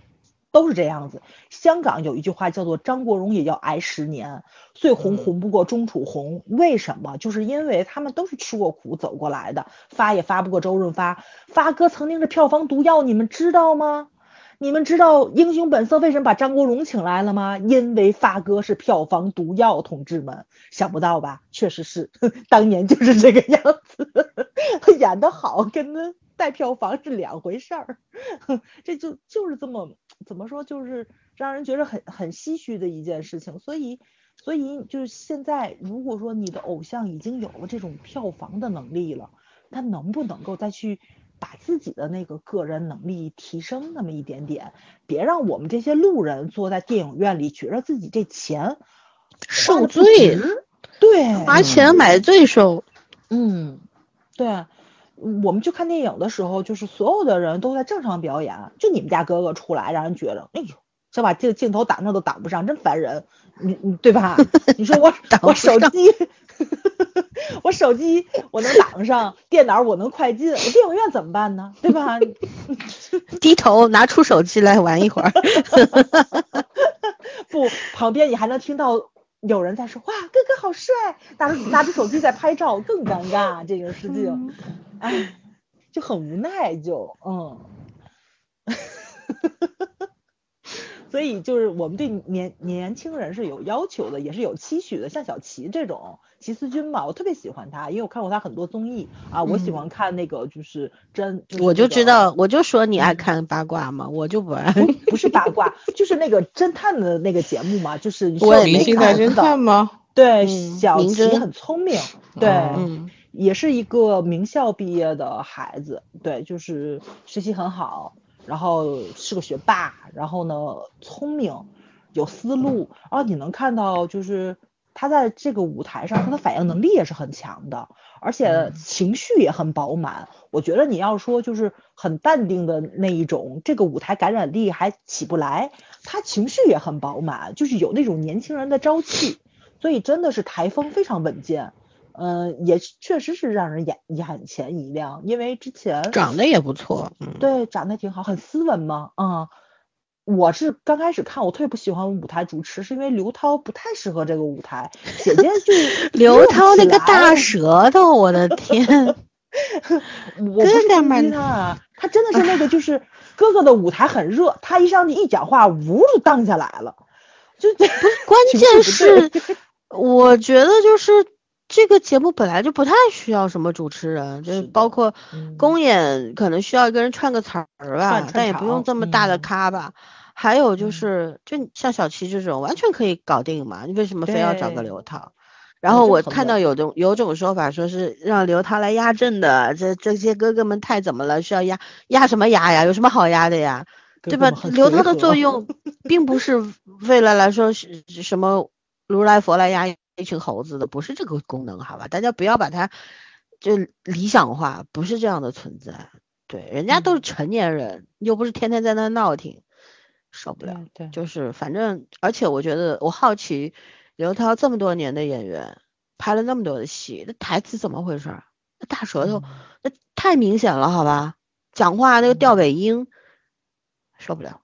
[0.52, 1.22] 都是这样子。
[1.48, 4.42] 香港有一句话叫做“张国荣也要挨十年，
[4.74, 6.42] 最红红不过钟楚红”。
[6.48, 7.16] 为什么？
[7.18, 11.24] 就是因为他们都是吃过苦走过来的，发也发不过周润发。
[11.48, 14.08] 发哥曾经是票房毒药，你们知道吗？
[14.62, 17.56] 你们知道《英雄本色》为什么把张国荣请来了吗？
[17.56, 21.40] 因为发哥是票房毒药，同志们，想不到吧？
[21.50, 22.10] 确实是，
[22.50, 24.10] 当年就是这个样子，
[25.00, 27.98] 演得好跟那带票房是两回事儿，
[28.82, 29.94] 这就就是这么。
[30.26, 33.58] 怎么说，就是让人觉得很很唏嘘的一件事情。
[33.58, 33.98] 所以，
[34.36, 39.30] 所以就是现在，如果说你的偶像已经有了这种票房的能力了，
[39.70, 41.00] 他能不能够再去
[41.38, 44.74] 把自己的那个个人能力提升那么一点点？
[45.06, 48.76] 别让我们这些路人坐在电影院里，觉得自己这钱
[49.48, 50.04] 受罪，
[51.00, 52.84] 对，花钱买罪受。
[53.30, 53.80] 嗯，
[54.36, 54.66] 对。
[55.42, 60.74] 我们去看电影的时候，就是所有的人都在正常表演，就你们家哥哥出来，让人觉得，哎呦，
[61.12, 63.24] 想把这个镜头挡上都挡不上，真烦人，
[63.60, 64.36] 你你对吧？
[64.76, 66.14] 你说我 我手机，
[67.62, 71.74] 我手机我能挡上，电脑我能快进，我电影院怎么办呢？
[71.82, 72.18] 对吧？
[73.40, 75.32] 低头拿出手机来玩一会儿，
[77.50, 79.10] 不，旁边你还能听到
[79.40, 80.94] 有人在说，哇，哥哥好帅，
[81.38, 84.54] 拿着拿着手机在拍照，更尴尬这个事情。
[84.98, 85.34] 哎，
[85.92, 87.58] 就很无奈，就嗯，
[91.10, 95.08] 所以就是我们对年年轻人是有要求的，也是有期许的。
[95.08, 99.42] 像小齐这种齐思钧嘛，我特别喜欢他，因为我看过他很多综艺啊。
[99.44, 104.72] 我喜欢看那个就是真，我就知道，我就说你爱看八卦嘛，我就不爱。
[105.06, 109.90] 不是八卦， 就是那个侦探的那个节目嘛，就是我也没看侦探吗？
[110.14, 111.98] 对，小齐很聪明，
[112.38, 112.50] 对。
[113.32, 118.16] 也是一个名校毕业的孩子，对，就是学习很好，
[118.50, 120.54] 然后是个学霸，然后呢
[121.00, 121.68] 聪明，
[122.12, 124.56] 有思路，然后你能看到就是
[124.92, 127.88] 他在这个舞台上，他的反应能力也是很强的，
[128.20, 130.28] 而且情绪也很饱满。
[130.50, 135.70] 我觉得你要说就是很淡定的那一种，这个舞台感染力还起不来。
[136.02, 139.38] 他情绪也很饱满，就是有那种年轻人的朝气，
[139.80, 141.72] 所以真的是台风非常稳健。
[142.14, 149.48] 嗯，也确实是让人眼眼前一亮，因为之前长得也不错，对，长得挺好，很斯文嘛，嗯，
[150.24, 154.90] 我是刚开始看，我特别不喜欢舞台主持，是因为刘涛不太适合这个舞台，
[155.22, 155.72] 姐姐就
[156.18, 158.86] 刘涛那个大舌头，我的天，
[160.38, 163.02] 我不是攻击他，他真的是那个就是
[163.36, 166.94] 哥哥的舞台很热，他一上去一讲话，呜就荡下来了，
[167.58, 167.90] 就不是
[168.26, 169.30] 关 键是，
[169.88, 171.12] 我觉得就是
[171.70, 175.14] 这个节目本来就不太需要什么主持人，就是包括
[175.56, 179.92] 公演可能需要一个人串个词儿吧，但也不用这么大的咖吧。
[180.34, 185.30] 还有就是，就像小七这种完全可以搞定嘛，你为什么非要找个刘涛？
[185.80, 191.40] 然后我看到有种有种说法，说是让刘涛来压阵的，这这些哥哥们太怎么了？
[191.40, 191.78] 需要压
[192.08, 192.84] 压什么压呀？
[192.84, 193.86] 有什么好压的呀？
[194.22, 194.50] 对吧？
[194.72, 195.68] 刘涛的作用
[196.02, 196.64] 并不是
[197.06, 198.70] 为了来说是什么
[199.06, 199.86] 如来佛来压
[200.20, 202.06] 一群猴子的，不是这个功能，好吧？
[202.06, 202.90] 大家不要把它
[203.58, 206.10] 就理想化，不是这样的存在。
[206.46, 209.62] 对，人家都是成年人，又不是天天在那闹挺。
[210.32, 213.74] 受不了，对，就是反正，而且我觉得我好奇，
[214.14, 215.80] 刘涛这么多年的演员，
[216.18, 218.40] 拍了那么多的戏，那台词怎么回事？
[218.78, 219.42] 那大舌头，
[219.82, 221.34] 那太明显了，好吧？
[221.72, 223.08] 讲话那个吊尾音，
[224.18, 224.60] 受不了。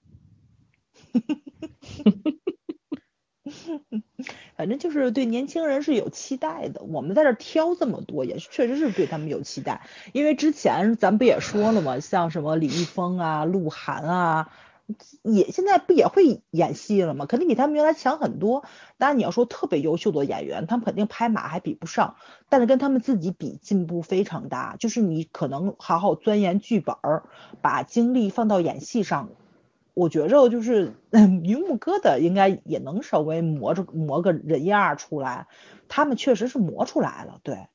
[4.57, 12.01] 反正就是对年轻人是有期待的，我们在这挑这么多，也确实是对他们有期待，因为之前咱不也说了吗？
[12.01, 14.51] 像什么李易峰啊、鹿晗啊。
[15.25, 17.27] 也现在不也会演戏了吗？
[17.27, 18.65] 肯定比他们原来强很多。
[18.99, 22.15] 当然你要说特别优秀的演员，他们肯定拍马还比不上，
[22.49, 24.77] 但是跟他们自己比进步非常大。
[24.79, 26.95] 就是你可能好好钻研剧本，
[27.61, 29.31] 把精力放到演戏上，
[29.97, 35.47] 我觉着就是云木哥的应该也能稍微磨着磨个人样出来。
[35.89, 37.69] 他们确实是磨出来了，对，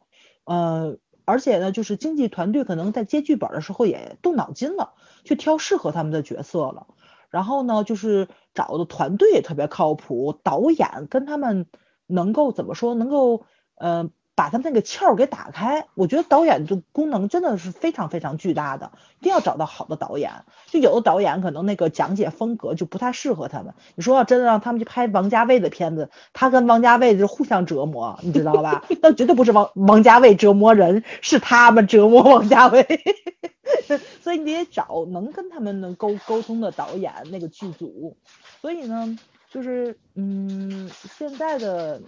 [0.43, 4.93] 呃，而且呢，就是经纪团队可能在接剧本的时候也动脑筋了，
[5.23, 6.85] 去挑适合他们的角色了。
[7.31, 11.65] 然后呢，就是找的团队也特别靠谱，导演跟他们
[12.05, 13.45] 能够怎么说，能够
[13.77, 14.11] 嗯
[14.41, 15.85] 把他们那个窍给打开。
[15.93, 20.31] 我觉得导演的功能真的是非常非常巨大的，一定要找到好的导演。
[20.65, 23.75] 就有的导演可能那个讲解风格就不太适合他们。
[23.93, 28.83] 你说要真的让他们去拍王家卫的片子，他跟王家卫就互相折磨，你知道吧？
[29.03, 32.83] 那绝对不是王王家卫折磨人，是他们折磨王家卫。
[34.23, 38.17] 所以你得找能跟他们能沟沟通的导演那个剧组。
[38.59, 39.19] 所以呢，
[39.51, 42.01] 就是嗯，现在的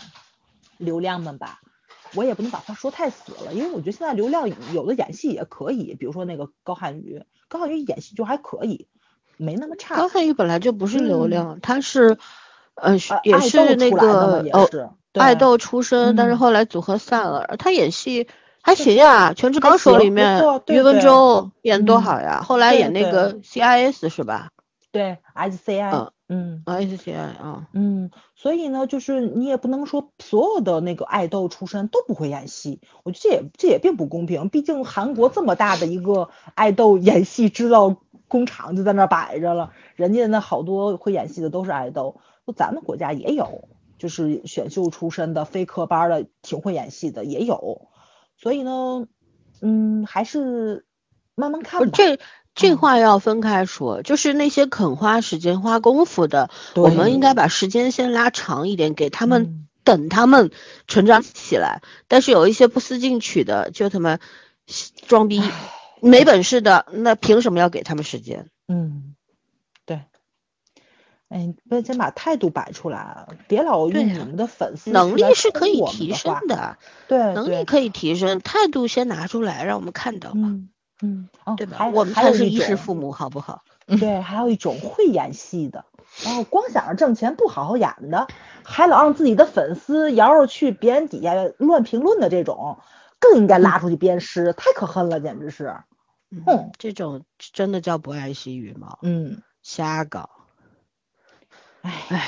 [0.80, 1.60] 流量们吧，
[2.16, 8.88] 我也不能把话说太死了，因为我觉得现在流量有的演戏也可以，比如说那个高瀚宇，高瀚宇演戏就还可以，
[9.38, 9.96] 没那么差。
[9.96, 12.18] 高瀚宇本来就不是流量，他是
[12.76, 18.28] 呃也是那个哦爱豆出身，但是后来组合散了，他演戏。
[18.66, 24.52] 还行呀，《全职高手》里面于文州演多好呀，后来演那个 CIS 是吧？
[24.90, 37.98] 对，SCI，嗯，SCI 啊，嗯，所以呢，就是你也不能说所有的那个爱豆出身都不会演戏，我觉得这也这也并不公平，毕竟韩国这么大的一个爱豆演戏制造
[38.30, 43.68] 工厂就在那摆着了，人家那好多会演戏的都是爱豆，那咱们国家也有，
[43.98, 47.90] 就是选秀出身的非科班的挺会演戏的也有。
[48.38, 49.08] 所以呢，
[49.62, 50.86] 嗯，还是
[51.36, 51.90] 慢慢看吧。
[51.94, 52.18] 这
[52.56, 60.52] 这话要分开说，就是那些肯花时间、花功夫的，我们应该把时间先拉长一点，给他们等他们
[60.88, 61.82] 成长起来。
[62.08, 64.20] 但是有一些不思进取的，就他妈
[65.08, 65.42] 装逼，
[66.02, 68.48] 没本事的，那凭什么要给他们时间？
[68.68, 69.16] 嗯。
[69.86, 70.00] 对
[71.28, 76.78] 哎，不先把态度摆出来，别老用你们的粉丝能力是可以提升的，
[77.08, 80.70] 对，能力可以提升，态度先拿出来，让我们看到嘛，嗯，
[81.58, 81.88] 对吧？
[81.88, 83.64] 我们才是衣食父母，好不好？
[84.00, 85.86] 对，还有一种会演戏的，
[86.24, 88.28] 然后光想着挣钱不好好演的，
[88.64, 92.80] 还老让自己的粉丝摇着去别人底下乱评论的这种，
[93.20, 95.76] 更应该拉出去鞭尸，太可恨了，简直是，
[96.30, 100.30] 嗯，这种真的叫不爱惜羽毛，嗯，瞎搞。
[101.82, 102.24] 唉，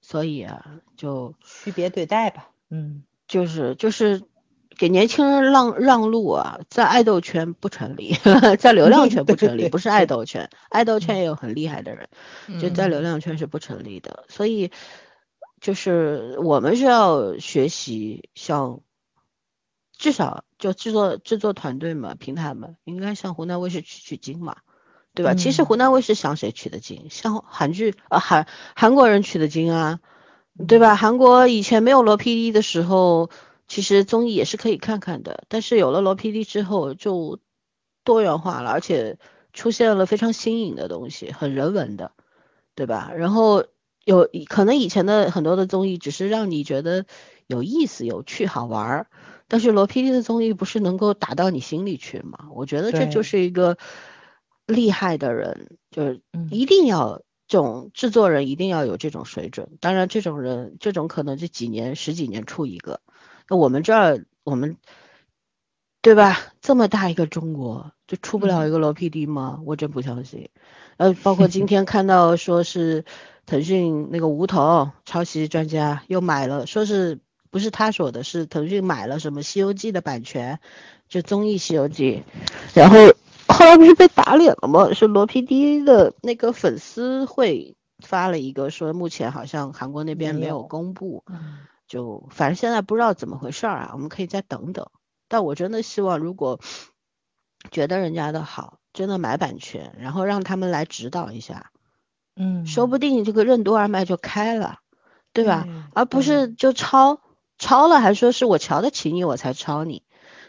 [0.00, 0.64] 所以啊，
[0.96, 2.48] 就区别对待吧。
[2.70, 4.22] 嗯，就是就是
[4.82, 8.16] 给年轻人让让路啊，在爱豆圈不成立，
[8.58, 12.08] 在流量圈不成立，不是爱豆圈，爱豆圈也有很厉害的人，
[12.60, 14.24] 就在流量圈是不成立的。
[14.28, 14.72] 所以
[15.60, 18.80] 就是我们是要学习，像
[19.96, 24.56] 至少就制作制作团队嘛，平台嘛，应该向湖南卫视取取经嘛。
[25.14, 25.34] 对吧？
[25.34, 27.06] 其实湖南卫视向谁取的经？
[27.08, 30.00] 向韩剧啊，韩韩国人取的经啊，
[30.66, 30.96] 对吧？
[30.96, 33.30] 韩国以前没有罗 PD 的时候，
[33.72, 35.44] 其实综艺也是可以看看的。
[35.48, 37.38] 但是有了罗 PD 之后，就
[38.04, 39.18] 多元化了，而且
[39.54, 42.12] 出现了非常新颖的东西，很人文的，
[42.74, 43.12] 对吧？
[43.16, 43.64] 然后
[44.04, 47.06] 有可能以前的很多的综艺只是让你觉得
[47.46, 49.06] 有意思、有趣、好玩儿，
[49.48, 52.48] 但是罗 PD 的综艺不是能够打到你心里去吗？
[52.54, 53.78] 我觉得这就是一个。
[54.64, 59.76] 厉害的人，就是嗯一定要这种制作人一定要有这种水准。
[59.80, 63.00] 当然，这种人这种可能这几年十几年出一个。
[63.48, 64.76] 那我们这儿我们
[66.00, 66.38] 对吧？
[66.60, 69.60] 这么大一个中国，就出不了一个罗 PD 吗？
[69.64, 70.48] 我真不相信。
[70.96, 73.04] 呃，包括今天看到说是
[73.46, 77.20] 腾讯那个吴桐抄袭专家又买了，说是
[77.50, 80.58] 不是他说的，是腾讯买了什么《西游记》的版权，
[81.08, 82.24] 就综艺《西游记》，
[82.78, 82.96] 然后
[83.46, 84.92] 后来不是被打脸了吗？
[84.94, 91.58] 是罗 PD 的那个粉丝会发了一个说，目前好像韩国那边没有没有公布，嗯
[91.92, 94.90] 就反正现在不知道怎么回事儿啊，我们可以再等等。
[95.28, 96.58] 但我真的希望，如果
[97.70, 101.70] 觉得人家的好，真的买版权，然后让他们来指导一下，
[102.34, 104.78] 嗯，说不定这个任督二脉就开了，
[105.34, 105.64] 对吧？
[105.66, 107.20] 对而不是就抄
[107.58, 110.02] 抄了，还说是我瞧得起你，我才抄你。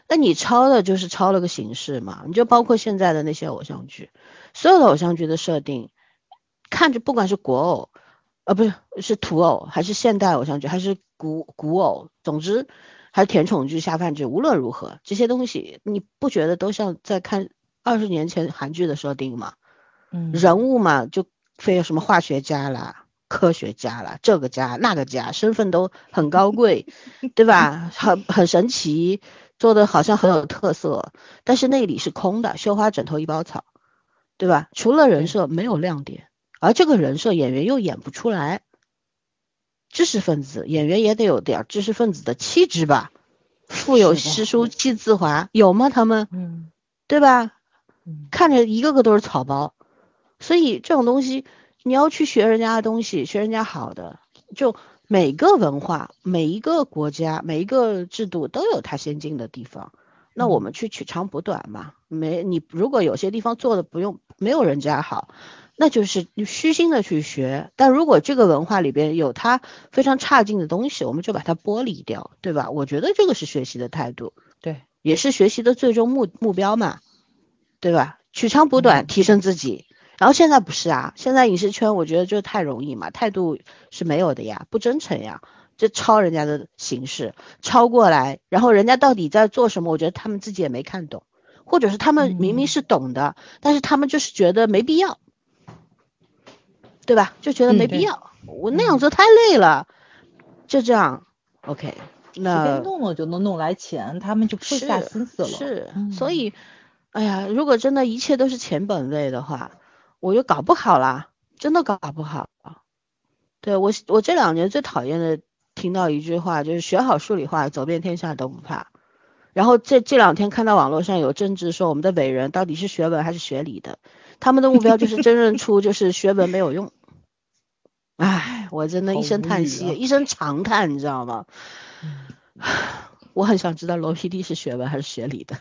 [0.07, 2.23] 那你抄的就是抄了个形式嘛？
[2.25, 4.11] 你就包括现在的那些偶像剧，
[4.53, 5.89] 所有的偶像剧的设定，
[6.69, 7.89] 看着不管是国偶，
[8.45, 12.67] 呃，不是是土偶，还是现代偶像剧，还是古古偶，总之
[13.11, 17.49] 还是甜宠剧、下饭剧，无论如何，这些东西你不觉得都像在看
[17.83, 19.53] 二十年前韩剧的设定吗？
[20.11, 21.25] 嗯人物嘛，就
[21.57, 26.85] 非有什么化学家啦、科学家啦，这个家那个家，身份都很高贵，
[27.35, 27.91] 对吧？
[27.95, 29.21] 很很神奇，
[29.57, 31.13] 做的好像很有特色，
[31.43, 33.63] 但是内里是空的，绣花枕头一包草，
[34.37, 34.67] 对吧？
[34.73, 36.27] 除了人设没有亮点，
[36.63, 38.61] 而这个人设演员又演不出来。
[39.89, 43.11] 知识分子演员也得有点儿知识分子的气质吧，
[43.67, 45.89] 腹有诗书气自华，有吗？
[45.89, 46.71] 他们嗯
[47.05, 47.51] 对吧？
[48.05, 49.75] 嗯看着一个个都是草包，
[50.39, 51.45] 所以这种东西
[51.83, 54.19] 你要去学人家的东西，学人家好的，
[54.55, 54.75] 就
[55.07, 59.91] 每个文化、每一个国家、每一个制度都有它先进的地方，
[60.33, 61.93] 那我们去取长补短嘛。
[62.07, 65.27] 没你如果有些地方做的不用没有人家好，
[65.77, 67.71] 那就是虚心的去学。
[67.75, 72.69] 但如果这个文化里边有它非常差劲的东西，我们就把它剥离掉，对吧？
[72.69, 74.33] 我觉得这个是学习的态度。
[74.61, 76.99] 对，也是学习的最终目目标嘛，
[77.79, 78.19] 对吧？
[78.31, 79.85] 取长补短，提升自己。
[80.17, 83.57] 然后现在不是啊，现在影视圈我觉得就太容易嘛，态度
[83.89, 85.41] 是没有的呀，不真诚呀，
[85.75, 91.23] 就抄人家的形式，抄过来，然后人家到底在做什么，我觉得他们自己也没看懂，
[91.65, 95.17] 或者是他们明明是懂的，但是他们就是觉得没必要，
[97.05, 97.33] 对吧？
[97.41, 99.87] 就觉得没必要，我那样做太累了，
[100.67, 101.25] 就这样
[101.65, 101.93] ，OK，
[102.35, 105.47] 那便弄弄就能弄来钱，他们就不会下是心思了。
[105.47, 106.53] 是，嗯所以，
[107.11, 109.71] 哎呀，如果真的一切都是钱本位的话，
[110.19, 112.49] 我就搞不好啦，真的搞不好。
[113.61, 115.39] 对我，我这两年最讨厌的
[115.73, 118.87] 听到一句话，就是学好数理化，走遍天下都不怕。
[119.53, 123.99] 然后这这两天看到网络上有政治说我们的伟人到底是学文还是学理的，
[124.43, 126.91] 他们的目标就是争论 出就是学文没有用。
[128.17, 131.45] 唉，我真的一声叹息，啊一声长叹，你知道吗？
[133.33, 135.57] 我很想知道罗 PD 是学文还是学理的，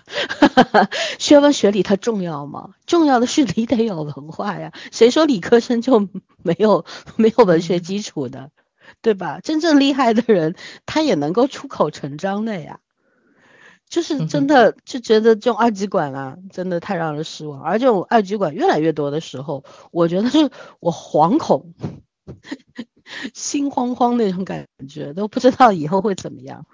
[1.18, 2.70] 学文学理它重要吗？
[2.84, 6.08] 重要的是你得有文化呀，谁说理科生就
[6.42, 6.84] 没有
[7.16, 8.50] 没有文学基础的，
[9.00, 9.38] 对吧？
[9.42, 10.54] 真正厉害的人，
[10.84, 12.80] 他也能够出口成章的呀。
[13.92, 17.62] 就是真的就觉得这种二极管啊，真的太让人失望。
[17.62, 20.50] 而这种二极管越来越多的时候，我觉得是
[20.80, 21.74] 我惶恐、
[23.34, 26.64] 心慌慌那种感觉，都不知道以后会怎么样。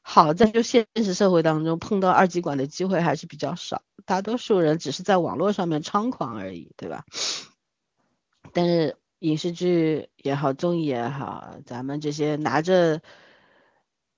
[0.00, 7.04] 好在就现实社会当中碰到二极管的机会还是比较少，大多数人只是在网络上面猖狂而已，对吧？
[8.54, 13.02] 但是影视剧也好，综艺也好，咱们这些拿着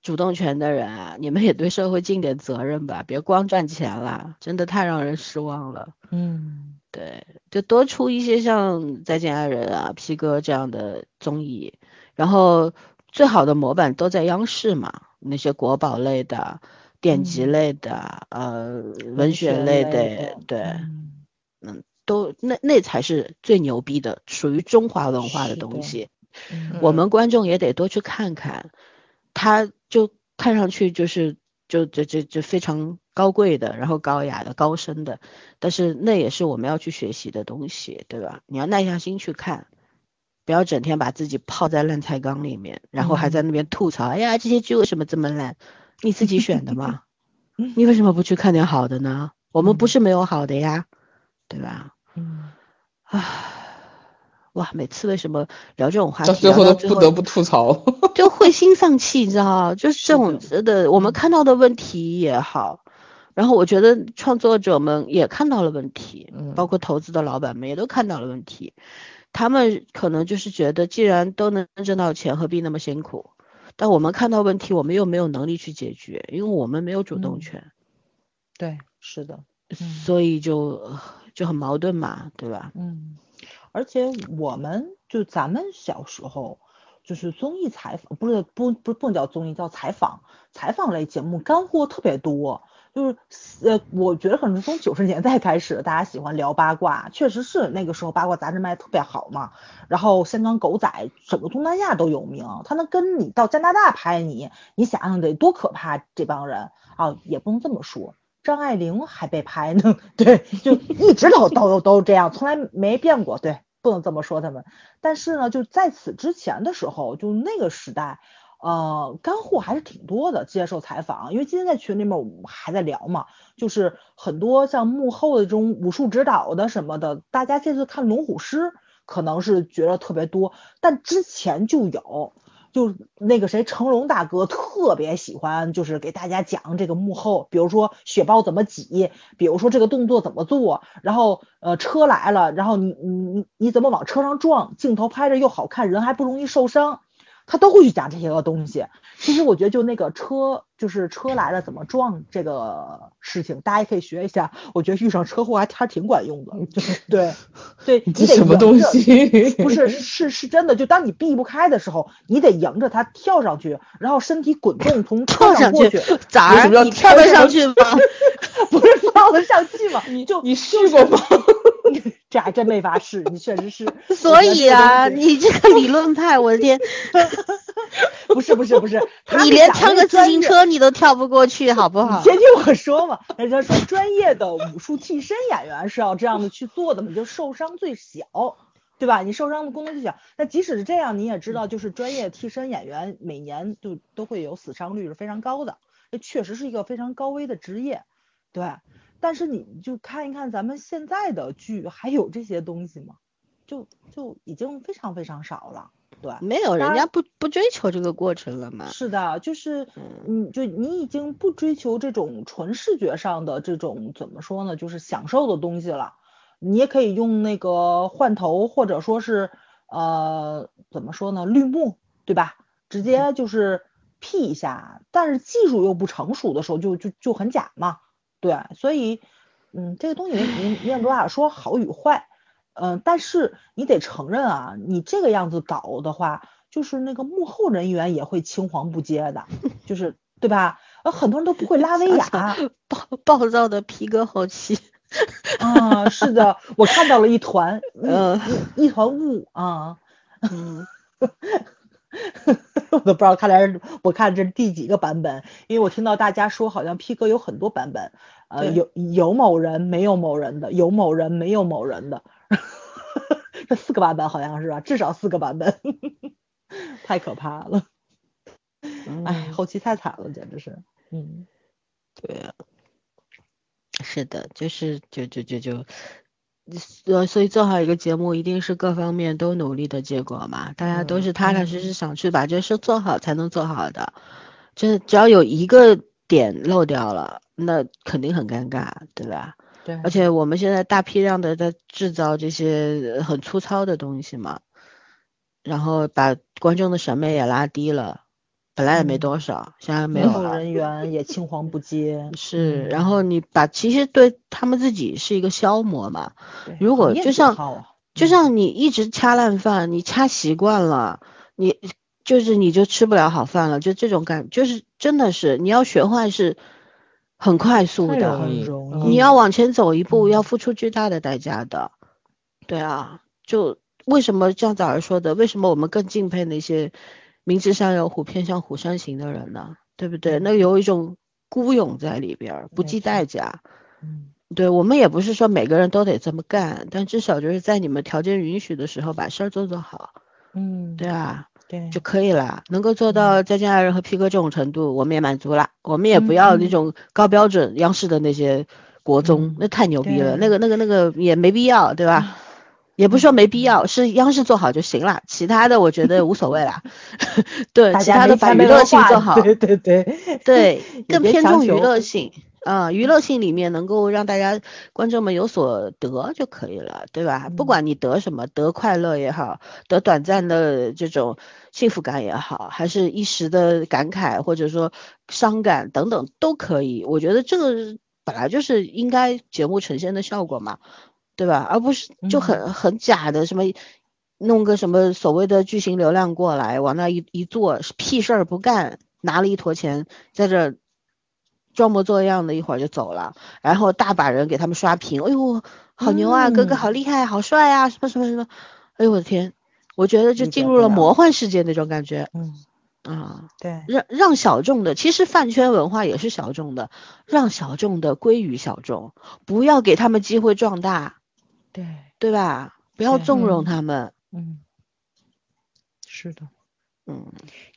[0.01, 5.89] 主动权的人啊，你们也对社会尽点责任吧，别光赚钱了，真的太让人失望了。
[6.11, 11.73] 嗯对，就多出一些像《再见爱人》啊、P 哥这样的综艺，
[12.15, 12.71] 然后
[13.11, 16.61] 最好的模板都在央视嘛，那些国宝类的、
[17.01, 18.81] 典籍嗯类的、呃
[19.15, 20.59] 文学学类类的，对，
[21.61, 26.07] 嗯都那那才是最牛逼的，属于中华文化的东西。
[26.49, 28.69] 嗯我们观众也得多去看看，
[29.33, 31.37] 它就看上去就是
[31.67, 35.19] 就就就就非常高贵的，然后高雅的、高深的，
[35.59, 38.41] 但是那也是我们要去学习的东西，对吧？
[38.45, 39.67] 你要耐下心去看，
[40.45, 45.55] 不要整天把自己泡在烂菜缸里面，然后还在那边吐槽，哎呀，这些剧为什么这么烂？
[46.01, 47.01] 你自己选的吗？
[47.75, 49.31] 你为什么不去看点好的呢？
[49.51, 50.85] 我们不是没有好的呀，
[51.47, 51.95] 对吧？
[52.15, 52.51] 嗯
[53.03, 53.23] 唉，
[54.57, 57.85] 哇，每次为什么聊这种话题，到最后都不得不吐槽。
[58.15, 59.75] 就会心丧气，你知道吗？
[59.75, 62.83] 就是这种是的，我们看到的问题也好，
[63.35, 68.73] 然后我觉得创作者们也看到了问题，嗯包括投资的老板们也都看到了问题。
[69.31, 73.29] 他们可能就是觉得，既然都能挣到钱，何必那么辛苦？
[73.75, 77.71] 但我们看到问题，我们又没有能力去解决，因为我们没有主动嗯权，
[78.57, 80.99] 对，是的，嗯所以就呃
[81.35, 82.71] 就很矛盾嘛，对吧？
[82.73, 83.17] 嗯，
[83.77, 86.57] 而且我们就咱们小时候，
[87.03, 90.21] 就是综艺采访，不是不不不叫综艺，叫采访，
[90.51, 92.63] 采访类节目干货特别多。
[92.95, 93.15] 就是
[93.69, 99.51] 呃，我觉得可能是从九十年代开始，大家喜欢聊八卦，确实是那个时候八卦杂志卖得特别好嘛。
[99.89, 107.15] 然后香港狗仔整个东南亚都有名，他能跟你到加拿大拍你，你想想得多可怕这帮人啊！
[107.25, 114.65] 也不能这么说，张爱玲还被拍呢， 对，就一直都都都这样，从来没变过，对，不能这么说他们。
[114.99, 118.19] 但是呢，就在此之前的时候，就那个时代，
[118.61, 120.43] 呃，干货还是挺多的。
[120.43, 128.73] 接受采访，因为今天在群里面我们还在聊嘛，就是很多像幕后的这种武术指导的什么的，大家这次看龙虎师
[129.05, 130.51] 可能是觉得特别多，
[130.81, 132.33] 但之前就有。
[132.71, 147.01] 就那个谁，成龙大哥特别喜欢，就是给大家讲这个幕后，比如说雪豹怎么挤，比如说这个动作怎么做，然后呃车来了，然后你你你你怎么往车上撞，镜头拍着又好看，人还不容易受伤，
[147.45, 148.85] 他都会去讲这些个东西。
[149.17, 154.51] 其实我觉得就那个车，就是车来了怎么撞这个事情，大家也可以学一下。
[154.73, 156.53] 我觉得遇上车祸还还挺管用的。
[157.09, 157.33] 对
[157.85, 159.49] 对，你得这什么东西？
[159.63, 167.73] 不是，是是真的，就当你避不开的时候，你得迎着它跳上去，然后身体滚动从车跳上过去去，咋你跳得上上去吗？
[168.69, 170.01] 不是跳得上去吗？
[170.09, 171.19] 你就你试过吗？
[172.29, 173.87] 这还真没法试，你确实是。
[174.13, 176.77] 所以啊，你这个理论派，我的天，
[178.27, 179.01] 不是不是不是，
[179.43, 182.21] 你连跳个自行车你都跳不过去，好不好？
[182.21, 188.57] 先听我说嘛，人家说专业的武术替身演员是要这样的去做的嘛，就受伤最小，
[188.97, 189.21] 对吧？
[189.21, 190.17] 你受伤的功能最小。
[190.37, 195.77] 那即使是这样，你也知道，就是专业替身演员每年就都会有死伤率是非常高的，
[196.11, 198.03] 这确实是一个非常高危的职业，
[198.51, 198.73] 对。
[199.19, 203.15] 但是你就看一看咱们现在的剧，还有这些东西吗？
[203.65, 205.91] 就就已经非常非常少了，
[206.21, 206.33] 对。
[206.41, 208.87] 没有，人家不不追求这个过程了嘛。
[208.87, 216.13] 是的，就是嗯嗯，就你已经不追求这种纯视觉上的这种怎么说呢，就是享受的东西了。
[216.59, 219.51] 你也可以用那个换头，或者说是
[219.87, 222.55] 呃怎么说呢，绿幕，对吧？
[222.89, 223.81] 直接就是
[224.19, 227.97] P 一下，但是技术又不成熟的时候就，就就很假嘛。
[228.39, 229.21] 对，所以
[229.71, 232.27] 嗯，这个东西你你也没办法说好与坏。
[232.79, 239.45] 嗯，但是你得承认啊，你这个样子搞的话，就是那个幕后人员也会青黄不接的，
[239.85, 240.79] 就是对吧？
[241.03, 242.55] 呃，很多人都不会拉威亚
[242.87, 244.77] 暴暴躁的皮革后期，
[245.59, 248.39] 啊，是的， 我看到了一团，嗯
[248.75, 249.97] 一一团雾啊，
[250.51, 250.85] 嗯，
[252.91, 258.11] 我都不知道看来是我看这是第几个版本，因为我听到大家说好像 P 哥有很多版本，
[258.49, 262.23] 呃，有有某人没有某人的，有某人没有某人的，
[263.67, 264.79] 这四个版本好像是吧？
[264.79, 265.79] 至少四个版本，
[267.03, 267.83] 太可怕了，
[269.25, 271.47] 哎，后期太惨了，简直是，嗯，
[272.15, 272.53] 对啊，
[274.03, 275.85] 是的，就是就就就就，
[277.05, 280.73] 呃，所以做好一个节目，一定是各方面都努力的结果嘛。
[280.73, 284.13] 大家都嗯是踏踏实实想去把这事做好，才能做好的。
[284.75, 289.55] 这只要有一个点漏掉了，那肯定很尴尬，对吧？
[289.87, 294.59] 对，而且我们现在大批量的在制造这些呃很粗糙的东西嘛，
[295.63, 298.23] 然后把观众的审美也拉低了，
[298.75, 299.19] 本来也没嗯。
[299.19, 300.59] 多少，现在没有了。
[300.59, 306.33] 人员也青黄不接，是，嗯然后你把其实对他们自己是一个消磨嘛。
[306.81, 308.27] 如果就像啊就嗯。
[308.27, 311.21] 像你一直掐烂饭，你掐习惯了，
[311.55, 311.79] 你
[312.25, 316.57] 就是你就吃不了好饭了，就这种感，就是真的是你要学坏是
[317.37, 321.91] 很快速的，很容易，你要往前走一步，嗯要付出巨大的代价的。
[322.65, 326.91] 对啊，就为什么像早儿说的，为什么我们更敬佩那些
[327.43, 329.77] 明知山有虎，偏向虎山行的人呢？
[329.95, 330.39] 对不对？
[330.39, 331.17] 嗯那有一种
[331.49, 333.61] 孤勇在里边儿，不计代价。
[334.01, 340.11] 嗯对我们也不是说每个人都得这么干，但至少就是在你们条件允许的时候把事儿做做好，
[340.53, 342.63] 嗯，对啊，对，就可以了。
[342.69, 345.69] 能够做到再见爱人和 P 哥这种程度，我们也满足了。
[345.83, 348.65] 我们也不要嗯那种高标准央视的那些
[349.03, 352.37] 国综，嗯那太牛逼了，那个那个那个也没必要，对吧？
[352.95, 356.81] 也不是说没必要，是央视做好就行了，其他的我觉得无所谓啦。
[357.73, 362.31] 对，其他的把娱乐性做好，对对对对， 更偏重娱乐性。
[362.67, 364.59] 啊，娱乐性里面能够让大家
[364.91, 367.49] 观众们有所得就可以了，对吧？
[367.55, 371.37] 不管你得什么，得快乐也好，得短暂的这种
[371.71, 374.91] 幸福感也好，还是一时的感慨或者说
[375.29, 377.05] 伤感等等都可以。
[377.05, 380.79] 我觉得这个本来就是应该节目呈现的效果嘛，
[381.37, 381.65] 对吧？
[381.69, 383.63] 而不是就很很假的什么
[384.37, 390.75] 弄个什么所谓的巨型流量过来，往那一一坐，屁事儿不干，拿了一坨钱在这。
[391.77, 395.61] 装模作样的一会儿就走了，然后大把人给他们刷屏，哎呦，
[395.93, 398.47] 好牛啊，哥哥好厉害，好帅啊，什么什么什么，
[398.97, 399.53] 哎呦我的天，
[399.95, 402.53] 我觉得就进入了魔幻世界那种感觉，嗯。
[403.03, 406.89] 啊，对，让让小众的，其实饭圈文化也是小众的，
[407.25, 409.13] 让小众的归于小众，
[409.45, 411.15] 不要给他们机会壮大，
[411.71, 411.85] 对。
[412.19, 412.73] 对吧？
[412.97, 414.59] 不要纵容他们，嗯，
[416.07, 416.47] 是的。
[417.09, 417.25] 嗯，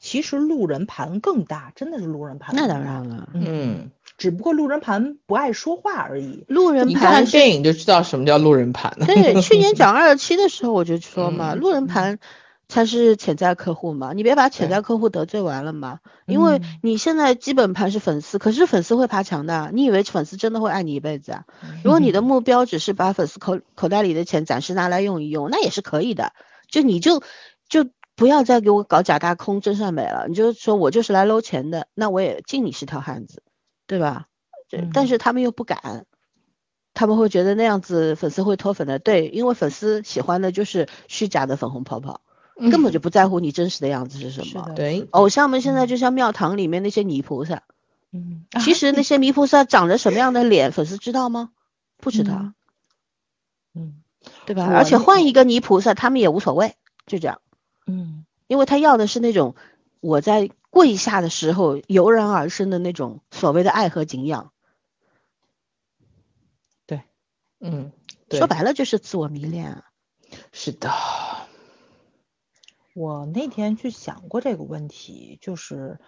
[0.00, 2.52] 其实路人盘更大，真的是路人盘。
[2.56, 6.44] 那当然了，嗯，只不过路人盘不爱说话而已。
[6.48, 9.06] 路人盘，你看电影就知道什么叫路人盘了。
[9.06, 12.18] 对，去年讲二十七的时候我就说嘛，路人盘
[12.66, 16.00] 才是潜在客户嘛，你别把潜在客户得罪完了嘛。
[16.26, 21.44] 因为你现在基本盘是粉丝，可是粉丝会爬墙的，你以为粉丝真的会爱你一辈子啊？
[21.84, 26.32] 如果你的目标只是把粉丝口口袋里的钱暂时拿来用一用，那也是可以的。
[26.68, 27.22] 就你就
[27.68, 27.86] 就。
[28.20, 30.26] 不要再给我搞假大空、真善美了。
[30.28, 33.42] 你就说我就是来搂钱的，那我也敬你是条汉子，
[33.86, 34.26] 对吧？
[34.92, 36.04] 但是他们又不敢，
[36.92, 38.98] 他们会觉得那样子粉丝会脱粉的。
[38.98, 42.20] 对，因为粉丝喜欢的就是虚假的粉红泡泡，
[42.70, 44.70] 根本就不在乎你真实的样子是什么。
[44.76, 47.62] 对，偶像们现在就像庙堂里面那些泥菩萨，
[48.12, 51.52] 嗯，其实 那些泥菩萨长着什么样的脸，粉丝知道吗？
[51.96, 52.52] 不知道，
[53.74, 54.02] 嗯，
[54.44, 54.66] 对吧？
[54.66, 56.76] 而且换一个泥菩萨，他们也无所谓，
[57.06, 57.40] 就这样。
[57.90, 59.56] 嗯，因为他要的是那种
[60.00, 64.52] 我在跪下的时候油然而生的那种所谓的爱和敬仰。
[66.86, 67.02] 对，
[67.58, 67.90] 嗯，
[68.30, 69.84] 说白了就是自我迷恋啊。
[70.52, 70.90] 是的，
[72.94, 75.98] 我那天去想过这个问题，就是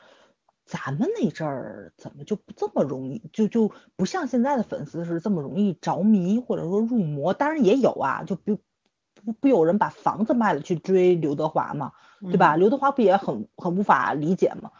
[0.64, 8.56] 咱们那阵儿怎么就不这么容易，就就不像现在的粉丝是这么容易着迷或者说入魔，当然也有啊，就比。
[9.24, 11.92] 不不有人把房子卖了去追刘德华吗？
[12.20, 12.56] 对吧？
[12.56, 14.70] 刘德华不也很很无法理解吗？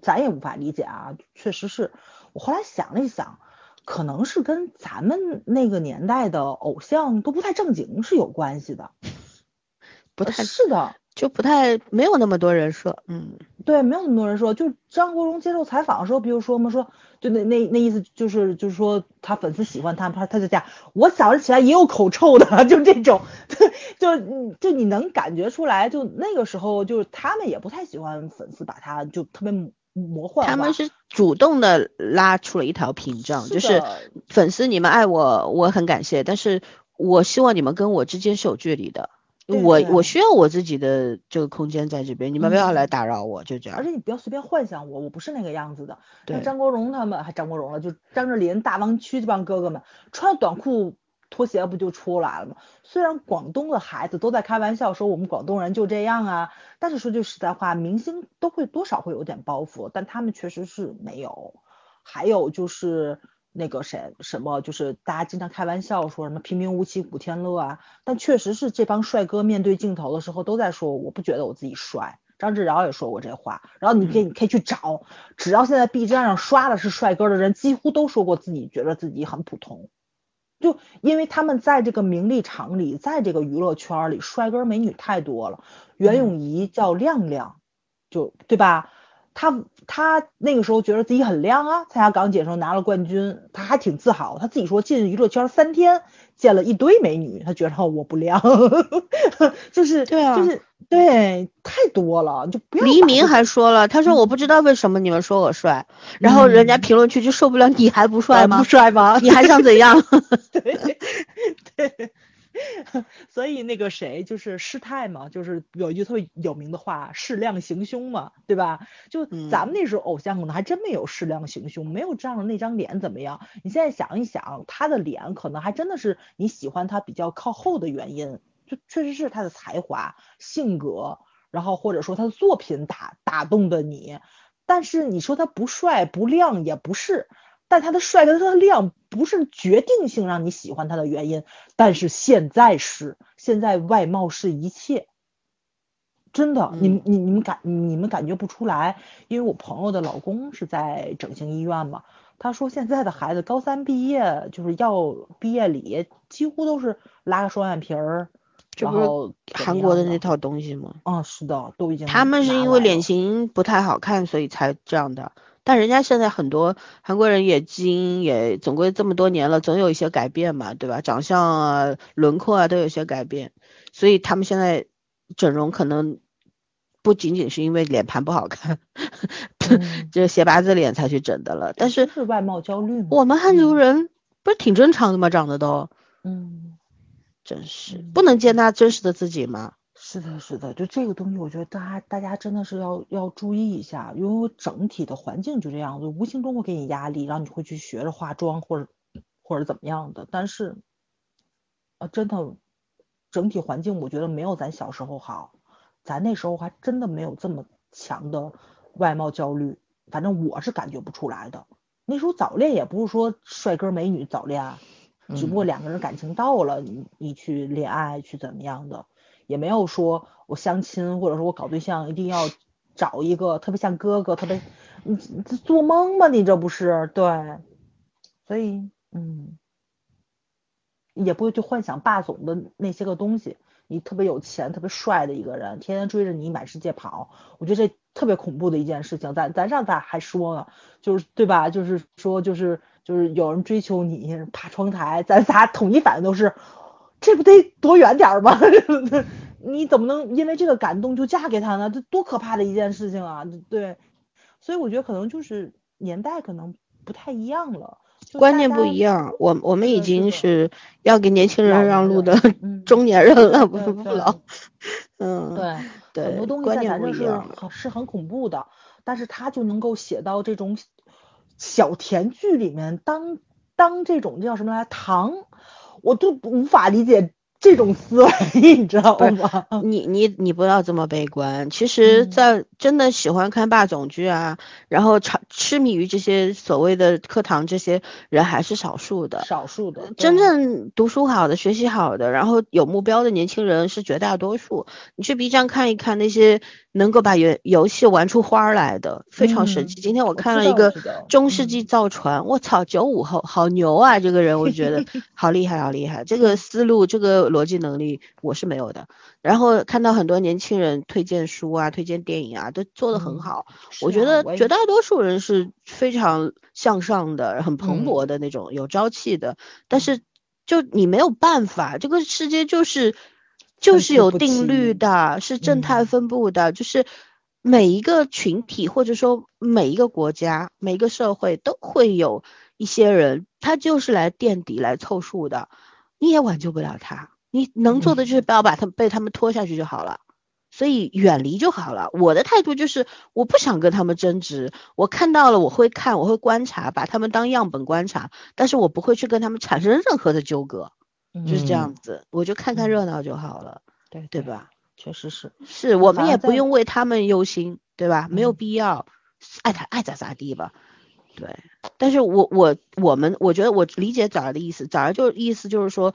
[0.00, 1.92] 咱也无法理解啊，确实是
[2.32, 3.38] 我后来想了一想，
[3.84, 8.90] 可能是跟咱们那个年代的偶像都不太正经是有关系的，
[10.14, 10.94] 不太是的。
[11.14, 14.54] 就不太没有那么多人说，嗯，对，没有那么多人说。
[14.54, 16.90] 就张国荣接受采访的时候，比如说嘛，说
[17.22, 23.22] 就那那那意思就是就是说他粉丝喜欢他，他他就这样我早上起来也有口臭的， 就这种，
[24.00, 24.18] 就
[24.60, 29.52] 就你能感觉出来，就那个时候就是他们也不太喜欢粉丝把他就特别
[29.94, 33.82] 魔幻他们是主动的拉出了一条屏障，就是
[34.26, 36.60] 粉丝你们爱我，我很感谢，但是
[36.98, 39.10] 我希望你们跟我之间是有距离的。
[39.52, 43.78] 我我需要我自己的这个空间在这边，你们不要来打扰我，就这样。
[43.78, 45.98] 而且你不要随便幻想我，我不是那个样子的。
[46.24, 46.40] 对。
[46.40, 50.96] 张国荣他们还张国荣了，就张智霖、大湾区这帮哥哥们，穿短裤
[51.30, 52.56] 拖鞋不就出来了吗？
[52.82, 61.54] 虽然广东的孩子都在开玩笑说我们广东人就这样啊，但是说句实在话，明星都会多少会有点包袱，但他们确实是没有。
[62.02, 63.20] 还有就是。
[63.52, 72.18] 那个谁什么，就是大家经常开玩笑说什么平平无奇古天乐啊，但确实是这帮帅哥面对镜头的时候都在说，我不觉得我自己帅。
[72.38, 75.02] 张志尧也说过这话，然后你可以你可以去找，
[75.36, 79.90] 只要现在 B 站上刷的是帅哥的人，几乎都说过自己觉得自己很普通，
[80.58, 85.62] 就因为他们在这个名利场里，在这个娱乐圈里，帅哥美女太多了。
[85.96, 87.60] 袁咏仪叫亮亮，
[88.10, 88.90] 就对吧？
[89.34, 94.38] 他他那个时候觉得自己很亮啊，参加港姐时候拿了冠军，他还挺自豪。
[94.38, 96.02] 他自己说进娱乐圈三天
[96.36, 98.40] 见了一堆美女，他觉得我不亮，
[99.72, 102.84] 就是对啊，就是对太多了，就不要。
[102.84, 105.86] 黎明还说了，他说我不知道为什么你们说我帅，
[106.20, 108.58] 然后人家评论区就受不了，你还不帅吗？
[108.58, 109.18] 不帅吗？
[109.22, 110.02] 你还想怎样？
[110.52, 110.60] 对
[111.76, 112.12] 对。
[113.30, 118.86] 所以那个谁就是师太嘛，就是有一句特别有名的话，适量行凶嘛，对吧？
[119.10, 123.40] 就咱们那时候偶像可能还真没有适量行凶，没有仗着那张脸怎么样。
[123.64, 131.18] 你现在想一想，他的脸可能还真的是你喜欢他比较靠后的原因，就确实是他的才华、性格，
[131.50, 134.18] 然后或者说他的作品打打动的你。
[134.66, 137.28] 但是你说他不帅不亮也不是。
[137.72, 141.42] 但他的帅跟他的亮不是决定性让你喜欢他的原因，
[141.74, 145.06] 但是现在是，现在外貌是一切，
[146.34, 152.02] 真的，你你你们感你们感觉不出来，因为我朋友的老公是在整形医院嘛，
[152.38, 158.28] 他说现在的孩子高三毕业就是要毕业礼，几乎都是拉个双眼皮儿，
[158.72, 160.96] 这不是然后韩国的那套东西吗？
[161.04, 165.32] 嗯，是的，都已经他们是因为脸型不太好看，所以才这样的。
[165.64, 171.00] 但人家现在很多韩国人也基因也总归这么多年了，总有一些改变嘛，对吧？
[171.00, 173.52] 长相啊、轮廓啊都有些改变，
[173.92, 174.86] 所以他们现在
[175.36, 176.18] 整容可能
[177.02, 178.78] 不仅仅是因为脸盘不好看，
[179.70, 181.72] 嗯这斜八字脸才去整的了。
[181.76, 184.10] 但是是外貌焦虑吗，我们汉族嗯人
[184.42, 185.30] 不是挺正常的吗？
[185.30, 185.90] 长得都
[186.24, 186.76] 嗯。
[187.44, 189.72] 真是嗯不能接纳真实的自己吗？
[190.04, 198.88] 是的，是的，就这个东西，我觉得大家大家真的是要要注意一下，因为整体的环境就这样，子无形中会给你压力，然后你会去学着化妆或者
[199.44, 200.26] 或者怎么样的。
[200.28, 200.76] 但是，
[201.98, 202.56] 啊，真的
[203.30, 205.54] 整体环境我觉得没有咱小时候好，
[206.02, 208.52] 咱那时候还真的没有这么强的
[208.94, 211.64] 外貌焦虑，反正我是感觉不出来的。
[212.04, 214.80] 那时候早恋也不是说帅哥美女早恋啊，
[215.36, 219.06] 只不过两个人感情到了，你你去恋爱去怎么样的。
[219.52, 222.48] 也没有说我相亲或者说我搞对象一定要
[222.94, 224.62] 找一个特别像哥哥，特别
[225.02, 226.28] 你这做梦吗？
[226.28, 227.58] 你这不是对，
[228.46, 229.58] 所以嗯，
[231.12, 233.58] 也不会去幻想霸总的那些个东西。
[233.88, 239.34] 你特别有钱、特别帅的一个人，天天追着你满世界跑，我觉得这特别恐怖的一件事情。
[239.34, 240.66] 咱咱上次还说呢，
[241.02, 241.68] 就是对吧？
[241.68, 246.54] 就是说就是就是有人追求你爬窗台，咱仨统一反应都是。
[247.22, 248.60] 这不得躲远点儿吗？
[249.64, 251.88] 你怎么能因为这个感动就嫁给他呢？
[251.88, 253.44] 这多可怕的一件事情啊！
[253.70, 253.96] 对，
[254.60, 256.74] 所以我觉得可能就是年代可能
[257.04, 257.98] 不太一样了，
[258.32, 259.32] 观念不一样。
[259.38, 260.72] 我我们已经是
[261.02, 264.34] 要给年轻人让路的嗯中年人了，不对不老。
[265.18, 265.76] 嗯，对
[266.12, 267.70] 对，很多东西观念在咱这是不一样。
[267.70, 268.66] 是很恐怖的，
[269.04, 270.76] 但是他就能够写到这种
[271.56, 273.38] 小甜剧里面当
[273.76, 275.34] 当这种叫什么来糖。
[276.02, 277.32] 我都无法理解
[277.62, 278.30] 这种思维，
[278.60, 279.66] 你知道吗？
[279.84, 281.70] 你你你不要这么悲观。
[281.70, 284.58] 其实，嗯在真的喜欢看霸总剧啊，
[284.88, 289.44] 然后痴痴迷于这些所谓的课堂这些人还是少数的。
[289.44, 294.86] 少数的，真正读书好的、学习好的，然后有目标的年轻人是绝大多数。
[295.14, 296.60] 你去 B 站看一看那些
[296.90, 300.00] 能够把游游戏玩出花儿来的，非常神奇。
[300.00, 300.92] 嗯今天我看了一个
[301.28, 304.18] 中世纪嗯造船，我操，九五后好牛啊！
[304.18, 306.24] 这个人我觉得 好厉害，好厉害。
[306.24, 309.06] 这个思路、这个逻辑能力我是没有的。
[309.42, 313.66] 然后看到很多年轻人推荐书啊、推荐电影啊，都做得很嗯好。
[313.90, 319.56] 是我觉得绝大多数人是非常向上的、很蓬嗯勃的那种、有朝气的，
[319.88, 320.22] 但是
[320.64, 323.14] 就你没有办法，这个世界就是
[323.80, 327.04] 就是有定律的，是正态嗯分布的，就是
[327.60, 332.44] 每一个群体或者说每一个国家、每一个社会都会有
[332.76, 335.68] 一些人，他就是来垫底、来凑数的，
[336.18, 337.31] 你也挽救不了他。
[337.52, 340.18] 你能做的就是不要把他被他们拖下去就好了。
[340.74, 342.08] 所以远离就好了。
[342.14, 344.72] 我的态度就是，我不想跟他们争执。
[344.96, 350.90] 我看到了，我会看，我会观察，把他们当样本观察，但是我不会去跟他们产生任何的纠葛，
[351.46, 352.26] 就是这样子。
[352.30, 354.40] 我就看看热闹就好了，对对？
[354.40, 354.70] 吧？
[354.96, 358.28] 确实是，是我们也不用为他们忧心，对吧？
[358.30, 359.04] 没有嗯必要，
[359.62, 360.72] 爱他爱咋咋地吧。
[361.36, 361.58] 对，
[361.98, 366.14] 但是我我我们我觉得我理解枣儿的意思，枣儿就意思就是说，我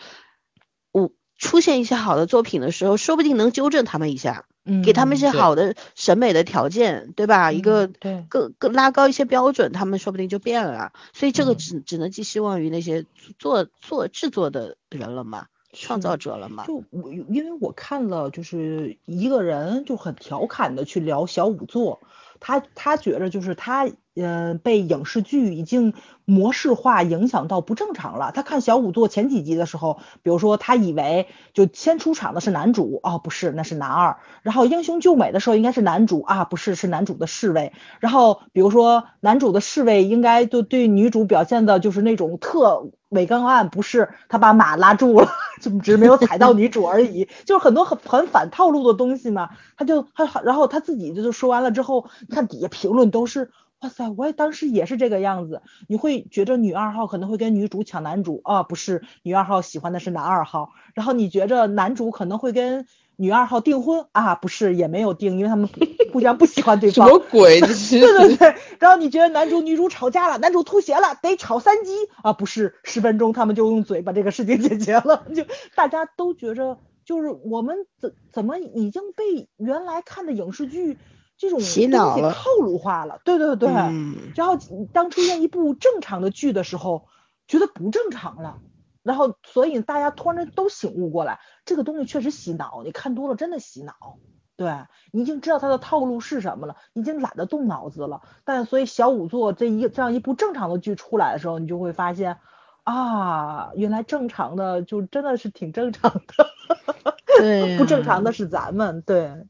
[1.37, 4.45] 出现一些好的作品的时候，说不定能纠正他们一下。
[4.69, 7.53] 嗯，给他们一些好的审美的条件，对吧？
[7.53, 7.89] 一个
[8.27, 10.91] 更更拉高一些标准，他们说不定就变了。
[11.13, 13.05] 所以这个嗯只只能寄希望于那些
[13.39, 16.65] 做做制作的人了嘛，创造者了嘛。
[16.65, 22.01] 就我因为我看了，就是一个人就很调侃的去聊小仵作，
[22.41, 25.93] 他他觉着就是他呃被影视剧已经
[26.25, 28.31] 模式化影响到不正常了。
[28.33, 34.17] 他看小仵作前几集的时候，比如说他以为就先出场的是男主，哦不是，那是男二。
[34.41, 37.71] 然后英雄救美的时候应该是男主啊，不是，是男主的侍卫。
[37.99, 45.29] 然后比如说男主的侍卫应该就对女主表现的就是那种特伪刚暗，不是他把马拉住了，
[45.61, 49.49] 就只是没有踩到女主而已，就是很多很很反套路的东西嘛。
[49.77, 53.49] 他就他然后他自己就说完了之后，你看底下评论都是。
[53.81, 55.61] 哇塞，我也当时也是这个样子。
[55.87, 58.63] 你会觉得女二号可能会跟女主抢男主啊？
[58.63, 60.71] 不是，女二号喜欢的是男二号。
[60.95, 64.33] 然后你觉着男主可能会跟女二号订婚啊？
[64.33, 65.69] 不是，也没有订，因为他们
[66.11, 67.09] 互相不喜欢对什方。
[67.09, 67.61] 么鬼？
[67.61, 71.91] 对对对，然后你觉得男主女主吵架了，男主吐血了，得吵三击
[72.23, 72.33] 啊？
[72.33, 75.45] 不是，十分钟他们就用嘴把这个事情解决了， 就
[75.75, 80.97] 大家都觉着就是我们怎怎么已经被原来看的影视剧
[81.37, 83.69] 这种洗脑了套路化了，对对对。
[83.69, 84.57] 嗯然后
[84.93, 87.07] 当出现一部正常的剧的时候，
[87.47, 88.59] 觉得不正常了，
[89.03, 94.17] 然后所以大家突然都醒悟过来，这个东西确实洗脑，你看多了真的洗脑。
[94.55, 94.73] 对
[95.11, 98.23] 你已经知道它的套路是什么了，已经懒得动脑子了。
[98.43, 102.39] 但所以小五座这一这样一部正常的剧出来的时候，你就会发现
[102.81, 106.47] 啊，原来正常的就真的是挺正常的，
[107.37, 109.03] 对呀不正常的是咱们。
[109.03, 109.45] 对，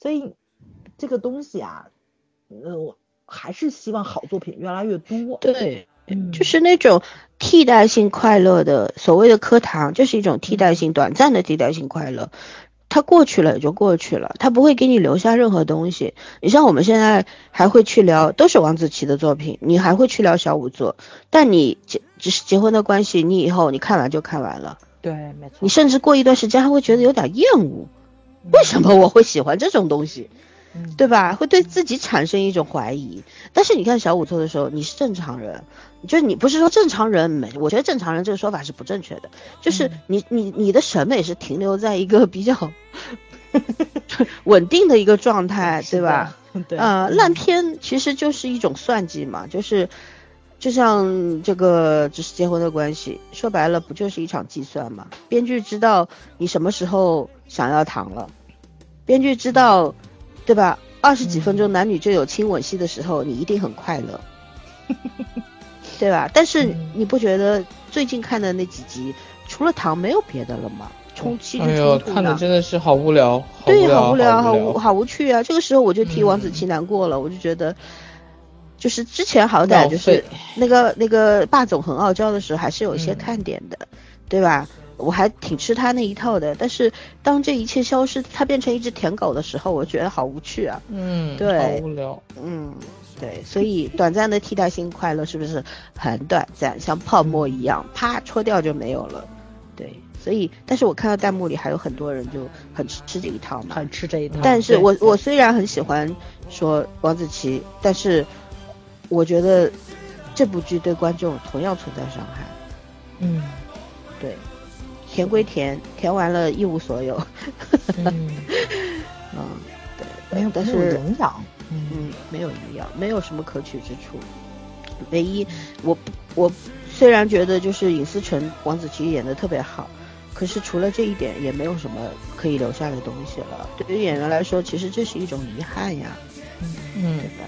[0.00, 0.34] 所以
[1.00, 1.86] 这个东西啊，
[2.62, 2.96] 呃，我
[3.26, 5.38] 还是希望好作品越来越多。
[5.40, 7.02] 对，嗯就是那种
[7.38, 12.30] 替代性快乐的所谓的课堂，就是一种替代性、短暂的替代性快乐。
[12.92, 16.12] 它过去了也就过去了，它不会给你留下任何东西。
[16.42, 20.96] 你像我们现在还会去聊，都是王子奇的作品，你还会去聊小五座，
[21.30, 25.58] 但你结只是结婚的关系，你以后你看完就看完了，对，没错。
[25.60, 27.86] 你甚至过一段时间还会觉得有点厌恶，
[28.52, 30.28] 为什么我会喜欢这种东西？
[30.32, 30.36] 嗯
[30.96, 31.34] 对吧？
[31.34, 33.22] 会对自己产生一种怀疑。
[33.52, 35.64] 但是你看小五做的时候，你是正常人，
[36.06, 39.30] 就是你不是说正常人没，我觉得正常人这个说法是不正确的，
[39.60, 42.72] 就是嗯你你你的审美是停留在一个比较
[44.44, 46.36] 稳定的一个状态，对吧？？
[46.68, 46.78] 对。
[46.78, 49.88] 啊、嗯烂片其实就是一种算计嘛，就是
[50.58, 55.08] 就像这个只是结婚的关系，说白了不就是一场计算嘛？
[55.28, 58.28] 编剧知道你什么时候想要糖了，
[59.06, 59.94] 编剧知道，
[60.50, 60.76] 对吧？
[61.00, 64.20] 二十几分钟男女就有亲吻戏的时候，你一定很快乐，
[66.00, 66.28] 对吧？
[66.34, 69.14] 但是嗯你不觉得最近看的那几集，
[69.46, 70.90] 除了糖没有别的了吗？
[71.14, 75.40] 冲戏剧哎呦，冲突看的真的是好无聊，对，好好无聊，好好无好无趣啊！
[75.40, 77.76] 这个时候我就替王子奇难过了，我就觉得，
[78.76, 80.24] 就是之前好歹就是
[80.56, 83.78] 那个那个霸总很傲娇的时候，还是有一些嗯看点的，
[84.28, 84.66] 对吧？
[85.00, 90.80] 我还挺吃他那一套的，但是当这一切消失，他变成一只舔狗的时候，我觉得好无趣啊！
[90.88, 92.22] 嗯，对好无聊。
[92.42, 92.74] 嗯，
[93.18, 95.64] 对，所以短暂的替代性快乐是不是
[95.96, 99.26] 很短暂，像泡沫一样，啪戳掉就没有了？
[99.76, 104.38] 对，所以，但是我看到弹幕里还有很多人就很吃吃这一套嘛，很吃这一套。
[104.42, 106.14] 但是我我虽然很喜欢
[106.50, 108.24] 说王子奇，但是
[109.08, 109.70] 我觉得
[110.34, 112.44] 这部剧对观众同样存在伤害。
[113.20, 113.42] 嗯
[114.20, 114.36] 对，
[115.20, 117.14] 甜归甜，填完了一无所有。
[117.98, 118.06] 嗯，
[119.36, 119.44] 嗯，
[119.98, 121.44] 对，没有没有但是营养。
[121.70, 124.18] 嗯嗯，没有营养，没有什么可取之处。
[125.10, 125.46] 唯一，
[125.82, 125.96] 我
[126.34, 126.50] 我
[126.90, 129.90] 虽然觉得就是尹思成、王子奇演的特别好，
[130.32, 132.00] 可是除了这一点，也没有什么
[132.34, 133.68] 可以留下的东西了。
[133.76, 136.16] 对于演员来说，其实这是一种遗憾呀，
[136.96, 137.44] 嗯对，吧？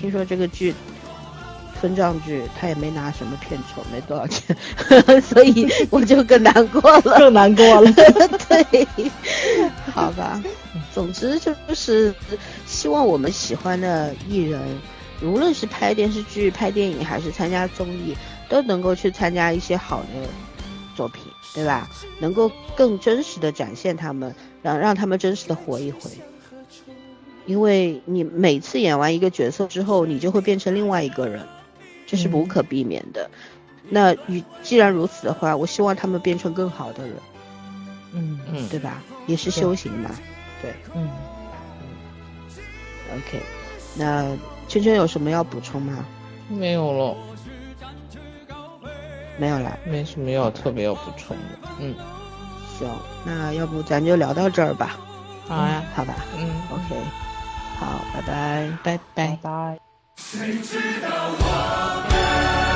[0.00, 0.74] 听说这个剧。
[1.84, 4.56] 分账剧，他也没拿什么片酬，没多少钱，
[5.20, 7.02] 所以我就更难过了。
[7.18, 7.92] 更难过了。
[8.48, 8.88] 对，
[9.92, 10.42] 好吧。
[10.94, 12.14] 总之就是
[12.64, 14.62] 希望我们喜欢的艺人，
[15.20, 18.16] 无论是拍电视剧、拍电影，还是参加综艺，
[18.48, 20.06] 都能够去参加一些好的
[20.96, 21.86] 作品，对吧？
[22.18, 26.10] 能够更真实的展现他们，让让他们真实的活一回。
[27.44, 31.46] 因为你每次演完一个角色之后，你就会变成另外一个人，
[32.14, 33.28] 这是无可避免的。
[33.88, 37.16] 那与既然如此的话，我希望他们变成更好的人。
[38.12, 39.02] 嗯嗯，对吧？
[39.26, 40.10] 也是修行嘛。
[40.62, 41.10] 对嗯
[43.16, 43.42] ，，OK。
[43.96, 44.24] 那
[44.68, 46.04] 圈圈有什么要补充吗？
[46.48, 47.16] 没有了，
[49.38, 49.76] 没有了。
[49.84, 51.68] 没什么要特别要补充的。
[51.80, 51.94] 嗯，
[52.78, 52.88] 行，
[53.24, 54.98] 那要不咱就聊到这儿吧。
[55.48, 56.14] 好呀，好吧。
[56.38, 56.94] 嗯，OK。
[57.78, 58.78] 好，拜拜。
[58.82, 59.93] 拜拜拜。
[60.16, 61.08] 谁知道
[61.38, 62.73] 我们